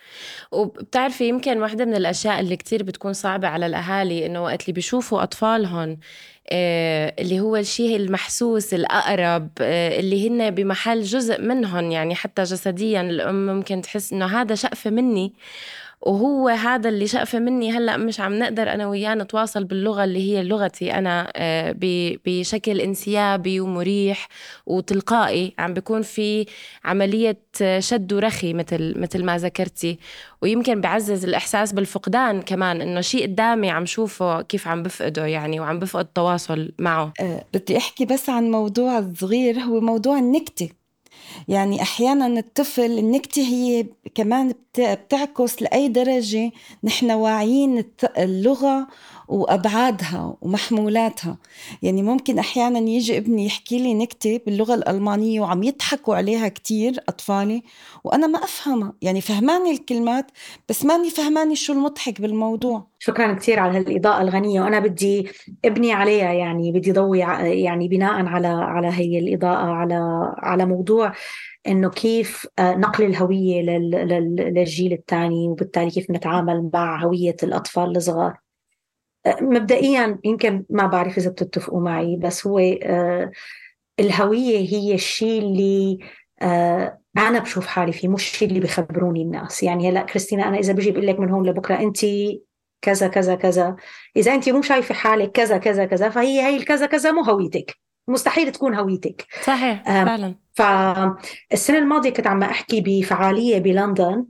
وبتعرفي 0.52 1.28
يمكن 1.28 1.58
واحدة 1.58 1.84
من 1.84 1.94
الأشياء 1.94 2.40
اللي 2.40 2.56
كتير 2.56 2.82
بتكون 2.82 3.12
صعبة 3.12 3.48
على 3.48 3.66
الأهالي 3.66 4.26
إنه 4.26 4.42
وقت 4.42 4.62
اللي 4.62 4.72
بيشوفوا 4.72 5.22
أطفالهم 5.22 5.98
اللي 6.52 7.40
هو 7.40 7.56
الشيء 7.56 7.96
المحسوس 7.96 8.74
الأقرب 8.74 9.48
آه، 9.60 10.00
اللي 10.00 10.28
هن 10.28 10.50
بمحل 10.50 11.02
جزء 11.02 11.40
منهم 11.42 11.90
يعني 11.90 12.14
حتى 12.14 12.42
جسديا 12.42 13.00
الأم 13.00 13.46
ممكن 13.46 13.82
تحس 13.82 14.12
إنه 14.12 14.26
هذا 14.40 14.54
شقفة 14.54 14.90
مني. 14.90 15.32
وهو 16.00 16.48
هذا 16.48 16.88
اللي 16.88 17.06
شقفة 17.06 17.38
مني. 17.38 17.72
هلأ 17.72 17.96
مش 17.96 18.20
عم 18.20 18.38
نقدر 18.38 18.72
أنا 18.72 18.86
وياه 18.88 19.14
نتواصل 19.14 19.64
باللغة 19.64 20.04
اللي 20.04 20.32
هي 20.32 20.42
لغتي 20.42 20.94
أنا 20.94 21.32
آه، 21.36 21.74
بشكل 22.26 22.80
انسيابي 22.80 23.60
ومريح 23.60 24.28
وتلقائي. 24.66 25.54
عم 25.58 25.74
بيكون 25.74 26.02
في 26.02 26.46
عملية 26.84 27.38
شد 27.78 28.12
ورخي 28.12 28.54
مثل 28.54 28.94
مثل 28.96 29.24
ما 29.24 29.38
ذكرتي. 29.38 29.98
ويمكن 30.42 30.80
بعزز 30.80 31.24
الإحساس 31.24 31.72
بالفقدان 31.72 32.42
كمان 32.42 32.80
إنه 32.80 33.00
شيء 33.00 33.22
قدامي 33.22 33.70
عم 33.70 33.86
شوفه 33.86 34.42
كيف 34.42 34.68
عم 34.68 34.82
بفقده 34.82 35.26
يعني 35.26 35.60
وعم 35.60 35.78
بفقد 35.78 36.04
التواصل 36.04 36.72
معه. 36.78 37.12
أه 37.20 37.44
بدي 37.54 37.76
أحكي 37.76 38.04
بس 38.04 38.30
عن 38.30 38.50
موضوع 38.50 39.04
صغير. 39.14 39.58
هو 39.58 39.80
موضوع 39.80 40.18
النكتة. 40.18 40.79
يعني 41.48 41.82
أحيانا 41.82 42.26
الطفل 42.26 42.98
النكتة 42.98 43.42
هي 43.42 43.86
كمان 44.14 44.54
بتعكس 44.78 45.62
لأي 45.62 45.88
درجة. 45.88 46.50
نحن 46.84 47.10
واعيين 47.10 47.84
اللغة 48.18 48.86
وأبعادها 49.30 50.36
ومحمولاتها. 50.40 51.38
يعني 51.82 52.02
ممكن 52.02 52.38
أحيانا 52.38 52.78
يجي 52.78 53.18
ابني 53.18 53.46
يحكي 53.46 53.78
لي 53.78 53.94
نكتة 53.94 54.40
باللغة 54.46 54.74
الألمانية 54.74 55.40
وعم 55.40 55.62
يضحكوا 55.62 56.16
عليها 56.16 56.48
كتير 56.48 56.94
أطفالي 57.08 57.62
وأنا 58.04 58.26
ما 58.26 58.38
أفهمها. 58.38 58.92
يعني 59.02 59.20
فهماني 59.20 59.70
الكلمات 59.70 60.30
بس 60.68 60.84
ماني 60.84 61.10
فهماني 61.10 61.56
شو 61.56 61.72
المضحك 61.72 62.20
بالموضوع. 62.20 62.86
شكرا 62.98 63.32
كثير 63.32 63.60
على 63.60 63.78
هالإضاءة 63.78 64.22
الغنية 64.22 64.60
وأنا 64.60 64.78
بدي 64.78 65.28
ابني 65.64 65.92
عليها. 65.92 66.32
يعني 66.32 66.72
بدي 66.72 66.92
ضوي 66.92 67.18
يعني 67.18 67.88
بناء 67.88 68.26
على 68.26 68.48
على 68.48 68.88
هي 68.88 69.18
الإضاءة 69.18 69.66
على 69.66 70.32
على 70.38 70.66
موضوع 70.66 71.12
إنه 71.66 71.90
كيف 71.90 72.46
آه، 72.58 72.74
نقل 72.74 73.04
الهوية 73.04 73.62
للجيل 73.62 74.92
الثاني 74.92 75.48
وبالتالي 75.48 75.90
كيف 75.90 76.10
نتعامل 76.10 76.70
مع 76.74 77.04
هوية 77.04 77.36
الأطفال 77.42 77.96
الصغار. 77.96 78.49
مبدئيا 79.26 80.18
يمكن 80.24 80.64
ما 80.70 80.86
بعرف 80.86 81.18
إذا 81.18 81.30
بتتفقوا 81.30 81.80
معي 81.80 82.16
بس 82.16 82.46
هو 82.46 82.58
آه، 82.58 83.30
الهوية 84.00 84.58
هي 84.58 84.94
الشيء 84.94 85.42
اللي 85.42 85.98
آه، 86.42 86.98
أنا 87.18 87.38
بشوف 87.38 87.66
حالي 87.66 87.92
فيه 87.92 88.08
مش 88.08 88.32
الشيء 88.32 88.48
اللي 88.48 88.60
بخبروني 88.60 89.22
الناس. 89.22 89.62
يعني 89.62 89.90
هلأ 89.90 90.02
كريستينا 90.02 90.48
أنا 90.48 90.58
إذا 90.58 90.72
بجي 90.72 90.90
بقول 90.90 91.06
لك 91.06 91.20
من 91.20 91.30
هون 91.30 91.48
لبكرة 91.48 91.80
انت 91.80 91.98
كذا 92.82 93.08
كذا 93.08 93.34
كذا. 93.34 93.76
إذا 94.16 94.34
انت 94.34 94.48
مو 94.48 94.62
شايفة 94.62 94.94
حالك 94.94 95.32
كذا 95.32 95.58
كذا 95.58 95.84
كذا 95.84 96.08
فهي 96.08 96.42
هي 96.42 96.56
الكذا 96.56 96.86
كذا 96.86 97.12
مو 97.12 97.22
هويتك. 97.22 97.76
مستحيل 98.08 98.52
تكون 98.52 98.74
هويتك. 98.74 99.26
صحيح 99.42 99.84
فعلا. 99.84 100.34
فالسنة 100.54 101.78
الماضية 101.78 102.10
كنت 102.10 102.26
عم 102.26 102.42
احكي 102.42 102.80
بفعالية 102.80 103.58
بلندن. 103.58 104.26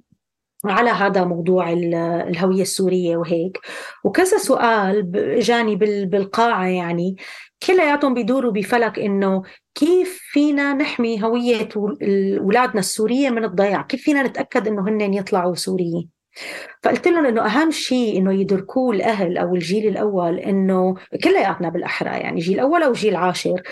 على 0.65 0.91
هذا 0.91 1.25
موضوع 1.25 1.73
الهوية 1.73 2.63
السورية 2.63 3.17
وهيك. 3.17 3.59
وكذا 4.05 4.39
سؤال 4.39 5.13
جاني 5.41 5.77
بالقاعة 6.07 6.67
يعني. 6.67 7.17
كلياتهم 7.67 8.15
بيدوروا 8.15 8.53
بفلك 8.53 8.99
إنه 8.99 9.43
كيف 9.75 10.21
فينا 10.33 10.73
نحمي 10.73 11.25
هوية 11.25 11.69
اولادنا 12.39 12.81
السورية 12.81 13.31
من 13.31 13.45
الضياع؟ 13.45 13.83
كيف 13.83 14.03
فينا 14.03 14.23
نتأكد 14.23 14.67
إنه 14.69 14.89
هن 14.89 15.15
يطلعوا 15.15 15.55
سوريين؟ 15.55 16.09
فقلت 16.83 17.09
لهم 17.09 17.27
إنه 17.27 17.47
أهم 17.47 17.71
شيء 17.71 18.19
إنه 18.19 18.33
يدركوه 18.33 18.95
الأهل 18.95 19.39
أو 19.39 19.55
الجيل 19.55 19.89
الأول 19.89 20.39
إنه 20.39 20.95
كلياتنا 21.25 21.69
بالأحرى 21.69 22.11
يعني 22.11 22.41
جيل 22.41 22.61
أول 22.61 22.83
أو 22.83 22.93
جيل 22.93 23.17
عاشر 23.17 23.63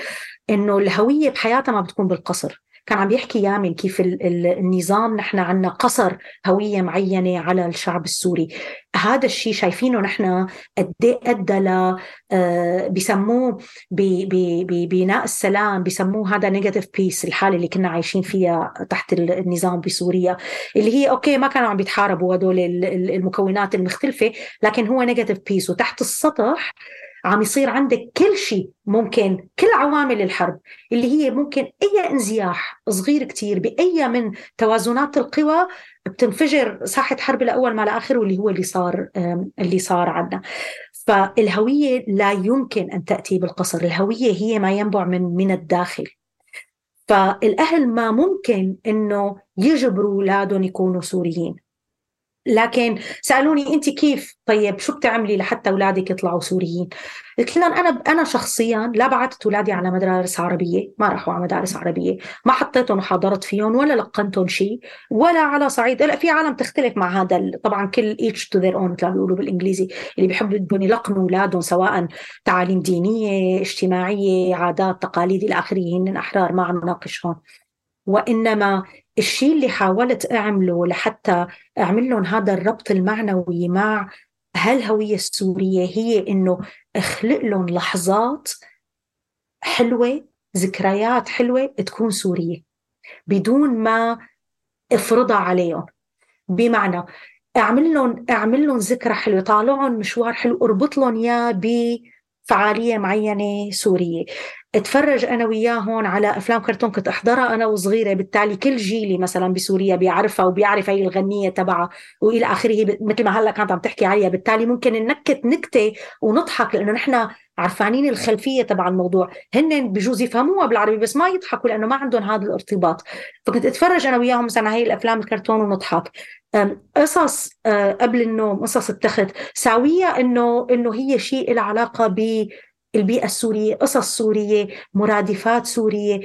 إنه 0.51 0.78
الهوية 0.78 1.30
بحياتها 1.30 1.72
ما 1.72 1.80
بتكون 1.80 2.07
بالقسر. 2.07 2.62
كان 2.89 2.99
عم 2.99 3.11
يحكي 3.11 3.43
يامن 3.43 3.74
كيف 3.74 4.01
النظام 4.01 5.16
نحن 5.16 5.39
عنا 5.39 5.68
قسر 5.69 6.16
هوية 6.47 6.82
معينة 6.82 7.39
على 7.41 7.66
الشعب 7.66 8.05
السوري. 8.05 8.49
هذا 8.97 9.26
الشيء 9.26 9.53
شايفينه 9.53 10.01
نحن 10.01 10.47
قد 10.78 10.93
إيه 11.05 11.20
أدى 11.26 11.59
ل 11.59 11.97
آه، 12.32 12.89
بسموه 12.89 13.59
ببناء 13.91 15.24
السلام 15.24 15.82
بسموه 15.82 16.36
هذا 16.36 16.49
negative 16.49 16.87
peace 16.97 17.25
الحالة 17.24 17.57
اللي 17.57 17.68
كنا 17.68 17.89
عايشين 17.89 18.22
فيها 18.22 18.74
تحت 18.91 19.12
النظام 19.12 19.80
بسوريا 19.80 20.36
اللي 20.76 20.95
هي 20.95 21.11
okay 21.11 21.39
ما 21.39 21.49
كانوا 21.49 21.68
عم 21.68 21.76
بيتحاربوا 21.76 22.34
هدول 22.34 22.59
المكونات 23.11 23.74
المختلفة 23.74 24.32
لكن 24.62 24.86
هو 24.86 25.03
negative 25.03 25.39
peace 25.47 25.71
وتحت 25.70 26.01
السطح 26.01 26.74
عم 27.25 27.43
يصير 27.43 27.71
عندك 27.71 28.11
كل 28.16 28.37
شيء 28.37 28.71
ممكن 28.87 29.49
كل 29.59 29.66
عوامل 29.75 30.23
الحرب 30.23 30.59
اللي 30.93 31.07
هي 31.07 31.31
ممكن 31.31 31.62
أي 31.62 32.11
انزياح 32.11 32.83
صغير 32.89 33.25
كتير 33.25 33.59
بأي 33.59 34.09
من 34.09 34.33
توازنات 34.59 35.16
القوى 35.16 35.66
بتنفجر 36.07 36.85
ساحة 36.85 37.16
حرب 37.16 37.43
لأول 37.43 37.75
ما 37.75 37.85
لآخر 37.85 38.19
واللي 38.19 38.39
هو 38.39 38.49
اللي 38.49 38.62
صار 38.62 39.09
اللي 39.59 39.79
صار 39.79 40.09
عندنا 40.09 40.43
فالهوية 41.09 42.05
لا 42.09 42.33
يمكن 42.33 42.91
أن 42.91 43.05
تأتي 43.05 43.39
بالقسر 43.39 43.79
الهوية 43.79 44.33
هي 44.33 44.59
ما 44.59 44.73
ينبع 44.73 45.05
من 45.05 45.23
من 45.23 45.51
الداخل. 45.51 46.05
فالأهل 47.09 47.89
ما 47.89 48.11
ممكن 48.11 48.77
أنه 48.87 49.37
يجبروا 49.57 50.14
أولادهم 50.14 50.62
يكونوا 50.62 51.01
سوريين. 51.01 51.57
لكن 52.47 52.99
سألوني 53.22 53.74
أنت 53.74 53.91
كيف؟ 53.91 54.36
طيب 54.47 54.78
شو 54.78 54.97
بتعملي 54.97 55.36
لحتى 55.36 55.70
أولادك 55.70 56.11
يطلعوا 56.11 56.41
سوريين؟ 56.41 56.89
قلت 57.39 57.57
لهم 57.57 57.72
أنا 57.72 57.89
أنا 57.89 58.24
شخصيا 58.24 58.93
لا 58.95 59.07
بعثت 59.07 59.45
أولادي 59.45 59.72
على 59.72 59.91
مدارس 59.91 60.41
عربية 60.41 60.93
ما 60.99 61.09
راحوا 61.09 61.34
على 61.34 61.43
مدارس 61.43 61.76
عربية 61.76 62.18
ما 62.45 62.53
حطيتهم 62.53 62.99
وحاضرت 62.99 63.45
فيهم 63.45 63.76
ولا 63.76 63.95
لقنتهم 63.95 64.49
شيء 64.49 64.80
ولا 65.11 65.41
على 65.41 65.68
صعيد. 65.68 66.03
لا 66.03 66.16
في 66.16 66.30
عالم 66.30 66.55
تختلف 66.55 66.97
مع 66.97 67.22
هذا 67.22 67.51
طبعا 67.64 67.86
كل 67.86 68.16
each 68.21 68.49
to 68.49 68.59
their 68.59 68.77
own 68.77 68.93
مثل 68.93 69.07
ما 69.07 69.12
بيقولوا 69.12 69.36
بالإنجليزي 69.36 69.89
اللي 70.18 70.28
بيحبوا 70.28 70.59
بدهم 70.59 70.82
يلقنوا 70.82 71.22
أولادهم 71.22 71.61
سواء 71.61 72.07
تعاليم 72.45 72.80
دينية 72.80 73.61
اجتماعية 73.61 74.55
عادات 74.55 75.03
تقاليد 75.03 75.45
إلى 75.45 75.59
آخره 75.59 75.78
هن 75.78 76.16
أحرار 76.16 76.53
ما 76.53 76.64
عم 76.64 76.80
نناقش 76.82 77.26
هون 77.26 77.36
وإنما 78.07 78.82
الشيء 79.19 79.53
اللي 79.53 79.69
حاولت 79.69 80.33
أعمله 80.33 80.87
لحتى 80.87 81.47
أعمل 81.79 82.09
لهم 82.11 82.25
هذا 82.25 82.55
الربط 82.55 82.91
المعنوي 82.91 83.69
مع 83.69 84.11
هالهوية 84.57 85.14
السورية 85.14 85.87
هي 85.87 86.29
إنه 86.29 86.59
أخلق 86.97 87.41
لهم 87.41 87.66
لحظات 87.69 88.53
حلوة 89.61 90.25
ذكريات 90.57 91.29
حلوة 91.29 91.66
تكون 91.66 92.11
سورية 92.11 92.62
بدون 93.27 93.79
ما 93.79 94.19
افرضها 94.93 95.37
عليهم. 95.37 95.87
بمعنى 96.49 97.05
أعمل 97.57 97.95
لهم 97.95 98.27
أعمل 98.31 98.66
لهم 98.66 98.79
ذكرى 98.79 99.14
حلوة 99.14 99.41
طالعهم 99.41 99.93
مشوار 99.93 100.33
حلو 100.33 100.59
أربط 100.62 100.99
لهم 100.99 101.16
إياه 101.16 101.51
بفعالية 101.51 102.99
معينة 102.99 103.71
سورية. 103.71 104.25
اتفرج 104.75 105.25
أنا 105.25 105.47
وياهم 105.47 106.07
على 106.07 106.31
أفلام 106.31 106.62
كرتون 106.62 106.91
كنت 106.91 107.09
أحضرها 107.09 107.55
أنا 107.55 107.66
وصغيرة. 107.66 108.12
بالتالي 108.14 108.57
كل 108.57 108.77
جيلي 108.77 109.19
مثلا 109.19 109.53
بسوريا 109.53 109.97
بيعرفها 109.97 110.47
وبيعرف 110.47 110.91
هي 110.91 111.03
الغنية 111.03 111.51
تبعها 111.51 111.89
وإلى 112.21 112.47
آخره 112.47 112.99
مثل 113.01 113.25
ما 113.25 113.41
هلأ 113.41 113.51
كانت 113.51 113.73
عم 113.73 113.79
تحكي 113.79 114.07
عليها. 114.07 114.29
بالتالي 114.29 114.66
ممكن 114.66 114.93
ننكت 114.93 115.41
نكتة 115.45 115.93
ونضحك 116.23 116.75
لأنه 116.75 116.93
نحن 116.93 117.29
عرفانين 117.59 118.09
الخلفية 118.09 118.62
تبع 118.62 118.89
الموضوع. 118.89 119.31
هن 119.55 119.93
بجوز 119.93 120.21
يفهموها 120.23 120.66
بالعربي 120.66 120.97
بس 120.97 121.16
ما 121.16 121.29
يضحكوا 121.29 121.71
لأنه 121.71 121.87
ما 121.87 121.97
عندهم 121.97 122.23
هذا 122.23 122.43
الارتباط. 122.43 123.03
فكنت 123.47 123.66
أتفرج 123.66 124.07
أنا 124.07 124.16
وياهم 124.16 124.45
مثلا 124.45 124.75
هاي 124.75 124.83
الأفلام 124.83 125.19
الكرتون 125.19 125.61
ونضحك. 125.61 126.11
قصص 126.97 127.51
أه، 127.66 127.93
قبل 127.93 128.23
النوم 128.23 128.62
قصص 128.62 128.91
التخت. 128.91 129.27
ساوية 129.55 130.07
إنه 130.07 130.66
إنه 130.71 130.95
هي 130.95 131.19
شيء 131.19 131.55
له 131.55 131.62
علاقة 131.62 132.07
ب 132.07 132.49
البيئة 132.95 133.24
السورية 133.24 133.74
قصص 133.74 134.16
سورية 134.16 134.68
مرادفات 134.95 135.66
سورية 135.66 136.20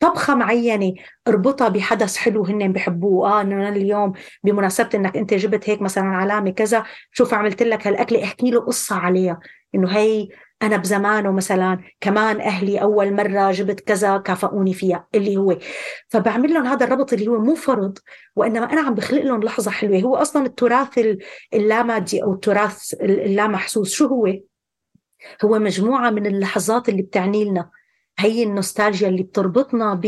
طبخة 0.00 0.34
معينة 0.34 0.94
أربطها 1.28 1.68
بحدث 1.68 2.16
حلو 2.16 2.44
هن 2.44 2.72
بحبوه. 2.72 3.28
آه 3.28 3.40
إنه 3.40 3.68
اليوم 3.68 4.12
بمناسبة 4.44 4.88
إنك 4.94 5.16
أنت 5.16 5.34
جبت 5.34 5.70
هيك 5.70 5.82
مثلا 5.82 6.04
علامة 6.04 6.50
كذا 6.50 6.84
شوف 7.12 7.34
عملت 7.34 7.62
لك 7.62 7.86
هالأكلة 7.86 8.24
احكي 8.24 8.50
له 8.50 8.60
قصة 8.60 8.96
عليها. 8.96 9.40
إنه 9.74 9.88
هي 9.90 10.28
أنا 10.62 10.76
بزمانه 10.76 11.32
مثلا 11.32 11.78
كمان 12.00 12.40
أهلي 12.40 12.82
أول 12.82 13.14
مرة 13.14 13.52
جبت 13.52 13.80
كذا 13.80 14.18
كافئوني 14.18 14.74
فيها 14.74 15.06
اللي 15.14 15.36
هو. 15.36 15.58
فبعمل 16.08 16.54
لهم 16.54 16.66
هذا 16.66 16.86
الربط 16.86 17.12
اللي 17.12 17.28
هو 17.28 17.38
مو 17.38 17.54
فرض 17.54 17.98
وإنما 18.36 18.72
أنا 18.72 18.80
عم 18.80 18.94
بخلق 18.94 19.22
لهم 19.22 19.42
لحظة 19.42 19.70
حلوة. 19.70 20.00
هو 20.00 20.16
أصلا 20.16 20.46
التراث 20.46 21.00
اللامادي 21.54 22.22
أو 22.22 22.32
التراث 22.32 22.94
اللامحسوس 23.02 23.92
شو 23.92 24.06
هو؟ 24.06 24.26
هو 25.44 25.58
مجموعة 25.58 26.10
من 26.10 26.26
اللحظات 26.26 26.88
اللي 26.88 27.02
بتعني 27.02 27.44
لنا 27.44 27.70
هي 28.18 28.42
النوستالجيا 28.42 29.08
اللي 29.08 29.22
بتربطنا 29.22 30.00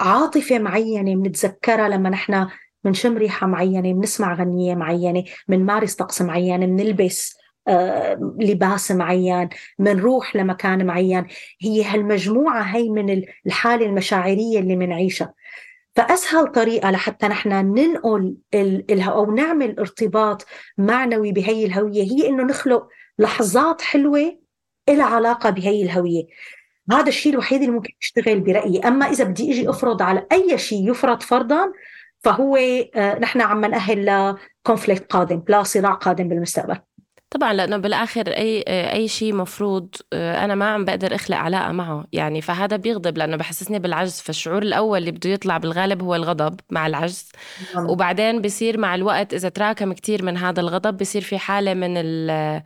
بعاطفة 0.00 0.58
معينة 0.58 1.14
بنتذكرها 1.14 1.88
لما 1.88 2.10
نحن 2.10 2.46
بنشم 2.84 3.16
ريحة 3.16 3.46
معينة 3.46 3.92
بنسمع 3.92 4.34
غنية 4.34 4.74
معينة 4.74 5.24
بنمارس 5.48 5.94
طقس 5.94 6.22
معين 6.22 6.76
بنلبس 6.76 7.36
آه، 7.68 8.34
لباس 8.40 8.90
معين 8.90 9.48
بنروح 9.78 10.36
لمكان 10.36 10.86
معين. 10.86 11.26
هي 11.60 11.84
هالمجموعة 11.84 12.62
هي 12.62 12.88
من 12.88 13.22
الحالة 13.46 13.86
المشاعرية 13.86 14.58
اللي 14.58 14.76
بنعيشها 14.76 15.34
فأسهل 15.96 16.46
طريقة 16.46 16.90
لحتى 16.90 17.28
نحن 17.28 17.48
ننقل 17.48 18.36
أو 19.00 19.34
نعمل 19.34 19.78
ارتباط 19.78 20.46
معنوي 20.78 21.32
بهي 21.32 21.66
الهوية 21.66 22.02
هي 22.02 22.28
إنه 22.28 22.42
نخلق 22.42 22.88
لحظات 23.22 23.82
حلوة 23.82 24.38
لها 24.88 25.04
علاقة 25.04 25.50
بهي 25.50 25.82
الهوية. 25.82 26.22
هذا 26.92 27.08
الشيء 27.08 27.32
الوحيد 27.32 27.60
اللي 27.60 27.72
ممكن 27.72 27.92
يشتغل 28.02 28.40
برأيي. 28.40 28.80
أما 28.80 29.06
إذا 29.06 29.24
بدي 29.24 29.52
إجي 29.52 29.70
أفرض 29.70 30.02
على 30.02 30.26
أي 30.32 30.58
شيء 30.58 30.90
يفرض 30.90 31.22
فرضا 31.22 31.72
فهو 32.20 32.56
آه، 32.56 33.18
نحن 33.18 33.40
عم 33.40 33.64
نأهل 33.64 34.06
لكونفليكت 34.06 35.12
قادم 35.12 35.42
لا 35.48 35.62
صراع 35.62 35.92
قادم 35.92 36.28
بالمستقبل. 36.28 36.76
طبعا 37.30 37.52
لأنه 37.52 37.76
بالآخر 37.76 38.28
أي 38.28 38.64
أي 38.92 39.08
شيء 39.08 39.34
مفروض 39.34 39.88
آه، 40.12 40.44
أنا 40.44 40.54
ما 40.54 40.70
عم 40.70 40.84
بقدر 40.84 41.14
أخلق 41.14 41.36
علاقة 41.36 41.72
معه. 41.72 42.04
يعني 42.12 42.40
فهذا 42.40 42.76
بيغضب 42.76 43.18
لأنه 43.18 43.36
بحسسني 43.36 43.78
بالعجز. 43.78 44.20
فالشعور 44.20 44.62
الأول 44.62 44.98
اللي 44.98 45.10
بده 45.10 45.30
يطلع 45.30 45.58
بالغالب 45.58 46.02
هو 46.02 46.14
الغضب 46.14 46.60
مع 46.70 46.86
العجز. 46.86 47.32
نعم. 47.74 47.90
وبعدين 47.90 48.42
بصير 48.42 48.78
مع 48.78 48.94
الوقت 48.94 49.34
إذا 49.34 49.48
تراكم 49.48 49.92
كتير 49.92 50.24
من 50.24 50.36
هذا 50.36 50.60
الغضب 50.60 50.96
بصير 50.96 51.22
في 51.22 51.38
حالة 51.38 51.74
من 51.74 51.96
ال 51.96 52.62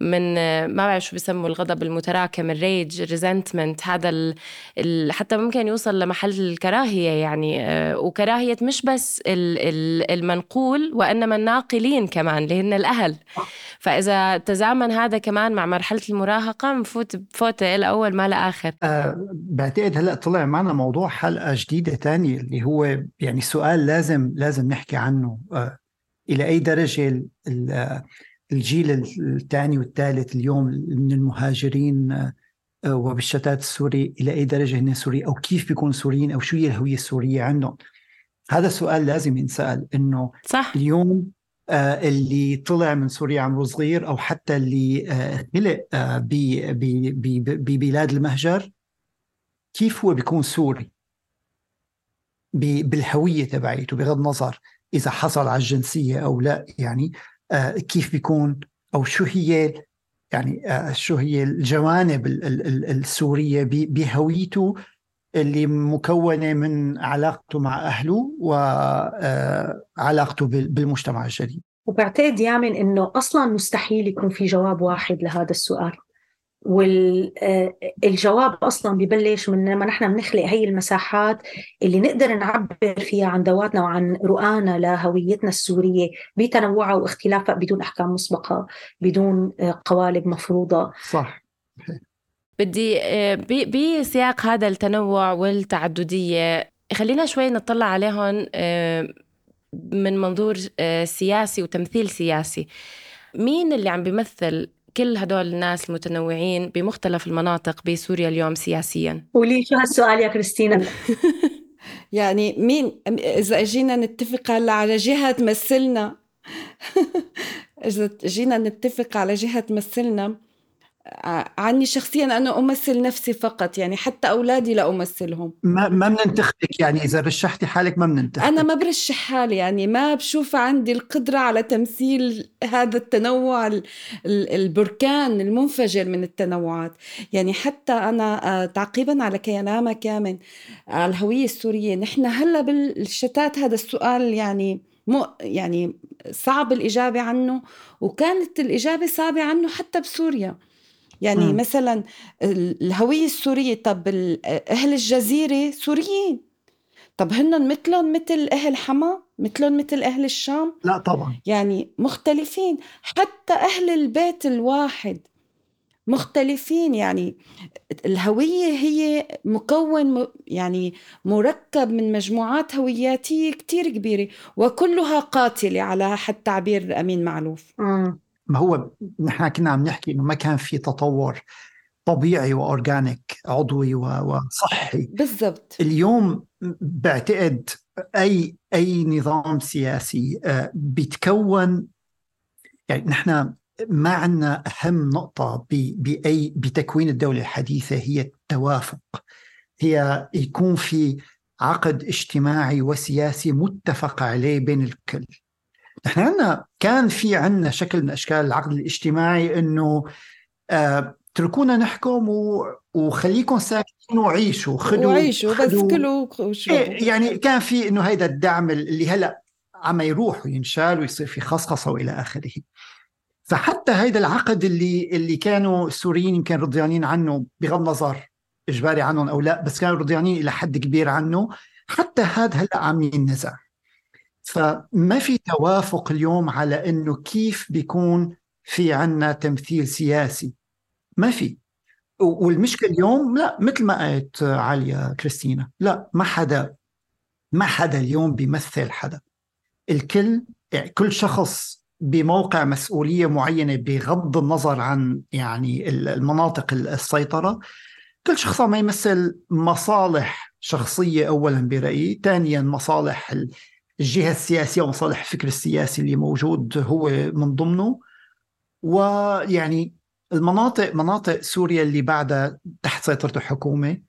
من 0.00 0.34
ما 0.66 0.86
بعرف 0.86 1.04
شو 1.04 1.16
بسموا 1.16 1.48
الغضب 1.48 1.82
المتراكم 1.82 2.50
ال 2.50 2.60
rage 2.60 3.02
resentment 3.02 3.86
هذا 3.86 4.08
ال 4.08 4.34
ال 4.78 5.12
حتى 5.12 5.36
ممكن 5.36 5.68
يوصل 5.68 5.98
لمحل 5.98 6.30
الكراهية 6.40 7.10
يعني. 7.10 7.66
آه، 7.66 7.98
وكراهية 7.98 8.56
مش 8.62 8.82
بس 8.82 9.22
ال 9.26 9.58
ال 9.58 10.10
المنقول 10.10 10.92
وإنما 10.94 11.36
الناقلين 11.36 12.06
كمان 12.06 12.42
اللي 12.42 12.60
هن 12.60 12.72
الأهل. 12.72 13.16
فإذا 13.78 14.38
تزامن 14.38 14.90
هذا 14.92 15.18
كمان 15.18 15.52
مع 15.52 15.66
مرحلة 15.66 16.00
المراهقة 16.10 16.80
بفوت 16.80 17.16
بفوته 17.16 17.76
لاول 17.76 18.14
ما 18.14 18.28
لاخر 18.28 18.72
أه 18.82 19.28
بعتقد 19.32 19.96
هلأ 19.96 20.14
طلع 20.14 20.46
معنا 20.46 20.72
موضوع 20.72 21.08
حلقة 21.08 21.54
جديدة 21.56 21.94
تانية 21.94 22.40
اللي 22.40 22.62
هو 22.62 22.98
يعني 23.20 23.40
سؤال 23.40 23.86
لازم 23.86 24.32
لازم 24.34 24.68
نحكي 24.68 24.96
عنه. 24.96 25.38
أه 25.52 25.78
إلى 26.30 26.44
أي 26.46 26.58
درجة 26.58 27.22
الجيل 28.52 28.90
الثاني 29.20 29.78
والثالث 29.78 30.36
اليوم 30.36 30.64
من 30.88 31.12
المهاجرين 31.12 32.12
آه، 32.84 32.94
وبالشتات 32.94 33.58
السوري 33.58 34.14
إلى 34.20 34.32
أي 34.32 34.44
درجة 34.44 34.78
هن 34.78 34.94
سوري 34.94 35.26
أو 35.26 35.34
كيف 35.34 35.68
بيكون 35.68 35.92
سوريين 35.92 36.32
أو 36.32 36.40
شو 36.40 36.56
هي 36.56 36.66
الهوية 36.66 36.94
السورية 36.94 37.42
عندهم؟ 37.42 37.76
هذا 38.50 38.68
سؤال 38.68 39.06
لازم 39.06 39.36
ينسأل 39.36 39.86
إنه 39.94 40.32
صح. 40.46 40.72
اليوم 40.76 41.30
آه 41.70 42.08
اللي 42.08 42.56
طلع 42.56 42.94
من 42.94 43.08
سوريا 43.08 43.40
عمره 43.40 43.64
صغير 43.64 44.06
أو 44.06 44.16
حتى 44.16 44.56
اللي 44.56 45.10
آه 45.12 45.48
خلق 45.54 45.86
آه 45.92 46.18
ببلاد 46.18 48.10
المهجر 48.10 48.70
كيف 49.74 50.04
هو 50.04 50.14
بيكون 50.14 50.42
سوري؟ 50.42 50.90
بالهوية 52.52 53.44
تبعيته 53.44 53.96
بغض 53.96 54.16
النظر 54.16 54.60
إذا 54.94 55.10
حصل 55.10 55.48
على 55.48 55.56
الجنسية 55.56 56.24
أو 56.24 56.40
لا 56.40 56.66
يعني 56.78 57.12
آه، 57.14 57.37
كيف 57.88 58.12
بيكون 58.12 58.60
أو 58.94 59.04
شو 59.04 59.24
هي 59.24 59.74
يعني 60.32 60.62
آه، 60.66 60.92
شو 60.92 61.16
هي 61.16 61.42
الجوانب 61.42 62.26
السورية 62.26 63.68
بهويته 63.70 64.74
اللي 65.34 65.66
مكونة 65.66 66.54
من 66.54 66.98
علاقته 66.98 67.58
مع 67.58 67.86
أهله 67.86 68.32
وعلاقته 68.38 70.46
بالمجتمع 70.46 71.24
الجديد. 71.24 71.62
وبعتقد 71.86 72.40
يامن 72.40 72.74
إنه 72.74 73.12
أصلا 73.16 73.46
مستحيل 73.46 74.08
يكون 74.08 74.28
في 74.28 74.46
جواب 74.46 74.82
واحد 74.82 75.22
لهذا 75.22 75.50
السؤال. 75.50 75.92
والجواب 76.62 78.54
أصلا 78.62 78.98
ببلش 78.98 79.48
من 79.48 79.68
لما 79.68 79.86
نحن 79.86 80.14
بنخلق 80.14 80.44
هي 80.44 80.64
المساحات 80.64 81.42
اللي 81.82 82.00
نقدر 82.00 82.34
نعبر 82.34 82.94
فيها 82.98 83.26
عن 83.26 83.42
ذواتنا 83.42 83.82
وعن 83.82 84.16
رؤانا 84.24 84.78
لهويتنا 84.78 85.48
السورية 85.48 86.10
بتنوعها 86.36 86.94
واختلافها 86.94 87.54
بدون 87.54 87.80
أحكام 87.80 88.06
مسبقة 88.06 88.66
بدون 89.00 89.52
قوالب 89.84 90.28
مفروضة. 90.28 90.92
صح. 91.10 91.42
بدي 92.58 94.00
بسياق 94.00 94.46
هذا 94.46 94.68
التنوع 94.68 95.32
والتعددية 95.32 96.70
خلينا 96.92 97.26
شوي 97.26 97.50
نطلع 97.50 97.86
عليهم 97.86 98.46
من 99.92 100.18
منظور 100.18 100.54
سياسي 101.04 101.62
وتمثيل 101.62 102.08
سياسي. 102.08 102.66
مين 103.34 103.72
اللي 103.72 103.88
عم 103.88 104.02
بيمثل 104.02 104.70
كل 104.98 105.16
هدول 105.16 105.54
الناس 105.54 105.90
المتنوعين 105.90 106.68
بمختلف 106.68 107.26
المناطق 107.26 107.82
بسوريا 107.84 108.28
اليوم 108.28 108.54
سياسيا. 108.54 109.26
قولي 109.34 109.64
شو 109.64 109.74
هالسؤال 109.76 110.20
يا 110.20 110.28
كريستينا؟ 110.28 110.84
يعني 112.12 112.54
مين 112.58 113.02
إذا 113.18 113.60
اجينا 113.60 113.96
نتفق 113.96 114.50
هلا 114.50 114.72
على 114.72 114.96
جهة 114.96 115.30
تمثلنا. 115.30 116.16
إذا 117.84 118.10
جينا 118.24 118.58
نتفق 118.58 119.16
على 119.16 119.34
جهة 119.34 119.60
تمثلنا 119.60 120.36
عني 121.58 121.86
شخصيا 121.86 122.24
أنا 122.24 122.58
أمثل 122.58 123.02
نفسي 123.02 123.32
فقط 123.32 123.78
يعني 123.78 123.96
حتى 123.96 124.30
أولادي 124.30 124.74
لا 124.74 124.88
أمثلهم. 124.88 125.52
ما 125.62 125.88
ما 125.88 126.08
بننتخبك 126.08 126.80
يعني؟ 126.80 127.04
إذا 127.04 127.20
رشحتي 127.20 127.66
حالك 127.66 127.98
ما 127.98 128.06
بننتخبك 128.06 128.48
أنا 128.48 128.62
ما 128.62 128.74
برشح 128.74 129.14
حالي 129.14 129.56
يعني 129.56 129.86
ما 129.86 130.14
بشوف 130.14 130.56
عندي 130.56 130.92
القدرة 130.92 131.38
على 131.38 131.62
تمثيل 131.62 132.48
هذا 132.64 132.96
التنوع 132.96 133.80
البركان 134.26 135.40
المنفجر 135.40 136.04
من 136.04 136.22
التنوعات. 136.22 136.92
يعني 137.32 137.52
حتى 137.52 137.92
أنا 137.92 138.62
آه، 138.62 138.66
تعقيبا 138.66 139.24
على 139.24 139.38
كلامك 139.38 139.98
كامل 139.98 140.38
على 140.88 141.10
الهوية 141.10 141.44
السورية 141.44 141.94
نحن 141.94 142.26
هلأ 142.26 142.60
بالشتات 142.60 143.58
هذا 143.58 143.74
السؤال 143.74 144.34
يعني 144.34 144.80
مو 145.06 145.26
يعني 145.40 145.96
صعب 146.30 146.72
الإجابة 146.72 147.20
عنه 147.20 147.62
وكانت 148.00 148.60
الإجابة 148.60 149.06
صعبة 149.06 149.42
عنه 149.42 149.68
حتى 149.68 150.00
بسوريا. 150.00 150.56
يعني 151.20 151.52
م. 151.52 151.56
مثلا 151.56 152.02
الهوية 152.42 153.24
السورية 153.24 153.82
طب 153.82 154.08
أهل 154.70 154.92
الجزيرة 154.92 155.70
سوريين 155.70 156.40
طب 157.16 157.32
هن 157.32 157.68
مثلهم 157.68 158.12
مثل 158.12 158.48
أهل 158.52 158.76
حما 158.76 159.22
مثلهم 159.38 159.76
مثل 159.76 160.02
أهل 160.02 160.24
الشام؟ 160.24 160.74
لا 160.84 160.98
طبعا. 160.98 161.40
يعني 161.46 161.90
مختلفين. 161.98 162.78
حتى 163.02 163.52
أهل 163.52 163.90
البيت 163.90 164.46
الواحد 164.46 165.18
مختلفين. 166.06 166.94
يعني 166.94 167.36
الهوية 168.06 168.64
هي 168.66 169.28
مكون 169.44 170.26
يعني 170.46 170.94
مركب 171.24 171.90
من 171.90 172.12
مجموعات 172.12 172.74
هوياتية 172.74 173.52
كتير 173.52 173.88
كبيرة 173.88 174.28
وكلها 174.56 175.20
قاتلة 175.20 175.80
على 175.82 176.16
حد 176.16 176.34
تعبير 176.34 177.00
أمين 177.00 177.24
معلوف 177.24 177.72
م. 177.78 178.12
ما 178.48 178.58
هو 178.58 178.90
نحن 179.20 179.48
كنا 179.48 179.70
عم 179.70 179.84
نحكي 179.84 180.10
إنه 180.10 180.22
ما 180.22 180.34
كان 180.34 180.56
في 180.56 180.78
تطور 180.78 181.40
طبيعي 182.04 182.54
واورجانيك 182.54 183.40
عضوي 183.46 183.94
وصحي. 183.94 185.06
بالضبط. 185.12 185.76
اليوم 185.80 186.44
بعتقد 186.80 187.70
أي 188.16 188.56
أي 188.74 189.04
نظام 189.04 189.60
سياسي 189.60 190.40
آه، 190.44 190.70
بيتكون 190.74 191.86
يعني 192.88 193.04
نحن 193.04 193.54
ما 193.88 194.10
عندنا 194.10 194.64
أهم 194.66 195.10
نقطة 195.10 195.66
بأي 195.70 196.52
بتكوين 196.56 197.08
الدولة 197.08 197.40
الحديثة 197.40 197.96
هي 197.96 198.20
التوافق. 198.20 198.98
هي 199.80 200.28
يكون 200.34 200.74
في 200.74 201.16
عقد 201.60 202.04
اجتماعي 202.04 202.82
وسياسي 202.82 203.52
متفق 203.52 204.22
عليه 204.22 204.58
بين 204.58 204.82
الكل. 204.82 205.26
نحن 206.08 206.20
عندنا 206.20 206.64
كان 206.80 207.08
في 207.08 207.36
عندنا 207.36 207.70
شكل 207.70 208.02
من 208.02 208.10
أشكال 208.10 208.46
العقد 208.46 208.72
الاجتماعي 208.72 209.58
إنه 209.58 210.04
آه 210.70 211.14
اتركونا 211.32 211.76
نحكم 211.76 212.28
و... 212.28 212.66
وخليكم 212.94 213.58
ساكتين 213.58 214.18
وعيشوا 214.18 214.78
خذوا 214.78 215.06
وعيشوا 215.06 215.54
بس 215.54 215.74
كلوا 215.74 216.26
إيه 216.70 217.08
يعني 217.08 217.38
كان 217.38 217.60
في 217.60 217.88
إنه 217.88 218.00
هيدا 218.00 218.26
الدعم 218.26 218.70
اللي 218.70 219.10
هلأ 219.10 219.42
عم 219.74 220.00
يروح 220.00 220.46
وينشال 220.46 221.00
ويصير 221.00 221.26
في 221.26 221.40
خصخصة 221.40 221.90
وإلى 221.90 222.10
آخره. 222.10 222.50
فحتى 223.44 223.92
هيدا 223.92 224.18
العقد 224.18 224.64
اللي 224.64 225.10
اللي 225.12 225.36
كانوا 225.36 225.88
السوريين 225.88 226.34
يمكن 226.34 226.56
رضيانين 226.56 227.04
عنه 227.04 227.44
بغض 227.60 227.80
النظر 227.80 228.30
إجباري 228.68 229.02
عنهم 229.02 229.28
أو 229.28 229.40
لا 229.40 229.62
بس 229.62 229.80
كانوا 229.80 229.98
رضيانين 229.98 230.36
إلى 230.36 230.50
حد 230.50 230.78
كبير 230.78 231.08
عنه 231.08 231.48
حتى 231.88 232.22
هذا 232.22 232.56
هلأ 232.56 232.76
عم 232.76 233.02
ينزع. 233.02 233.52
فما 234.48 235.18
في 235.18 235.38
توافق 235.38 236.10
اليوم 236.10 236.50
على 236.50 236.88
إنه 236.88 237.16
كيف 237.16 237.72
بيكون 237.72 238.36
في 238.64 238.92
عنا 238.92 239.32
تمثيل 239.32 239.88
سياسي؟ 239.88 240.52
ما 241.16 241.30
في. 241.30 241.58
والمشكلة 242.20 242.90
اليوم 242.90 243.38
لا 243.38 243.58
مثل 243.60 243.84
ما 243.84 243.98
قالت 243.98 244.42
عليا 244.42 245.14
كريستينا 245.20 245.70
لا 245.80 246.10
ما 246.12 246.24
حدا 246.24 246.74
ما 247.52 247.64
حدا 247.64 248.00
اليوم 248.00 248.34
بيمثل 248.34 248.90
حدا. 248.90 249.20
الكل 249.90 250.42
يعني 250.72 250.88
كل 250.88 251.12
شخص 251.12 251.82
بموقع 252.00 252.64
مسؤولية 252.64 253.26
معينة 253.26 253.76
بغض 253.76 254.36
النظر 254.36 254.80
عن 254.80 255.22
يعني 255.32 255.88
المناطق 255.88 256.72
السيطرة 256.72 257.58
كل 258.26 258.38
شخص 258.38 258.60
عم 258.60 258.74
يمثل 258.74 259.38
مصالح 259.50 260.54
شخصية 260.60 261.28
اولا 261.28 261.68
برأيي 261.68 262.20
ثانيا 262.24 262.62
مصالح 262.62 263.32
الجهة 264.00 264.30
السياسية 264.30 264.82
ومصالح 264.82 265.20
الفكر 265.20 265.48
السياسي 265.48 266.02
اللي 266.02 266.16
موجود 266.16 266.78
هو 266.78 267.08
من 267.34 267.54
ضمنه. 267.54 268.00
ويعني 268.82 269.94
المناطق 270.32 270.94
مناطق 270.94 271.40
سوريا 271.40 271.82
اللي 271.82 272.02
بعدها 272.02 272.58
تحت 272.82 273.04
سيطرة 273.04 273.38
الحكومة 273.38 274.02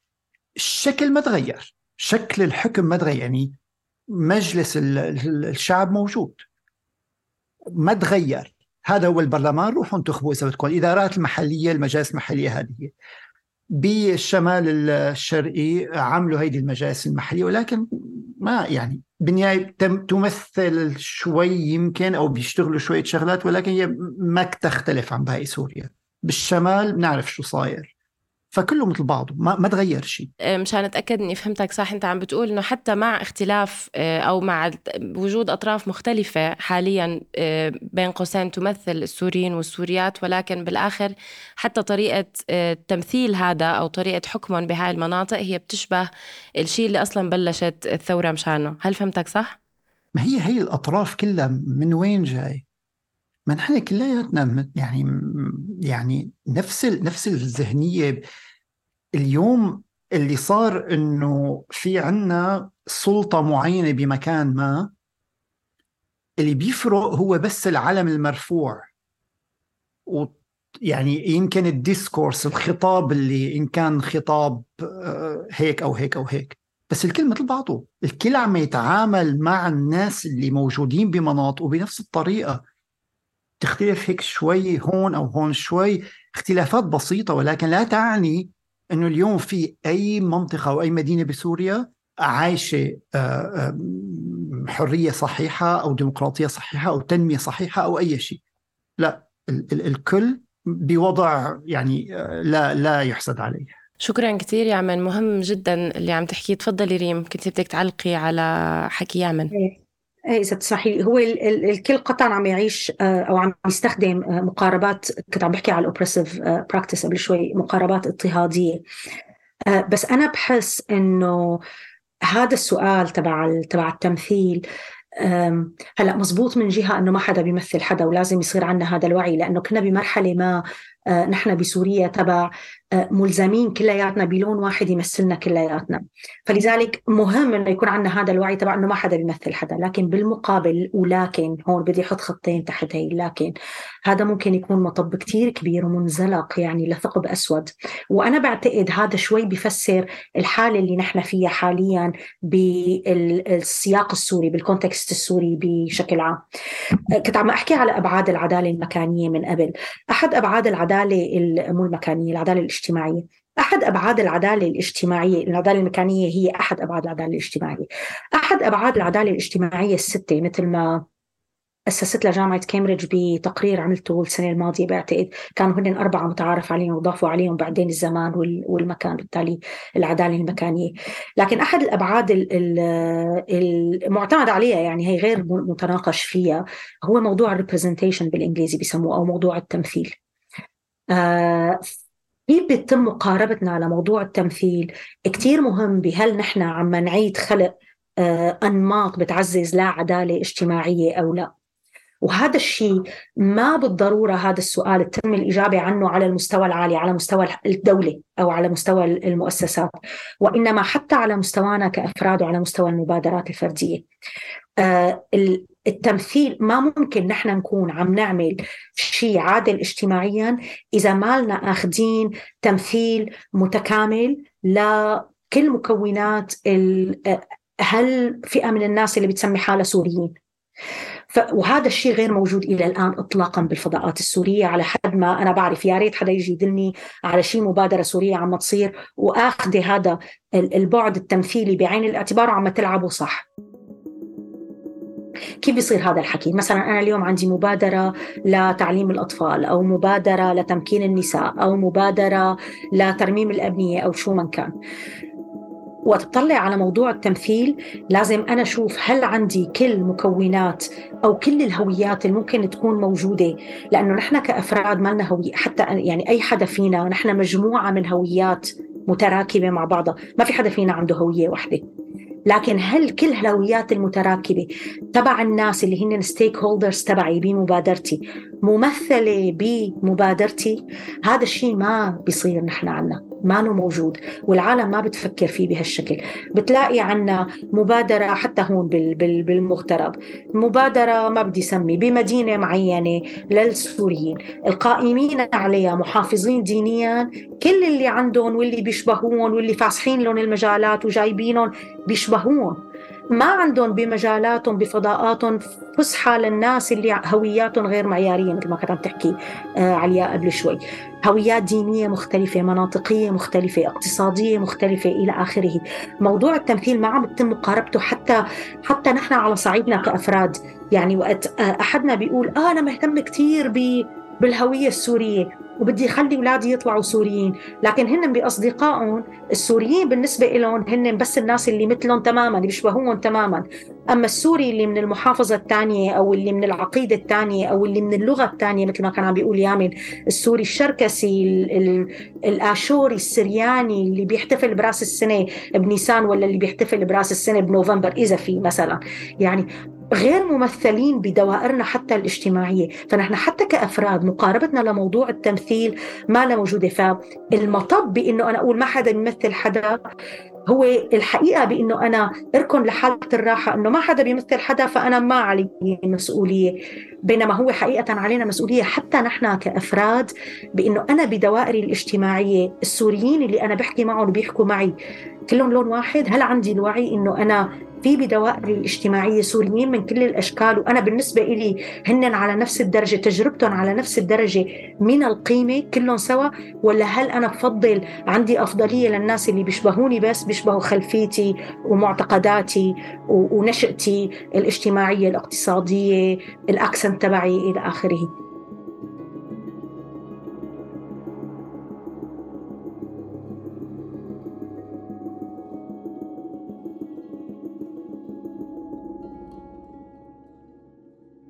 الشكل 0.56 1.14
ما 1.14 1.22
تغير. 1.22 1.76
شكل 1.98 2.44
الحكم 2.44 2.86
ما 2.86 2.98
تغير. 2.98 3.20
يعني 3.20 3.54
مجلس 4.08 4.78
الشعب 4.78 5.92
موجود. 5.92 6.34
ما 7.72 7.94
تغير. 7.94 8.56
هذا 8.86 9.08
هو 9.08 9.20
البرلمان. 9.20 9.74
روحوا 9.74 10.00
انتخبوا 10.00 10.34
إذا 10.34 10.48
بدكم. 10.48 10.68
الإدارات 10.68 11.18
المحلية 11.18 11.72
المجالس 11.72 12.12
المحلية 12.12 12.60
هذه. 12.60 12.92
بالشمال 13.70 14.90
الشرقي 14.90 15.88
عملوا 15.94 16.40
هيدي 16.40 16.58
المجالس 16.58 17.08
المحلية 17.08 17.44
ولكن 17.44 17.88
ما 18.38 18.66
يعني 18.66 19.02
بالنهاية 19.20 19.76
تمثل 20.08 21.00
شوي 21.00 21.50
يمكن 21.50 22.16
أو 22.16 22.28
بيشتغلوا 22.28 22.80
شوية 22.80 23.04
شغلات 23.04 23.46
ولكن 23.46 23.72
هي 23.72 23.96
ما 24.18 24.44
تختلف 24.44 25.14
عن 25.14 25.24
باقي 25.24 25.46
سوريا. 25.46 25.90
بالشمال 26.24 26.94
بنعرف 26.94 27.32
شو 27.32 27.44
صاير. 27.44 27.99
فكله 28.50 28.86
مثل 28.86 29.04
بعضه 29.04 29.36
ما, 29.38 29.56
ما 29.56 29.68
تغير 29.68 30.02
شيء. 30.02 30.30
آه، 30.42 30.58
مشان 30.58 30.84
أتأكد 30.86 31.22
إني 31.22 31.36
فهمتك 31.36 31.72
صح 31.72 31.92
أنت 31.92 32.06
عم 32.06 32.20
بتقول 32.20 32.50
إنه 32.50 32.62
حتى 32.62 32.96
مع 32.96 33.22
اختلاف 33.22 33.90
آه، 33.96 34.20
أو 34.20 34.42
مع 34.42 34.72
وجود 35.02 35.50
أطراف 35.50 35.88
مختلفة 35.88 36.56
حاليا 36.56 37.22
آه، 37.36 37.74
بين 37.82 38.12
قوسين 38.12 38.52
تمثل 38.52 38.92
السوريين 38.92 39.54
والسوريات 39.54 40.24
ولكن 40.24 40.64
بالآخر 40.64 41.14
حتى 41.56 41.84
طريقة 41.84 42.26
تمثيل 42.88 43.36
هذا 43.36 43.66
أو 43.66 43.88
طريقة 43.88 44.22
حكمهم 44.28 44.68
بهاي 44.68 44.92
المناطق 44.92 45.38
هي 45.38 45.58
بتشبه 45.58 46.10
الشيء 46.58 46.88
اللي 46.88 47.02
أصلا 47.02 47.30
بلشت 47.30 47.76
الثورة 47.86 48.32
مشانه. 48.32 48.76
هل 48.82 48.94
فهمتك 48.94 49.28
صح؟ 49.28 49.62
ما 50.14 50.24
هي 50.24 50.42
هي 50.42 50.62
الأطراف 50.62 51.16
كلها 51.16 51.48
من 51.68 51.94
وين 51.94 52.24
جاي؟ 52.24 52.69
ما 53.50 53.56
نحن 53.56 53.80
كلياتنا 53.80 54.70
يعني 54.76 55.22
يعني 55.80 56.32
نفس 56.48 56.86
نفس 56.86 57.28
الذهنية. 57.28 58.22
اليوم 59.16 59.84
اللي 60.14 60.36
صار 60.36 60.94
إنه 60.94 61.64
في 61.70 62.00
عنا 62.00 62.70
سلطة 62.88 63.42
معينة 63.42 63.92
بمكان 63.92 64.54
ما 64.54 64.90
اللي 66.40 66.54
بيفرق 66.54 67.16
هو 67.16 67.38
بس 67.38 67.68
العلم 67.68 68.08
المرفوع. 68.08 68.82
يعني 70.82 71.30
يمكن 71.30 71.66
الديسكورس 71.66 72.46
الخطاب 72.46 73.12
اللي 73.12 73.58
إن 73.58 73.68
كان 73.68 74.02
خطاب 74.02 74.64
آه، 74.82 75.48
هيك 75.52 75.82
أو 75.82 75.96
هيك 75.96 76.18
أو 76.18 76.26
هيك. 76.26 76.58
بس 76.90 77.06
الكل 77.06 77.30
مثل 77.30 77.46
بعضه. 77.46 77.86
الكل 78.04 78.36
عم 78.36 78.56
يتعامل 78.56 79.40
مع 79.40 79.68
الناس 79.68 80.26
اللي 80.26 80.52
موجودين 80.52 81.12
بمناطقه 81.12 81.70
بنفس 81.70 82.00
الطريقة. 82.00 82.64
تختلف 83.60 84.10
هيك 84.10 84.22
شوي 84.22 84.80
هون 84.82 85.16
أو 85.16 85.26
هون 85.26 85.54
شوي. 85.54 86.02
اختلافات 86.36 86.84
بسيطة 86.84 87.34
ولكن 87.34 87.68
لا 87.68 87.84
تعني 87.84 88.50
إنه 88.92 89.08
اليوم 89.08 89.38
في 89.38 89.76
أي 89.86 90.20
منطقة 90.20 90.72
أو 90.72 90.82
أي 90.82 90.92
مدينة 90.92 91.24
بسوريا 91.24 91.90
عايشة 92.20 92.98
آه، 93.16 93.18
آه، 93.18 93.80
حرية 94.68 95.12
صحيحة 95.12 95.82
أو 95.82 95.94
ديمقراطية 95.94 96.48
صحيحة 96.48 96.90
أو 96.90 97.02
تنمية 97.02 97.38
صحيحة 97.38 97.82
أو 97.84 98.00
أي 98.00 98.20
شيء. 98.20 98.42
لا 98.98 99.28
ال- 99.50 99.68
ال- 99.74 99.88
الكل 99.88 100.42
بوضع 100.66 101.58
يعني 101.66 102.16
آه، 102.16 102.42
لا 102.42 102.74
لا 102.74 103.02
يحسد 103.02 103.40
عليه. 103.40 103.66
شكرا 103.98 104.38
كثير 104.38 104.66
يا 104.66 104.76
عمن 104.76 105.02
مهم 105.04 105.40
جدا 105.40 105.74
اللي 105.98 106.12
عم 106.12 106.26
تحكيه. 106.26 106.54
تفضلي 106.56 106.98
ريم 106.98 107.24
كنت 107.24 107.48
بدك 107.50 107.68
تعلقي 107.68 108.16
على 108.16 108.88
حكي 108.92 109.20
يامن 109.20 109.50
إيه 110.30 110.42
إذا 110.42 110.56
تسمحي 110.56 111.04
هو 111.04 111.18
ال 111.18 111.42
ال 111.48 111.70
الكل 111.70 111.98
قطعا 111.98 112.34
عم 112.34 112.46
يعيش 112.46 112.92
آه، 113.02 113.22
أو 113.22 113.38
عم 113.38 113.54
يستخدم 113.68 114.24
آه، 114.24 114.42
مقاربات. 114.42 115.06
كنت 115.34 115.44
عم 115.44 115.52
بحكي 115.52 115.72
على 115.72 115.80
ال 115.80 115.85
oppressive 115.85 116.42
practice 116.42 117.06
قبل 117.06 117.18
شوي 117.18 117.54
مقاربات 117.54 118.08
اضطهادية. 118.08 118.82
آه، 119.68 119.82
بس 119.82 120.06
أنا 120.06 120.32
بحس 120.32 120.84
إنه 120.92 121.60
هذا 122.24 122.54
السؤال 122.54 123.10
تبع 123.10 123.62
تبع 123.70 123.90
التمثيل 123.90 124.68
هلأ 125.98 126.16
مزبوط 126.16 126.58
من 126.58 126.68
جهة 126.68 126.98
إنه 126.98 127.12
ما 127.12 127.20
حدا 127.20 127.42
بيمثل 127.42 127.82
حدا 127.82 128.06
ولازم 128.06 128.40
يصير 128.40 128.66
عندنا 128.66 128.96
هذا 128.96 129.08
الوعي 129.08 129.38
لأنه 129.38 129.62
كنا 129.62 129.80
بمرحلة 129.80 130.34
ما 130.34 130.64
نحن 131.10 131.56
بسوريا 131.56 132.08
تبع 132.08 132.50
ملزمين 132.94 133.74
كلياتنا 133.74 134.26
بلون 134.26 134.58
واحد 134.58 134.90
يمثلنا 134.90 135.36
كلياتنا. 135.36 136.04
فلذلك 136.46 137.04
مهم 137.08 137.54
إنه 137.54 137.70
يكون 137.70 137.90
عندنا 137.90 138.22
هذا 138.22 138.32
الوعي 138.32 138.56
تبع 138.56 138.74
إنه 138.74 138.88
ما 138.88 138.96
حدا 138.96 139.18
بيمثل 139.18 139.54
حدا 139.54 139.78
لكن 139.80 140.08
بالمقابل 140.08 140.90
ولكن 140.94 141.58
هون 141.68 141.84
بدي 141.84 142.02
أحط 142.02 142.22
خطين 142.22 142.66
تحت 142.66 142.96
هي 142.96 143.10
لكن 143.10 143.54
هذا 144.04 144.26
ممكن 144.26 144.54
يكون 144.54 144.84
مطب 144.84 145.16
كتير 145.16 145.50
كبير 145.50 145.86
ومنزلق 145.86 146.60
يعني 146.60 146.90
لثقب 146.90 147.26
أسود. 147.26 147.70
وأنا 148.10 148.38
بعتقد 148.38 148.90
هذا 148.92 149.16
شوي 149.16 149.46
بفسر 149.46 150.06
الحالة 150.38 150.80
اللي 150.80 150.96
نحن 150.96 151.22
فيها 151.22 151.50
حاليا 151.50 152.12
بالسياق 152.42 154.12
السوري 154.12 154.50
بالكونتكست 154.50 155.12
السوري 155.12 155.60
بشكل 155.62 156.20
عام. 156.20 156.38
كنت 157.26 157.38
عم 157.38 157.50
أحكي 157.50 157.74
على 157.74 157.98
أبعاد 157.98 158.30
العدالة 158.30 158.70
المكانية 158.70 159.30
من 159.30 159.46
قبل. 159.46 159.72
أحد 160.10 160.36
أبعاد 160.36 160.68
العدالة 160.68 160.99
مو 161.74 161.86
المكانية 161.86 162.32
العدالة 162.32 162.60
الاجتماعية. 162.60 163.24
أحد 163.60 163.84
أبعاد 163.84 164.20
العدالة 164.20 164.68
الاجتماعية 164.68 165.48
العدالة 165.48 165.80
المكانية 165.80 166.28
هي 166.28 166.52
أحد 166.56 166.82
أبعاد 166.82 167.04
العدالة 167.04 167.30
الاجتماعية. 167.30 167.88
أحد 168.36 168.64
أبعاد 168.64 168.96
العدالة 168.96 169.32
الاجتماعية 169.32 169.94
الستة 169.94 170.42
مثل 170.42 170.66
ما 170.66 171.06
أسست 171.88 172.26
لها 172.26 172.34
جامعة 172.34 172.60
كامبريدج 172.68 173.06
بتقرير 173.38 173.82
عملته 173.82 174.22
السنة 174.22 174.50
الماضية 174.50 174.88
بعتقد. 174.88 175.30
كانوا 175.56 175.80
هن 175.80 175.98
أربعة 175.98 176.28
متعارف 176.28 176.72
عليهم 176.72 176.96
وضافوا 176.96 177.30
عليهم 177.30 177.56
بعدين 177.56 177.90
الزمان 177.90 178.32
والمكان 178.68 179.16
بالتالي 179.16 179.60
العدالة 179.96 180.36
المكانية. 180.36 180.92
لكن 181.38 181.60
أحد 181.60 181.82
الأبعاد 181.82 182.32
المعتمد 184.06 184.50
عليها 184.50 184.80
يعني 184.80 185.08
هي 185.08 185.18
غير 185.18 185.44
متناقش 185.48 186.22
فيها 186.22 186.66
هو 187.04 187.22
موضوع 187.22 187.52
الريبرزنتيشن 187.52 188.30
بالإنجليزي 188.30 188.78
بيسموه 188.78 189.16
أو 189.16 189.26
موضوع 189.26 189.58
التمثيل. 189.58 190.16
آه 191.10 191.80
كيف 192.48 192.68
بيتم 192.68 193.06
مقاربتنا 193.06 193.72
على 193.72 193.90
موضوع 193.90 194.22
التمثيل. 194.22 194.94
كتير 195.24 195.62
مهم 195.62 196.02
بهل 196.02 196.38
نحن 196.38 196.62
عم 196.62 196.96
نعيد 196.96 197.38
خلق 197.38 197.78
آه 198.18 198.60
أنماط 198.64 199.20
بتعزز 199.20 199.76
لا 199.76 199.84
عدالة 199.84 200.38
اجتماعية 200.38 201.14
أو 201.14 201.34
لا. 201.34 201.52
وهذا 202.22 202.56
الشيء 202.56 203.04
ما 203.38 203.76
بالضرورة 203.78 204.34
هذا 204.34 204.58
السؤال 204.58 205.10
تتم 205.10 205.34
الإجابة 205.34 205.80
عنه 205.80 206.10
على 206.10 206.26
المستوى 206.26 206.66
العالي 206.66 206.96
على 206.96 207.14
مستوى 207.14 207.48
الدولة 207.66 208.22
أو 208.40 208.50
على 208.50 208.70
مستوى 208.70 209.06
المؤسسات. 209.06 209.90
وإنما 210.40 210.82
حتى 210.82 211.16
على 211.16 211.36
مستوانا 211.36 211.88
كأفراد 211.88 212.42
وعلى 212.42 212.60
مستوى 212.60 212.90
المبادرات 212.90 213.50
الفردية. 213.50 214.04
آه 214.78 215.26
التمثيل 215.90 216.58
ما 216.60 216.80
ممكن 216.80 217.28
نحن 217.28 217.50
نكون 217.50 217.92
عم 217.92 218.16
نعمل 218.16 218.58
شيء 218.96 219.38
عادل 219.38 219.80
اجتماعيا 219.80 220.58
إذا 220.94 221.14
ما 221.14 221.42
لنا 221.42 221.72
آخذين 221.72 222.30
تمثيل 222.62 223.36
متكامل 223.54 224.44
لكل 224.64 225.70
مكونات 225.70 226.54
هل 227.82 228.42
فئة 228.46 228.72
من 228.72 228.84
الناس 228.84 229.18
اللي 229.18 229.28
بتسمي 229.28 229.58
حالها 229.58 229.84
سوريين. 229.84 230.34
ف... 231.28 231.40
وهذا 231.54 231.88
الشيء 231.88 232.14
غير 232.14 232.34
موجود 232.34 232.64
إلى 232.64 232.86
الآن 232.86 233.16
اطلاقا 233.18 233.62
بالفضاءات 233.62 234.20
السورية 234.20 234.66
على 234.66 234.84
حد 234.84 235.16
ما 235.16 235.42
أنا 235.42 235.52
بعرف 235.52 235.86
يا 235.86 235.98
ريت 235.98 236.16
حدا 236.16 236.32
يجي 236.32 236.52
يدلني 236.52 236.94
على 237.24 237.44
شيء 237.44 237.64
مبادرة 237.64 238.02
سورية 238.02 238.36
عم 238.36 238.56
تصير 238.56 238.96
واخذ 239.18 239.78
هذا 239.78 240.20
البعد 240.54 241.16
التمثيلي 241.16 241.76
بعين 241.76 242.04
الاعتبار 242.04 242.50
وعم 242.50 242.70
تلعبه 242.70 243.08
صح. 243.08 243.50
كيف 245.62 245.76
بيصير 245.76 246.12
هذا 246.12 246.20
الحكي؟ 246.20 246.54
مثلا 246.54 246.90
أنا 246.90 247.00
اليوم 247.00 247.24
عندي 247.24 247.48
مبادرة 247.48 248.14
لتعليم 248.46 249.12
الأطفال 249.12 249.66
أو 249.66 249.84
مبادرة 249.84 250.54
لتمكين 250.54 251.04
النساء 251.04 251.54
أو 251.62 251.76
مبادرة 251.76 252.58
لترميم 252.94 253.52
الأبنية 253.52 254.00
أو 254.00 254.12
شو 254.12 254.34
من 254.34 254.48
كان. 254.48 254.72
وتطلع 256.04 256.56
على 256.56 256.78
موضوع 256.78 257.10
التمثيل 257.10 257.84
لازم 258.10 258.46
أنا 258.50 258.62
أشوف 258.62 258.98
هل 259.06 259.24
عندي 259.24 259.66
كل 259.66 260.00
مكونات 260.00 260.86
أو 261.24 261.38
كل 261.38 261.62
الهويات 261.62 262.26
اللي 262.26 262.38
ممكن 262.38 262.70
تكون 262.70 263.02
موجودة 263.02 263.56
لأنه 263.92 264.14
نحن 264.14 264.40
كأفراد 264.40 265.00
ما 265.00 265.10
لنا 265.10 265.28
هوية 265.28 265.52
حتى 265.54 265.84
يعني 265.84 266.30
أي 266.30 266.42
حدا 266.42 266.66
فينا 266.66 267.04
نحن 267.04 267.38
مجموعة 267.38 267.92
من 267.92 268.06
هويات 268.06 268.70
متراكبة 269.08 269.70
مع 269.70 269.86
بعضها 269.86 270.16
ما 270.40 270.46
في 270.46 270.54
حدا 270.54 270.70
فينا 270.70 270.94
عنده 270.94 271.16
هوية 271.16 271.50
واحدة 271.50 271.80
لكن 272.46 272.78
هل 272.80 273.10
كل 273.10 273.28
الهويات 273.28 273.92
المتراكبة 273.92 274.68
تبع 275.14 275.42
الناس 275.42 275.84
اللي 275.84 276.06
هن 276.06 276.22
stakeholders 276.22 277.04
تبعي 277.04 277.40
بمبادرتي 277.40 278.22
ممثلة 278.62 279.52
بمبادرتي؟ 279.52 280.86
هذا 281.24 281.44
الشيء 281.44 281.76
ما 281.76 282.22
بيصير 282.26 282.62
نحن 282.62 282.88
عنا 282.88 283.30
ما 283.44 283.62
نو 283.62 283.74
موجود 283.74 284.18
والعالم 284.44 284.92
ما 284.92 285.02
بتفكر 285.02 285.48
فيه 285.48 285.68
بهالشكل. 285.68 286.18
بتلاقي 286.56 287.00
عنا 287.00 287.48
مبادرة 287.74 288.26
حتى 288.26 288.66
هون 288.70 288.88
بالمغترب. 289.18 290.16
مبادرة 290.54 291.30
ما 291.30 291.42
بدي 291.42 291.62
سمي 291.62 291.98
بمدينة 291.98 292.58
معينة 292.58 293.22
للسوريين. 293.52 294.38
القائمين 294.68 295.48
عليها 295.54 295.96
محافظين 295.96 296.64
دينيا 296.64 297.30
كل 297.64 297.84
اللي 297.84 298.08
عندهم 298.08 298.56
واللي 298.56 298.82
بيشبهون 298.82 299.52
واللي 299.52 299.74
فاسحين 299.74 300.22
لهم 300.22 300.38
المجالات 300.38 301.06
وجايبينهم 301.06 301.72
بيشبهون 302.10 302.84
ما 303.30 303.46
عندهم 303.46 303.94
بمجالاتهم 303.94 304.78
بفضاءاتهم 304.78 305.60
فسحة 305.98 306.38
للناس 306.38 306.92
اللي 306.92 307.22
هوياتهم 307.26 307.88
غير 307.88 308.08
معيارية 308.08 308.54
مثل 308.54 308.70
ما 308.70 308.76
كنت 308.76 308.92
عم 308.92 308.98
تحكي 308.98 309.36
آه 309.78 309.94
علياء 309.94 310.34
قبل 310.34 310.52
شوي. 310.52 310.80
هويات 311.26 311.64
دينية 311.64 312.08
مختلفة 312.08 312.62
مناطقية 312.62 313.32
مختلفة 313.32 313.88
اقتصادية 313.88 314.58
مختلفة 314.58 315.10
إلى 315.10 315.32
آخره. 315.32 315.82
موضوع 316.20 316.56
التمثيل 316.56 317.02
ما 317.02 317.08
عم 317.08 317.26
بتم 317.26 317.50
مقاربته 317.50 318.00
حتى 318.00 318.44
حتى 318.84 319.10
نحن 319.12 319.34
على 319.34 319.56
صعيدنا 319.56 319.98
كأفراد. 320.02 320.58
يعني 320.92 321.16
وقت 321.18 321.60
آه 321.60 321.78
أحدنا 321.82 322.16
بيقول 322.16 322.52
آه 322.58 322.72
أنا 322.72 322.82
مهتم 322.82 323.20
كثير 323.20 323.68
بالهوية 324.42 324.88
السورية. 324.88 325.50
وبدي 325.80 326.06
اخلي 326.06 326.36
اولادي 326.36 326.72
يطلعوا 326.72 327.02
سوريين. 327.02 327.54
لكن 327.84 328.08
هن 328.08 328.34
بأصدقائهم 328.34 329.24
السوريين 329.52 330.10
بالنسبة 330.10 330.48
لهم 330.48 330.86
هن 330.88 331.18
بس 331.18 331.38
الناس 331.38 331.70
اللي 331.70 331.86
مثلهم 331.86 332.20
تماما 332.20 332.60
بيشبهوهم 332.60 333.18
تماما. 333.18 333.64
أما 334.10 334.26
السوري 334.26 334.70
اللي 334.70 334.88
من 334.88 334.98
المحافظة 334.98 335.56
الثانية 335.56 336.12
أو 336.12 336.34
اللي 336.34 336.54
من 336.54 336.64
العقيدة 336.64 337.16
الثانية 337.16 337.68
أو 337.68 337.86
اللي 337.86 338.02
من 338.02 338.14
اللغة 338.14 338.46
الثانية 338.46 338.86
مثل 338.86 339.04
ما 339.04 339.10
كان 339.10 339.26
عم 339.26 339.34
بيقول 339.34 339.60
يامن 339.60 339.90
السوري 340.28 340.62
الشركسي 340.62 341.44
ال 341.44 341.72
ال 341.78 342.08
الآشوري 342.46 343.16
السرياني 343.16 344.04
اللي 344.04 344.26
بيحتفل 344.26 344.76
برأس 344.76 345.02
السنة 345.02 345.46
بنيسان 345.74 346.26
ولا 346.26 346.46
اللي 346.46 346.58
بيحتفل 346.58 347.06
برأس 347.06 347.32
السنة 347.32 347.60
بنوفمبر 347.60 348.14
إذا 348.18 348.36
في 348.36 348.60
مثلا. 348.60 349.00
يعني 349.40 349.68
غير 350.14 350.46
ممثلين 350.46 351.22
بدوائرنا 351.22 351.84
حتى 351.84 352.16
الاجتماعية، 352.16 352.90
فنحن 353.10 353.36
حتى 353.36 353.66
كأفراد 353.66 354.26
مقاربتنا 354.26 354.80
لموضوع 354.80 355.30
التمثيل 355.30 356.00
ما 356.28 356.46
لا 356.46 356.56
موجوده، 356.56 356.90
فالمطب 356.90 358.14
بإنه 358.14 358.50
أنا 358.50 358.60
أقول 358.60 358.78
ما 358.78 358.86
حدا 358.86 359.12
بيمثل 359.12 359.54
حدا 359.54 360.00
هو 360.70 360.84
الحقيقة 361.14 361.66
بإنه 361.66 362.06
أنا 362.06 362.32
أركن 362.56 362.84
لحالة 362.84 363.20
الراحة 363.34 363.74
إنه 363.74 363.90
ما 363.90 364.00
حدا 364.00 364.24
بيمثل 364.24 364.60
حدا 364.60 364.86
فأنا 364.86 365.20
ما 365.20 365.36
علي 365.36 365.70
مسؤولية. 366.04 366.82
بينما 367.24 367.54
هو 367.54 367.72
حقيقة 367.72 368.14
علينا 368.14 368.46
مسؤولية 368.46 368.84
حتى 368.84 369.18
نحن 369.18 369.56
كأفراد 369.56 370.32
بإنه 370.74 371.06
أنا 371.10 371.26
بدوائري 371.26 371.80
الاجتماعية 371.80 372.74
السوريين 372.82 373.42
اللي 373.42 373.62
أنا 373.62 373.76
بحكي 373.76 374.06
معهم 374.06 374.30
وبيحكوا 374.30 374.66
معي 374.66 374.94
كلهم 375.50 375.72
لون 375.74 375.88
واحد. 375.88 376.26
هل 376.30 376.42
عندي 376.42 376.72
الوعي 376.72 377.12
إنه 377.12 377.38
أنا 377.38 377.70
في 378.04 378.18
بدوائري 378.18 378.74
الاجتماعية 378.74 379.42
سوريين 379.42 379.92
من 379.92 380.06
كل 380.06 380.24
الأشكال 380.24 380.80
وأنا 380.80 381.00
بالنسبة 381.00 381.42
إلي 381.42 381.84
هن 382.08 382.34
على 382.34 382.56
نفس 382.56 382.82
الدرجة 382.82 383.16
تجربتهم 383.16 383.74
على 383.74 383.94
نفس 383.94 384.20
الدرجة 384.20 384.66
من 385.00 385.24
القيمة 385.24 385.84
كلهم 385.94 386.18
سوا 386.18 386.50
ولا 386.84 387.06
هل 387.06 387.32
أنا 387.32 387.48
بفضل 387.48 388.02
عندي 388.28 388.64
أفضلية 388.64 389.10
للناس 389.10 389.50
اللي 389.50 389.64
بيشبهوني 389.64 390.20
بس 390.20 390.44
بيشبهوا 390.44 390.80
خلفيتي 390.80 391.56
ومعتقداتي 391.86 392.96
ونشأتي 393.30 394.30
الاجتماعية 394.56 395.30
الاقتصادية 395.30 396.38
الأكسنت 396.70 397.22
تبعي 397.22 397.58
إلى 397.58 397.80
آخره؟ 397.80 398.49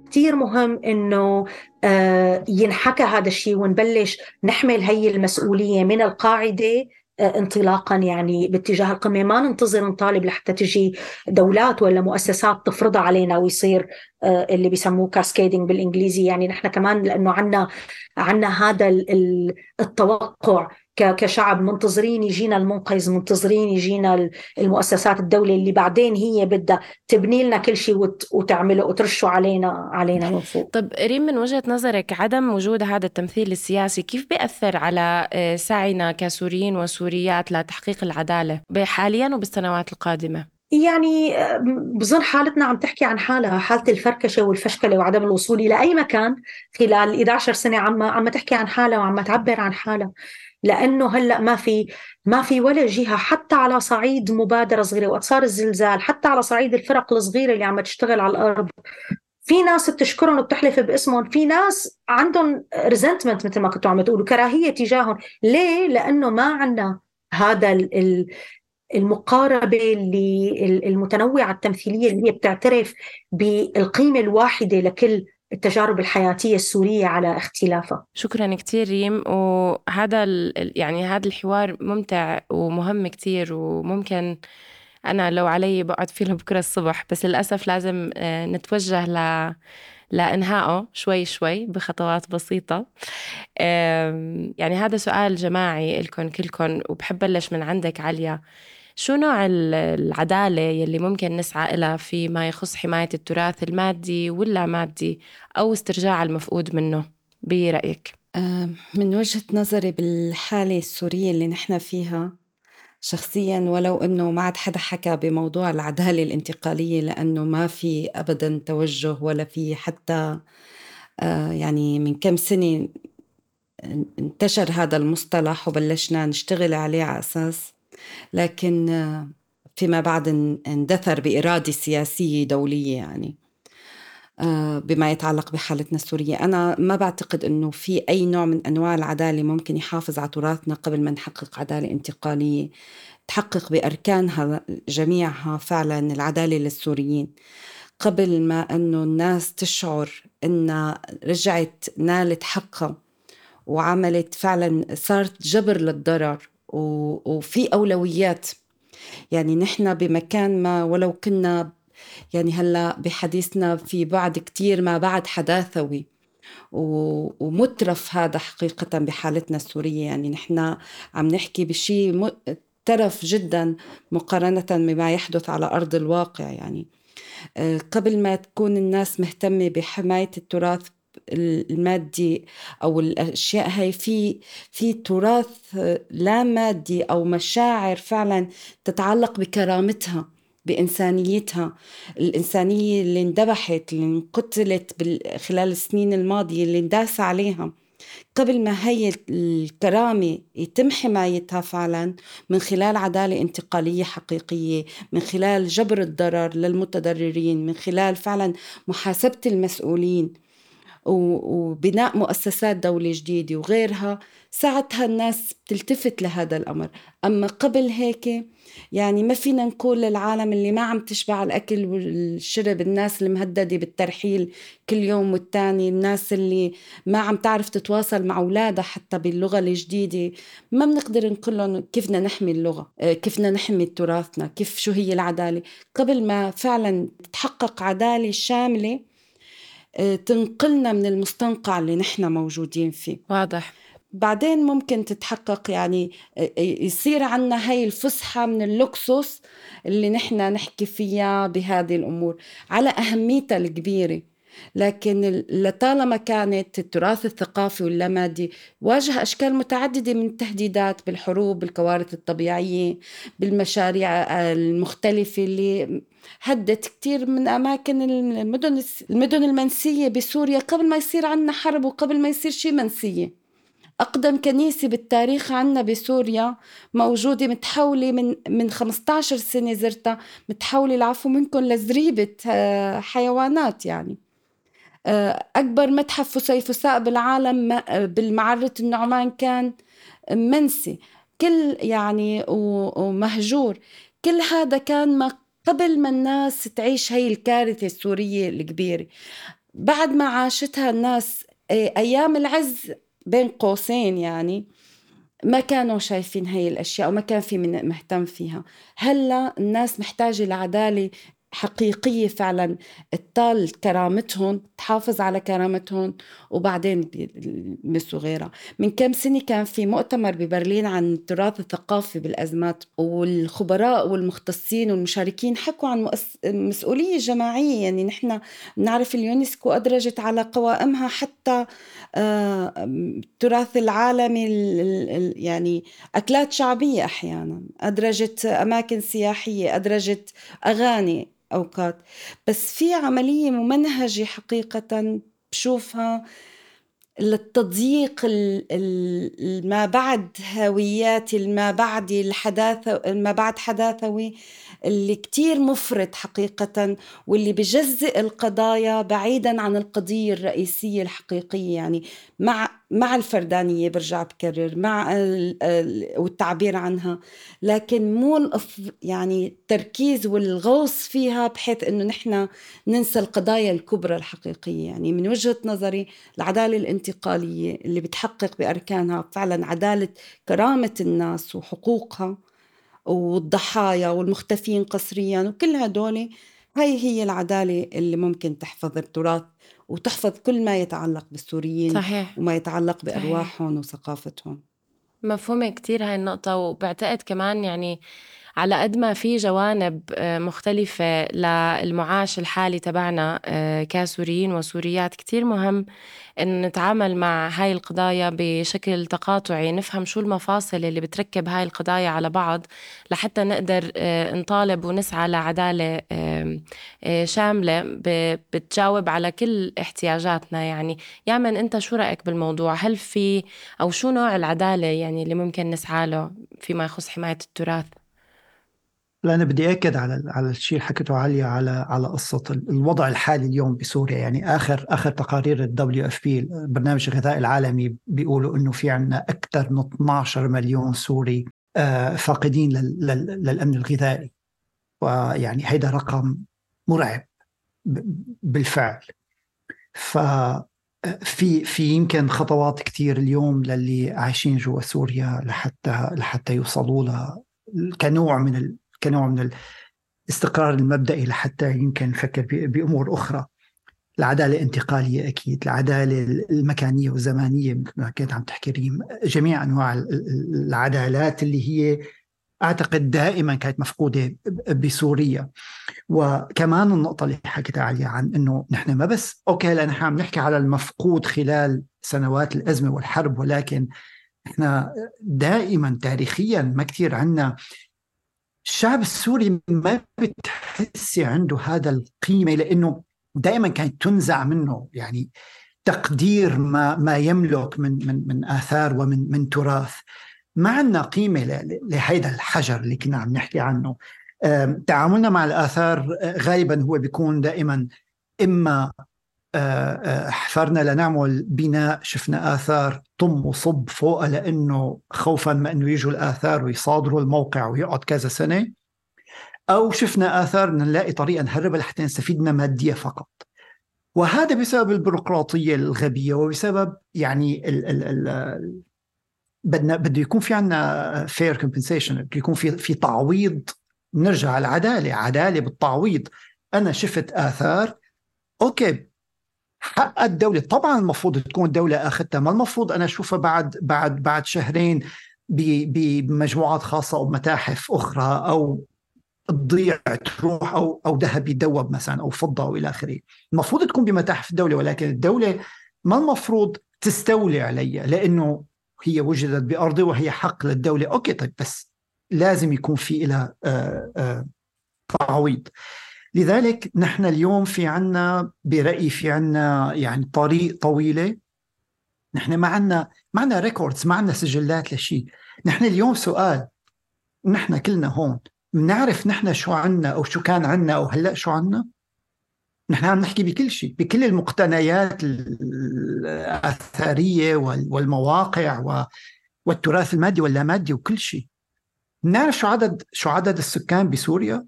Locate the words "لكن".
128.34-128.90, 254.76-255.44, 367.62-368.14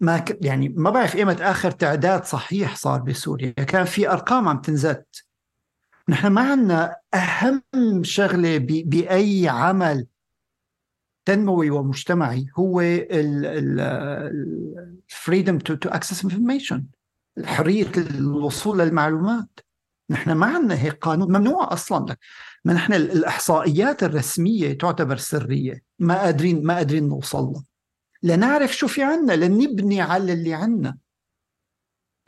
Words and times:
ما 0.00 0.18
ك... 0.18 0.38
يعني 0.44 0.68
ما 0.68 0.90
بعرف 0.90 1.16
إيمت 1.16 1.40
آخر 1.40 1.70
تعداد 1.70 2.24
صحيح 2.24 2.76
صار 2.76 3.00
بسوريا. 3.00 3.50
كان 3.50 3.84
في 3.84 4.10
أرقام 4.10 4.48
عم 4.48 4.60
تنزت 4.60 5.24
نحن 6.08 6.26
ما 6.26 6.40
عندنا 6.50 6.96
أهم 7.14 7.62
شغلة 8.02 8.58
ب... 8.58 8.66
بأي 8.66 9.48
عمل 9.48 10.06
تنموي 11.24 11.70
ومجتمعي 11.70 12.46
هو 12.58 12.80
ال 15.10 15.16
freedom 15.16 15.58
to 15.58 15.74
to 15.74 15.88
access 15.88 16.24
information 16.24 16.84
حريه 17.44 17.92
الوصول 17.96 18.78
للمعلومات. 18.78 19.60
نحن 20.10 20.32
ما 20.32 20.46
عندنا 20.46 20.82
هيك 20.82 20.92
قانون 20.92 21.28
ممنوع 21.28 21.72
أصلا. 21.72 22.06
لك 22.06 22.18
ما 22.64 22.72
نحن 22.72 22.92
الإحصائيات 22.92 24.02
الرسمية 24.02 24.78
تعتبر 24.78 25.16
سرية. 25.16 25.82
ما 25.98 26.20
قادرين 26.20 26.64
ما 26.64 26.76
قادرين 26.76 27.08
نوصل 27.08 27.44
لها 27.44 27.64
لنعرف 28.22 28.76
شو 28.76 28.88
في 28.88 29.02
عنا 29.02 29.32
لنبني 29.32 30.00
على 30.00 30.32
اللي 30.32 30.54
عنا. 30.54 30.98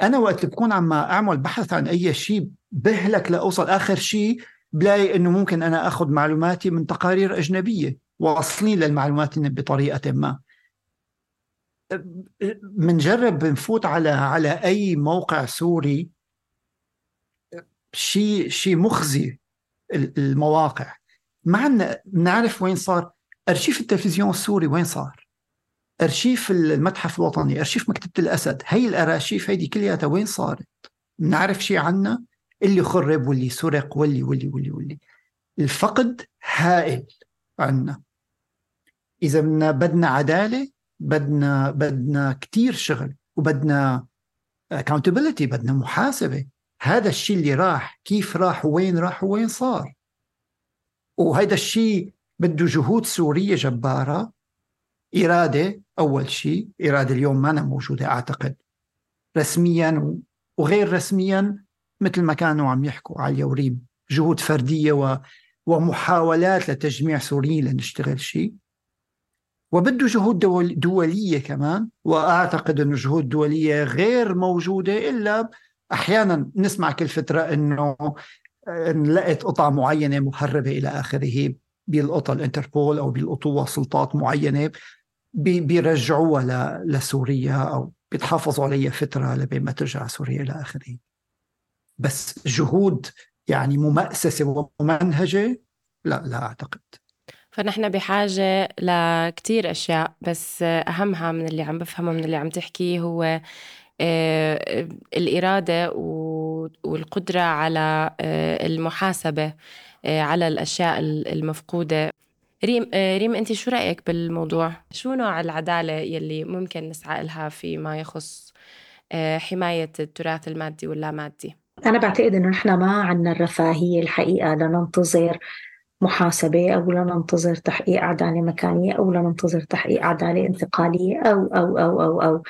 أنا 0.03 0.19
وقت 0.19 0.47
بكون 0.47 0.73
عم 0.73 0.93
أعمل 0.93 1.39
بحث 1.39 1.73
عن 1.73 1.89
أي 1.89 2.15
شيء 2.15 2.51
بهلك 2.73 3.31
لأوصل 3.31 3.69
آخر 3.69 3.95
شيء 3.95 4.43
بلاقي 4.73 5.17
إنه 5.17 5.31
ممكن 5.31 5.63
أنا 5.63 5.87
آخذ 5.87 6.09
معلوماتي 6.09 6.71
من 6.71 6.87
تقارير 6.87 7.39
أجنبية 7.39 7.97
واصلين 8.19 8.81
للمعلومات 8.81 9.39
بطريقة 9.39 10.13
ما. 10.13 10.39
بنجرب 12.63 13.39
بنفوت 13.39 13.87
على 13.87 14.09
على 14.09 14.51
أي 14.51 14.97
موقع 14.97 15.47
سوري 15.47 16.09
شيء 17.93 18.49
شيء 18.49 18.77
مخزي 18.77 19.39
المواقع. 19.95 20.95
ما 21.45 21.59
عندنا 21.59 22.01
بنعرف 22.05 22.63
وين 22.63 22.77
صار. 22.77 23.11
أرشيف 23.49 23.81
التلفزيون 23.81 24.31
السوري 24.31 24.67
وين 24.67 24.85
صار؟ 24.85 25.30
أرشيف 26.03 26.51
المتحف 26.51 27.19
الوطني 27.19 27.59
أرشيف 27.59 27.91
مكتبة 27.91 28.13
الأسد 28.19 28.63
هي 28.67 28.89
الأراشيف 28.89 29.51
هيدي 29.51 29.67
كلياتها 29.67 30.07
وين 30.07 30.27
صارت؟ 30.27 30.67
بنعرف 31.19 31.65
شيء 31.65 31.79
عنها؟ 31.79 32.23
اللي 32.63 32.83
خرب 32.83 33.29
واللي 33.29 33.49
سرق 33.49 33.97
واللي 33.97 34.23
واللي 34.23 34.49
واللي 34.49 34.71
واللي. 34.71 34.99
الفقد 35.59 36.23
هائل 36.55 37.07
عنا. 37.59 38.03
إذا 39.23 39.41
بدنا 39.41 39.71
بدنا 39.71 40.09
عدالة 40.09 40.71
بدنا 41.01 41.71
بدنا 41.71 42.33
كثير 42.33 42.73
شغل 42.73 43.15
وبدنا 43.37 44.07
accountability 44.75 45.43
بدنا 45.43 45.73
محاسبة. 45.73 46.47
هذا 46.83 47.09
الشيء 47.09 47.37
اللي 47.37 47.55
راح 47.55 48.01
كيف 48.05 48.37
راح 48.37 48.67
وين 48.67 48.99
راح 48.99 49.25
وين 49.25 49.49
صار. 49.49 49.95
وهذا 51.19 51.55
الشيء 51.55 52.15
بده 52.39 52.67
جهود 52.67 53.07
سورية 53.07 53.55
جبارة. 53.55 54.33
إرادة 55.17 55.81
أول 55.99 56.31
شيء 56.31 56.69
إرادة 56.85 57.15
اليوم 57.15 57.43
ما 57.43 57.51
أنا 57.51 57.63
موجودة 57.63 58.07
أعتقد. 58.07 58.57
رسميا 59.37 60.17
وغير 60.59 60.93
رسميا 60.93 61.65
مثل 62.01 62.23
ما 62.23 62.35
كانوا 62.35 62.69
عم 62.69 62.85
يحكوا 62.85 63.21
على 63.21 63.35
اليوريم 63.35 63.87
جهود 64.11 64.41
فردية 64.41 64.93
و 64.93 65.19
ومحاولات 65.67 66.71
لتجميع 66.71 67.19
سوريين 67.19 67.65
لنشتغل 67.65 68.21
شيء. 68.21 68.55
وبده 69.73 70.07
جهود 70.07 70.39
دول 70.39 70.81
دولية 70.81 71.39
كمان 71.39 71.89
وأعتقد 72.05 72.81
أنه 72.81 72.97
جهود 72.97 73.29
دولية 73.29 73.85
غير 73.85 74.35
موجودة 74.35 75.11
إلا 75.11 75.51
أحيانا 75.93 76.51
نسمع 76.57 76.93
كل 76.93 77.09
فترة 77.09 77.41
أنه 77.41 77.97
لقيت 79.05 79.43
قطع 79.43 79.71
معينة 79.71 80.21
مهربة 80.21 80.71
إلى 80.71 80.89
آخره 80.89 81.55
بيلقطها 81.87 82.33
الإنتربول 82.33 82.99
أو 82.99 83.11
بيلقطوها 83.11 83.67
سلطات 83.67 84.17
معينة. 84.17 84.71
بيرجعوها 85.33 86.83
لسوريا 86.85 87.57
أو 87.57 87.93
بيتحافظوا 88.13 88.65
عليها 88.65 88.91
فترة 88.91 89.35
لبين 89.35 89.65
ما 89.65 89.73
ترجع 89.73 90.07
سوريا 90.07 90.43
إلى 90.43 90.53
آخره. 90.53 90.97
بس 91.99 92.47
جهود 92.47 93.07
يعني 93.49 93.79
ممأسسة 93.79 94.71
وممنهجة؟ 94.81 95.63
لا 96.05 96.23
لا 96.27 96.43
أعتقد. 96.43 96.81
فنحن 97.51 97.89
بحاجة 97.89 98.69
لكتير 98.81 99.71
أشياء 99.71 100.15
بس 100.21 100.63
أهمها 100.63 101.33
من 101.33 101.47
اللي 101.47 101.63
عم 101.63 101.79
بفهمه 101.79 102.13
من 102.13 102.25
اللي 102.25 102.37
عم 102.37 102.49
تحكيه 102.49 103.01
هو 103.01 103.41
آه، 104.01 104.89
الإرادة 105.17 105.93
والقدرة 106.85 107.41
على 107.41 108.11
آه، 108.21 108.67
المحاسبة 108.67 109.55
آه، 110.05 110.21
على 110.21 110.49
الأشياء 110.49 111.01
المفقودة. 111.01 112.11
ريم 112.65 112.91
ريم 112.95 113.35
أنت 113.35 113.53
شو 113.53 113.71
رأيك 113.71 114.03
بالموضوع؟ 114.07 114.73
شو 114.91 115.15
نوع 115.15 115.41
العدالة 115.41 115.93
يلي 115.93 116.45
ممكن 116.45 116.89
نسعى 116.89 117.25
لها 117.25 117.49
فيما 117.49 118.01
يخص 118.01 118.55
حماية 119.39 119.93
التراث 120.01 120.49
المادي 120.49 120.87
واللامادي؟ 120.87 121.57
أنا 121.87 121.99
بعتقد 121.99 122.35
إنه 122.35 122.49
نحن 122.49 122.75
ما 122.75 123.03
عندنا 123.03 123.33
الرفاهية 123.33 124.03
الحقيقة 124.03 124.55
لننتظر 124.55 125.39
محاسبة 126.01 126.75
أو 126.75 126.91
لننتظر 126.93 127.55
تحقيق 127.55 128.03
عدالة 128.03 128.41
مكانية 128.43 128.93
أو 128.93 129.13
لننتظر 129.13 129.61
تحقيق 129.61 130.05
عدالة 130.05 130.47
انتقالية 130.47 131.21
أو 131.21 131.47
أو 131.47 131.79
أو 131.79 132.03
أو 132.03 132.23
أو 132.23 132.43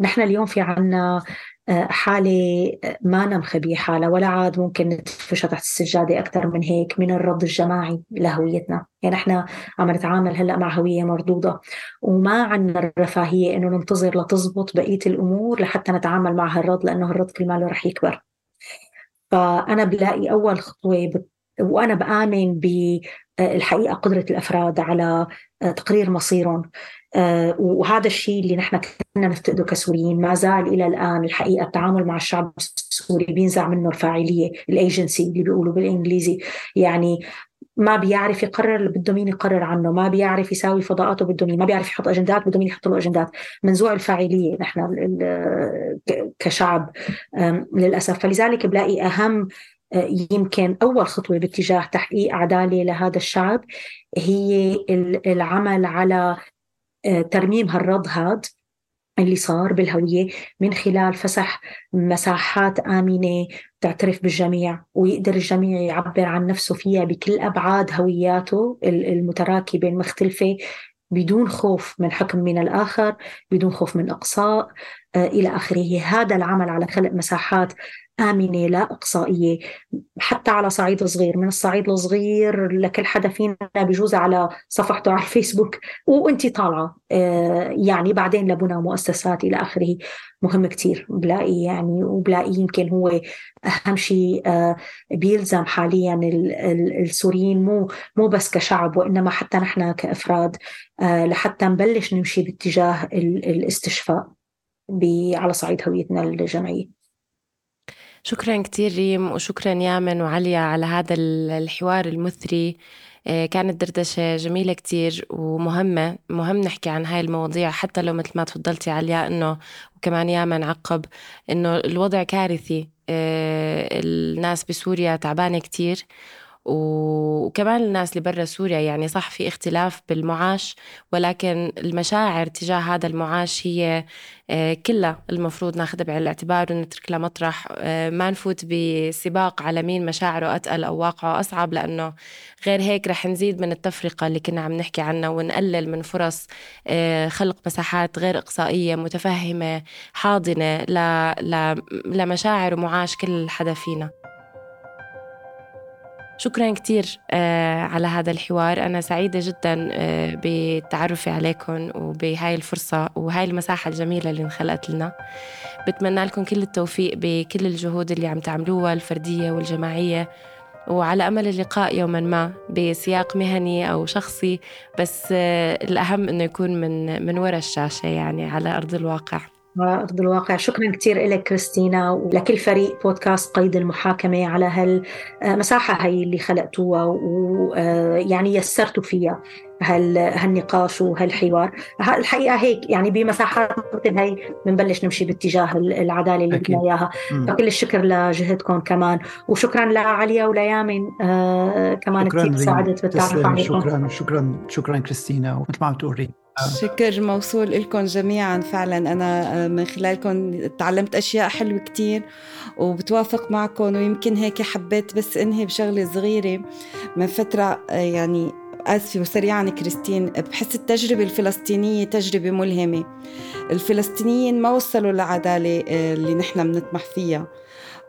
نحن 0.00 0.20
اليوم 0.20 0.46
في 0.46 0.60
عنا 0.60 1.22
آه، 1.68 1.88
ما 3.02 3.26
نمخبي 3.26 3.76
حالة 3.76 4.10
ولا 4.10 4.26
عاد 4.26 4.60
ممكن 4.60 4.88
نتفشها 4.88 5.48
تحت 5.48 5.62
السجادة 5.62 6.18
أكثر 6.18 6.46
من 6.46 6.62
هيك 6.62 7.00
من 7.00 7.10
الرد 7.10 7.42
الجماعي 7.42 8.00
لهويتنا. 8.10 8.86
يعني 9.02 9.16
إحنا 9.16 9.46
عم 9.78 9.90
نتعامل 9.90 10.36
هلأ 10.36 10.56
مع 10.56 10.74
هوية 10.74 11.04
مردودة 11.04 11.60
وما 12.02 12.42
عنا 12.42 12.78
الرفاهية 12.78 13.56
إنه 13.56 13.68
ننتظر 13.68 14.20
لتزبط 14.20 14.76
بقية 14.76 14.98
الأمور 15.06 15.60
لحتى 15.60 15.92
نتعامل 15.92 16.36
مع 16.36 16.58
هالرد 16.58 16.84
لأنه 16.84 17.10
هالرد 17.10 17.30
كل 17.30 17.46
ماله 17.46 17.66
رح 17.66 17.86
يكبر. 17.86 18.22
فأنا 19.30 19.84
بلاقي 19.84 20.30
أول 20.30 20.58
خطوة 20.60 21.24
وأنا 21.60 21.94
بآمن 21.94 22.60
بالحقيقة 22.60 23.94
قدرة 23.94 24.26
الأفراد 24.30 24.80
على 24.80 25.26
تقرير 25.60 26.10
مصيرهم. 26.10 26.62
آه، 27.16 27.56
وهذا 27.58 28.06
الشيء 28.06 28.42
اللي 28.42 28.56
نحن 28.56 28.80
كنا 29.14 29.28
نفتقده 29.28 29.64
كسوريين 29.64 30.20
ما 30.20 30.34
زال 30.34 30.68
إلى 30.68 30.86
الآن 30.86 31.24
الحقيقة 31.24 31.66
التعامل 31.66 32.04
مع 32.04 32.16
الشعب 32.16 32.52
السوري 32.58 33.24
بينزع 33.24 33.68
منه 33.68 33.88
الفاعلية 33.88 34.50
الأيجنسي 34.68 35.22
اللي 35.22 35.42
بيقولوا 35.42 35.72
بالإنجليزي. 35.72 36.38
يعني 36.76 37.18
ما 37.76 37.96
بيعرف 37.96 38.42
يقرر 38.42 38.76
اللي 38.76 38.88
بده 38.88 39.12
مين 39.12 39.28
يقرر 39.28 39.62
عنه 39.62 39.92
ما 39.92 40.08
بيعرف 40.08 40.52
يساوي 40.52 40.82
فضاءاته 40.82 41.24
بده 41.24 41.46
مين 41.46 41.58
ما 41.58 41.64
بيعرف 41.64 41.88
يحط 41.88 42.08
أجندات 42.08 42.48
بده 42.48 42.58
مين 42.58 42.68
يحط 42.68 42.88
له 42.88 42.96
أجندات. 42.96 43.30
منزوع 43.62 43.92
الفاعلية 43.92 44.56
نحن 44.60 45.18
كشعب 46.38 46.90
للأسف. 47.74 48.18
فلذلك 48.18 48.66
بلاقي 48.66 49.02
أهم 49.02 49.48
يمكن 50.30 50.76
أول 50.82 51.06
خطوة 51.06 51.38
باتجاه 51.38 51.84
تحقيق 51.92 52.34
عدالة 52.34 52.82
لهذا 52.82 53.16
الشعب 53.16 53.64
هي 54.16 54.76
العمل 55.26 55.84
على 55.84 56.36
آه، 57.06 57.22
ترميم 57.22 57.68
هالرض 57.68 58.06
هاد 58.08 58.46
اللي 59.18 59.36
صار 59.36 59.72
بالهوية 59.72 60.28
من 60.60 60.74
خلال 60.74 61.14
فسح 61.14 61.60
مساحات 61.92 62.80
آمنة 62.80 63.46
تعترف 63.80 64.22
بالجميع 64.22 64.84
ويقدر 64.94 65.34
الجميع 65.34 65.80
يعبر 65.80 66.24
عن 66.24 66.46
نفسه 66.46 66.74
فيها 66.74 67.04
بكل 67.04 67.38
أبعاد 67.38 67.90
هوياته 67.92 68.78
المتراكبة 68.84 69.88
المختلفة 69.88 70.56
بدون 71.10 71.48
خوف 71.48 71.94
من 71.98 72.12
حكم 72.12 72.38
من 72.38 72.58
الآخر 72.58 73.16
بدون 73.50 73.70
خوف 73.70 73.96
من 73.96 74.10
إقصاء 74.10 74.68
آه، 75.14 75.26
إلى 75.26 75.56
آخره. 75.56 76.00
هذا 76.00 76.36
العمل 76.36 76.68
على 76.68 76.86
خلق 76.86 77.12
مساحات 77.12 77.72
آمنة 78.20 78.66
لا 78.66 78.82
إقصائية 78.82 79.58
حتى 80.18 80.50
على 80.50 80.70
صعيد 80.70 81.04
صغير 81.04 81.36
من 81.36 81.48
الصعيد 81.48 81.88
الصغير 81.88 82.72
لكل 82.72 83.06
حدا 83.06 83.28
فينا 83.28 83.56
بجوز 83.76 84.14
على 84.14 84.48
صفحته 84.68 85.10
على 85.12 85.20
الفيسبوك 85.20 85.78
وأنت 86.06 86.46
طالعة 86.46 86.96
آه، 87.12 87.74
يعني 87.76 88.12
بعدين 88.12 88.52
لبنى 88.52 88.76
مؤسسات 88.76 89.44
إلى 89.44 89.56
آخره. 89.56 89.96
مهم 90.42 90.66
كتير 90.66 91.06
بلاقي 91.08 91.62
يعني 91.62 92.04
وبلاقي 92.04 92.52
يمكن 92.52 92.88
هو 92.88 93.20
أهم 93.64 93.96
شيء 93.96 94.42
آه، 94.46 94.76
بيلزم 95.10 95.64
حاليا 95.64 96.20
السوريين 97.02 97.64
مو 97.64 97.88
مو 98.16 98.28
بس 98.28 98.50
كشعب 98.50 98.96
وإنما 98.96 99.30
حتى 99.30 99.58
نحن 99.58 99.92
كأفراد 99.92 100.56
آه، 101.00 101.26
لحتى 101.26 101.66
نبلش 101.66 102.14
نمشي 102.14 102.42
باتجاه 102.42 103.08
الاستشفاء 103.12 104.28
على 105.34 105.52
صعيد 105.52 105.88
هويتنا 105.88 106.22
الجمعية. 106.22 106.95
شكرا 108.28 108.62
كتير 108.62 108.92
ريم 108.92 109.32
وشكرا 109.32 109.72
يامن 109.72 110.22
وعليا 110.22 110.58
على 110.58 110.86
هذا 110.86 111.14
الحوار 111.18 112.06
المثري. 112.06 112.76
آه، 113.26 113.46
كانت 113.46 113.80
دردشة 113.80 114.36
جميلة 114.36 114.72
كتير 114.72 115.26
ومهمة. 115.30 116.18
مهم 116.30 116.56
نحكي 116.56 116.90
عن 116.90 117.06
هاي 117.06 117.20
المواضيع 117.20 117.70
حتى 117.70 118.02
لو 118.02 118.12
مثل 118.12 118.30
ما 118.34 118.44
تفضلتي 118.44 118.90
عليا 118.90 119.26
إنه 119.26 119.58
وكمان 119.96 120.28
يامن 120.28 120.64
عقب 120.64 121.04
إنه 121.50 121.76
الوضع 121.76 122.22
كارثي. 122.22 122.88
آه، 123.08 123.88
الناس 123.92 124.64
بسوريا 124.64 125.16
تعبانة 125.16 125.58
كتير. 125.58 126.06
وكمان 126.66 127.82
الناس 127.82 128.10
اللي 128.16 128.20
برا 128.32 128.44
سوريا 128.44 128.80
يعني 128.80 129.08
صح 129.08 129.30
في 129.30 129.48
اختلاف 129.48 130.02
بالمعاش 130.08 130.76
ولكن 131.12 131.72
المشاعر 131.78 132.46
تجاه 132.46 132.78
هذا 132.78 133.06
المعاش 133.06 133.66
هي 133.66 134.04
آه، 134.50 134.74
كلها 134.86 135.22
المفروض 135.30 135.76
ناخذها 135.76 136.04
بعين 136.04 136.22
الاعتبار 136.22 136.72
ونترك 136.72 137.10
لها 137.10 137.18
مطرح. 137.18 137.68
آه، 137.70 138.10
ما 138.10 138.30
نفوت 138.30 138.64
بسباق 138.64 139.62
على 139.62 139.82
مين 139.82 140.06
مشاعره 140.06 140.56
أتقل 140.56 140.84
أو 140.84 140.96
واقعه 140.96 141.40
أصعب 141.40 141.72
لأنه 141.72 142.12
غير 142.66 142.80
هيك 142.80 143.08
رح 143.08 143.26
نزيد 143.26 143.60
من 143.60 143.72
التفرقة 143.72 144.26
اللي 144.26 144.40
كنا 144.40 144.60
عم 144.60 144.72
نحكي 144.72 145.00
عنها 145.00 145.28
ونقلل 145.28 145.90
من 145.90 146.02
فرص 146.02 146.46
آه، 146.86 147.28
خلق 147.28 147.56
مساحات 147.66 148.18
غير 148.18 148.38
إقصائية 148.38 148.96
متفهمة 148.96 149.82
حاضنة 150.12 150.84
لمشاعر 152.06 152.74
ومعاش 152.74 153.16
كل 153.16 153.50
حدا 153.50 153.74
فينا. 153.74 154.25
شكرا 156.38 156.74
كتير 156.74 157.18
آه، 157.30 157.82
على 157.82 158.06
هذا 158.06 158.30
الحوار. 158.30 158.86
أنا 158.86 159.00
سعيدة 159.00 159.40
جدا 159.42 159.88
آه، 159.92 160.38
بتعرفي 160.44 161.30
عليكم 161.30 161.90
وبهاي 161.94 162.54
الفرصة 162.54 163.08
وهاي 163.16 163.44
المساحة 163.44 163.88
الجميلة 163.88 164.30
اللي 164.30 164.42
انخلقت 164.42 164.90
لنا. 164.90 165.12
بتمنى 165.88 166.24
لكم 166.24 166.44
كل 166.44 166.62
التوفيق 166.62 167.12
بكل 167.16 167.66
الجهود 167.66 168.10
اللي 168.10 168.26
عم 168.26 168.40
تعملوها 168.40 168.92
الفردية 168.92 169.50
والجماعية. 169.50 170.28
وعلى 170.88 171.28
أمل 171.28 171.48
اللقاء 171.48 171.98
يوما 171.98 172.20
ما 172.20 172.52
بسياق 172.70 173.36
مهني 173.36 173.92
أو 173.92 174.06
شخصي 174.06 174.60
بس 174.98 175.28
آه، 175.32 175.78
الأهم 175.84 176.28
إنه 176.28 176.44
يكون 176.44 176.80
من 176.80 177.26
من 177.26 177.38
وراء 177.38 177.58
الشاشة 177.58 178.06
يعني 178.06 178.50
على 178.50 178.76
أرض 178.76 178.94
الواقع. 178.94 179.40
أرض 179.80 180.20
الواقع. 180.20 180.56
شكرا 180.56 180.90
كثير 180.90 181.28
لك 181.28 181.42
كريستينا 181.42 182.10
ولكل 182.10 182.56
فريق 182.56 183.02
بودكاست 183.02 183.58
قيد 183.58 183.76
المحاكمة 183.76 184.46
على 184.46 185.02
هالمساحة 185.44 186.06
هي 186.06 186.22
اللي 186.22 186.38
خلقتوها 186.38 187.04
ويعني 187.04 188.54
يسرتوا 188.54 189.02
فيها 189.02 189.40
هال 189.82 190.18
هالنقاش 190.18 191.00
وهالحوار. 191.00 191.72
الحقيقة 192.00 192.56
هيك 192.56 192.90
يعني 192.90 193.10
بمساحات 193.10 193.70
مثل 193.94 194.18
هي 194.18 194.36
بنبلش 194.66 195.04
نمشي 195.04 195.24
باتجاه 195.24 195.72
العدالة 195.76 196.44
اللي 196.44 196.58
بدنا 196.58 196.82
إياها. 196.84 197.10
فكل 197.48 197.66
الشكر 197.66 198.02
لجهدكم 198.02 198.80
كمان. 198.80 199.18
وشكرا 199.48 199.84
لعليا 199.84 200.46
وليامن 200.46 201.00
آه 201.22 201.94
كمان 201.94 202.28
كثير 202.28 202.56
ساعدت 202.56 203.02
بالتعرف 203.02 203.46
عليكم. 203.46 203.80
شكرا 203.80 204.08
شكرا 204.08 204.56
شكرا 204.68 204.98
كريستينا. 204.98 205.54
ومثل 205.54 205.78
ما 205.80 205.86
عم 205.86 205.94
تقولي. 205.94 206.45
شكر 206.64 207.20
موصول 207.20 207.70
لكم 207.70 208.04
جميعا. 208.04 208.60
فعلا 208.60 208.96
أنا 209.12 209.64
آه، 209.64 209.68
من 209.68 209.84
خلالكم 209.84 210.66
تعلمت 210.66 211.14
أشياء 211.14 211.48
حلوة 211.48 211.78
كتير 211.78 212.22
وبتوافق 212.76 213.50
معكم 213.50 213.96
ويمكن 213.96 214.36
هيك 214.36 214.62
حبيت 214.62 215.16
بس 215.16 215.36
إنهي 215.36 215.66
بشغلة 215.66 216.12
صغيرة. 216.14 216.60
من 217.16 217.26
فترة 217.26 217.80
آه، 217.90 217.94
يعني 217.94 218.52
آسفة 218.86 219.20
وسريعا 219.20 219.70
كريستين 219.70 220.26
بحس 220.26 220.74
التجربة 220.74 221.22
الفلسطينية 221.22 222.04
تجربة 222.04 222.50
ملهمة. 222.50 223.04
الفلسطينيين 223.70 224.62
ما 224.62 224.70
وصلوا 224.70 225.12
للعدالة 225.12 225.84
آه، 225.88 226.14
اللي 226.14 226.34
نحن 226.34 226.72
بنطمح 226.72 227.04
فيها. 227.14 227.46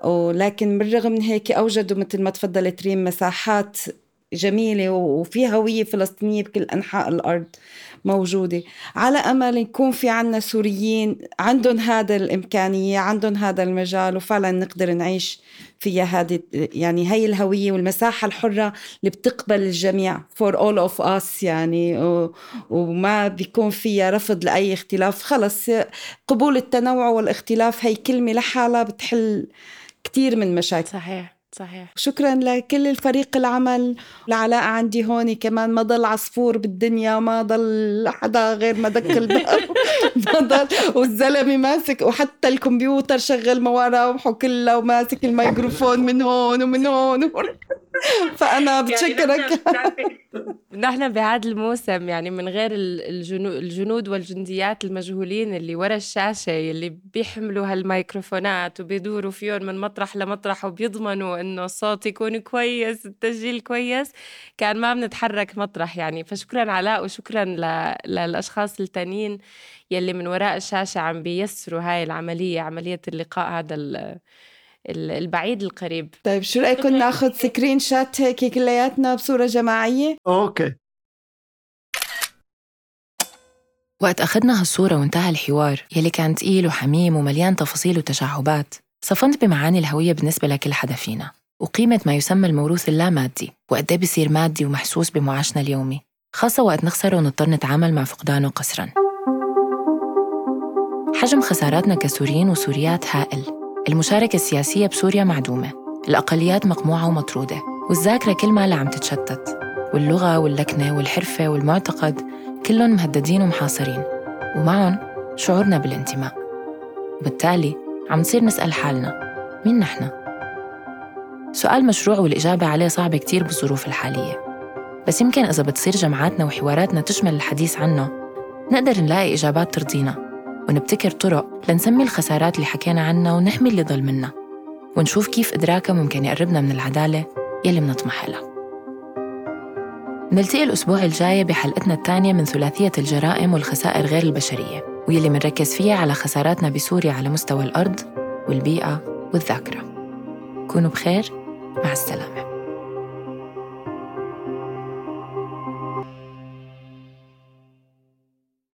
ولكن 0.03 0.77
بالرغم 0.77 1.11
من 1.11 1.21
هيك 1.21 1.51
أوجدوا 1.51 1.97
مثل 1.97 2.21
ما 2.21 2.29
تفضلت 2.29 2.83
ريم 2.83 3.03
مساحات 3.03 3.77
جميلة 4.33 4.89
وفي 4.89 5.47
هوية 5.47 5.83
فلسطينية 5.83 6.43
بكل 6.43 6.61
أنحاء 6.63 7.09
الأرض 7.09 7.45
موجودة. 8.05 8.63
على 8.95 9.17
أمل 9.17 9.57
يكون 9.57 9.91
في 9.91 10.09
عنا 10.09 10.39
سوريين 10.39 11.17
عندهم 11.39 11.79
هذا 11.79 12.15
الإمكانية 12.15 12.99
عندهم 12.99 13.35
هذا 13.35 13.63
المجال 13.63 14.17
وفعلا 14.17 14.51
نقدر 14.51 14.93
نعيش 14.93 15.41
فيها 15.79 16.03
هذه 16.03 16.39
يعني 16.53 17.11
هي 17.11 17.25
الهوية 17.25 17.71
والمساحة 17.71 18.25
الحرة 18.27 18.73
اللي 19.03 19.09
بتقبل 19.09 19.55
الجميع 19.61 20.17
for 20.17 20.53
all 20.53 20.89
of 20.89 21.03
us 21.05 21.43
يعني 21.43 21.97
وما 22.69 23.27
بيكون 23.27 23.69
فيها 23.69 24.09
رفض 24.11 24.43
لأي 24.45 24.73
اختلاف. 24.73 25.23
خلص 25.23 25.69
قبول 26.27 26.57
التنوع 26.57 27.09
والاختلاف 27.09 27.85
هي 27.85 27.95
كلمة 27.95 28.33
لحالها 28.33 28.83
بتحل 28.83 29.47
كتير 30.03 30.35
من 30.35 30.55
مشاكل. 30.55 30.87
صحيح. 30.87 31.36
صحيح. 31.59 31.93
شكرا 31.95 32.35
لكل 32.35 32.87
الفريق 32.87 33.37
العمل 33.37 33.95
العلاء 34.27 34.63
عندي 34.63 35.05
هون 35.05 35.35
كمان 35.35 35.69
ما 35.69 35.81
ضل 35.81 36.05
عصفور 36.05 36.57
بالدنيا 36.57 37.19
ما 37.19 37.41
ضل 37.41 38.05
حدا 38.07 38.53
غير 38.53 38.75
ما 38.75 38.89
دق 38.89 39.17
الباب. 39.17 39.59
ما 40.25 40.39
ضل 40.39 40.67
والزلمة 40.95 41.57
ماسك 41.57 42.01
وحتى 42.01 42.47
الكمبيوتر 42.47 43.17
شغل 43.17 43.61
ما 43.61 43.69
وراه 43.69 44.17
كلها 44.31 44.75
وماسك 44.75 45.25
الميكروفون 45.25 45.99
من 45.99 46.21
هون 46.21 46.63
ومن 46.63 46.87
هون. 46.87 47.31
فأنا 48.35 48.71
يعني 48.71 48.87
بتشكرك 48.87 49.61
نحن 50.73 51.09
بهذا 51.09 51.49
الموسم 51.49 52.09
يعني 52.09 52.29
من 52.29 52.49
غير 52.49 52.71
الجنود 52.73 54.07
والجنديات 54.07 54.85
المجهولين 54.85 55.53
اللي 55.53 55.75
ورا 55.75 55.95
الشاشة 55.95 56.71
اللي 56.71 56.89
بيحملوا 57.13 57.67
هالميكروفونات 57.67 58.79
وبيدوروا 58.79 59.31
فيهم 59.31 59.63
من 59.63 59.79
مطرح 59.79 60.15
لمطرح 60.15 60.65
وبيضمنوا 60.65 61.41
إنه 61.41 61.65
الصوت 61.65 62.05
يكون 62.05 62.37
كويس 62.37 63.05
التسجيل 63.05 63.59
كويس 63.61 64.11
كان 64.57 64.77
ما 64.77 64.93
بنتحرك 64.93 65.57
مطرح 65.57 65.97
يعني. 65.97 66.23
فشكرا 66.23 66.71
علاء 66.71 67.03
وشكرا 67.03 67.45
للأشخاص 68.05 68.79
التانيين 68.79 69.37
يلي 69.91 70.13
من 70.13 70.27
وراء 70.27 70.57
الشاشة 70.57 70.99
عم 70.99 71.23
بييسروا 71.23 71.81
هاي 71.81 72.03
العملية 72.03 72.61
عملية 72.61 73.01
اللقاء 73.07 73.49
هذا 73.49 73.75
البعيد 74.89 75.63
القريب. 75.63 76.15
طيب 76.23 76.43
شو 76.43 76.59
رايكم 76.59 76.95
ناخذ 76.95 77.31
screenshot 77.31 78.21
هيك 78.21 78.53
كلياتنا 78.53 79.15
بصورة 79.15 79.45
جماعية؟ 79.45 80.17
okay. 80.27 80.75
وقت 84.01 84.21
أخذنا 84.21 84.59
هالصورة 84.59 84.95
وانتهى 84.95 85.29
الحوار 85.29 85.83
يلي 85.95 86.09
كان 86.09 86.35
تقيل 86.35 86.67
وحميم 86.67 87.15
ومليان 87.15 87.55
تفاصيل 87.55 87.97
وتشعبات 87.97 88.75
صفنت 89.05 89.45
بمعاني 89.45 89.79
الهوية 89.79 90.13
بالنسبة 90.13 90.47
لكل 90.47 90.73
حدا 90.73 90.93
فينا 90.93 91.31
وقيمة 91.61 92.01
ما 92.05 92.15
يسمى 92.15 92.47
الموروث 92.47 92.89
اللامادي 92.89 93.53
وقد 93.71 93.99
بصير 93.99 94.29
مادي 94.29 94.65
ومحسوس 94.65 95.09
بمعاشنا 95.09 95.61
اليومي. 95.61 96.01
خاصة 96.35 96.63
وقت 96.63 96.83
نخسره 96.83 97.17
ونضطر 97.17 97.49
نتعامل 97.49 97.93
مع 97.93 98.03
فقدانه 98.03 98.49
قسرا. 98.49 98.89
حجم 101.15 101.41
خساراتنا 101.41 101.95
كسوريين 101.95 102.49
وسوريات 102.49 103.15
هائل. 103.15 103.66
المشاركة 103.87 104.35
السياسية 104.35 104.87
بسوريا 104.87 105.23
معدومة. 105.23 105.71
الأقليات 106.07 106.65
مقموعة 106.65 107.07
ومطرودة. 107.07 107.55
والذاكرة 107.89 108.33
كل 108.33 108.51
ما 108.51 108.75
عم 108.75 108.87
تتشتت. 108.87 109.59
واللغة 109.93 110.39
واللكنة 110.39 110.97
والحرفة 110.97 111.49
والمعتقد 111.49 112.21
كلهم 112.65 112.89
مهددين 112.89 113.41
ومحاصرين. 113.41 114.03
ومعهم 114.57 114.97
شعورنا 115.35 115.77
بالانتماء. 115.77 116.33
وبالتالي 117.21 117.75
عم 118.09 118.19
نصير 118.19 118.43
نسأل 118.43 118.73
حالنا 118.73 119.19
مين 119.65 119.79
نحن؟ 119.79 120.09
سؤال 121.51 121.85
مشروع 121.85 122.19
والإجابة 122.19 122.67
عليه 122.67 122.87
صعبة 122.87 123.17
كتير 123.17 123.43
بالظروف 123.43 123.87
الحالية. 123.87 124.41
بس 125.07 125.21
يمكن 125.21 125.45
إذا 125.45 125.63
بتصير 125.63 125.93
جمعاتنا 125.93 126.45
وحواراتنا 126.45 127.01
تشمل 127.01 127.33
الحديث 127.33 127.77
عنه 127.77 128.09
نقدر 128.71 129.01
نلاقي 129.01 129.33
إجابات 129.33 129.73
ترضينا. 129.73 130.26
ونبتكر 130.69 131.11
طرق 131.11 131.45
لنسمي 131.69 132.03
الخسارات 132.03 132.55
اللي 132.55 132.65
حكينا 132.65 133.01
عنها 133.01 133.33
ونحمي 133.33 133.69
اللي 133.69 133.83
ضل 133.83 134.03
منا 134.03 134.31
ونشوف 134.97 135.27
كيف 135.27 135.53
إدراكها 135.53 135.93
ممكن 135.93 136.25
يقربنا 136.25 136.61
من 136.61 136.71
العدالة 136.71 137.25
يلي 137.65 137.81
منطمح 137.81 138.29
لها. 138.29 138.47
نلتقي 140.31 140.63
الأسبوع 140.63 141.03
الجاي 141.03 141.43
بحلقتنا 141.43 141.93
الثانية 141.93 142.33
من 142.33 142.45
ثلاثية 142.45 142.91
الجرائم 142.97 143.53
والخسائر 143.53 144.05
غير 144.05 144.23
البشرية 144.23 144.85
واللي 145.07 145.29
منركز 145.29 145.73
فيها 145.73 145.95
على 145.95 146.13
خساراتنا 146.13 146.69
بسوريا 146.69 147.11
على 147.11 147.29
مستوى 147.29 147.63
الأرض 147.63 147.99
والبيئة 148.49 149.01
والذاكرة. 149.33 149.81
كونوا 150.67 150.89
بخير 150.89 151.31
مع 151.83 151.91
السلامة. 151.91 152.36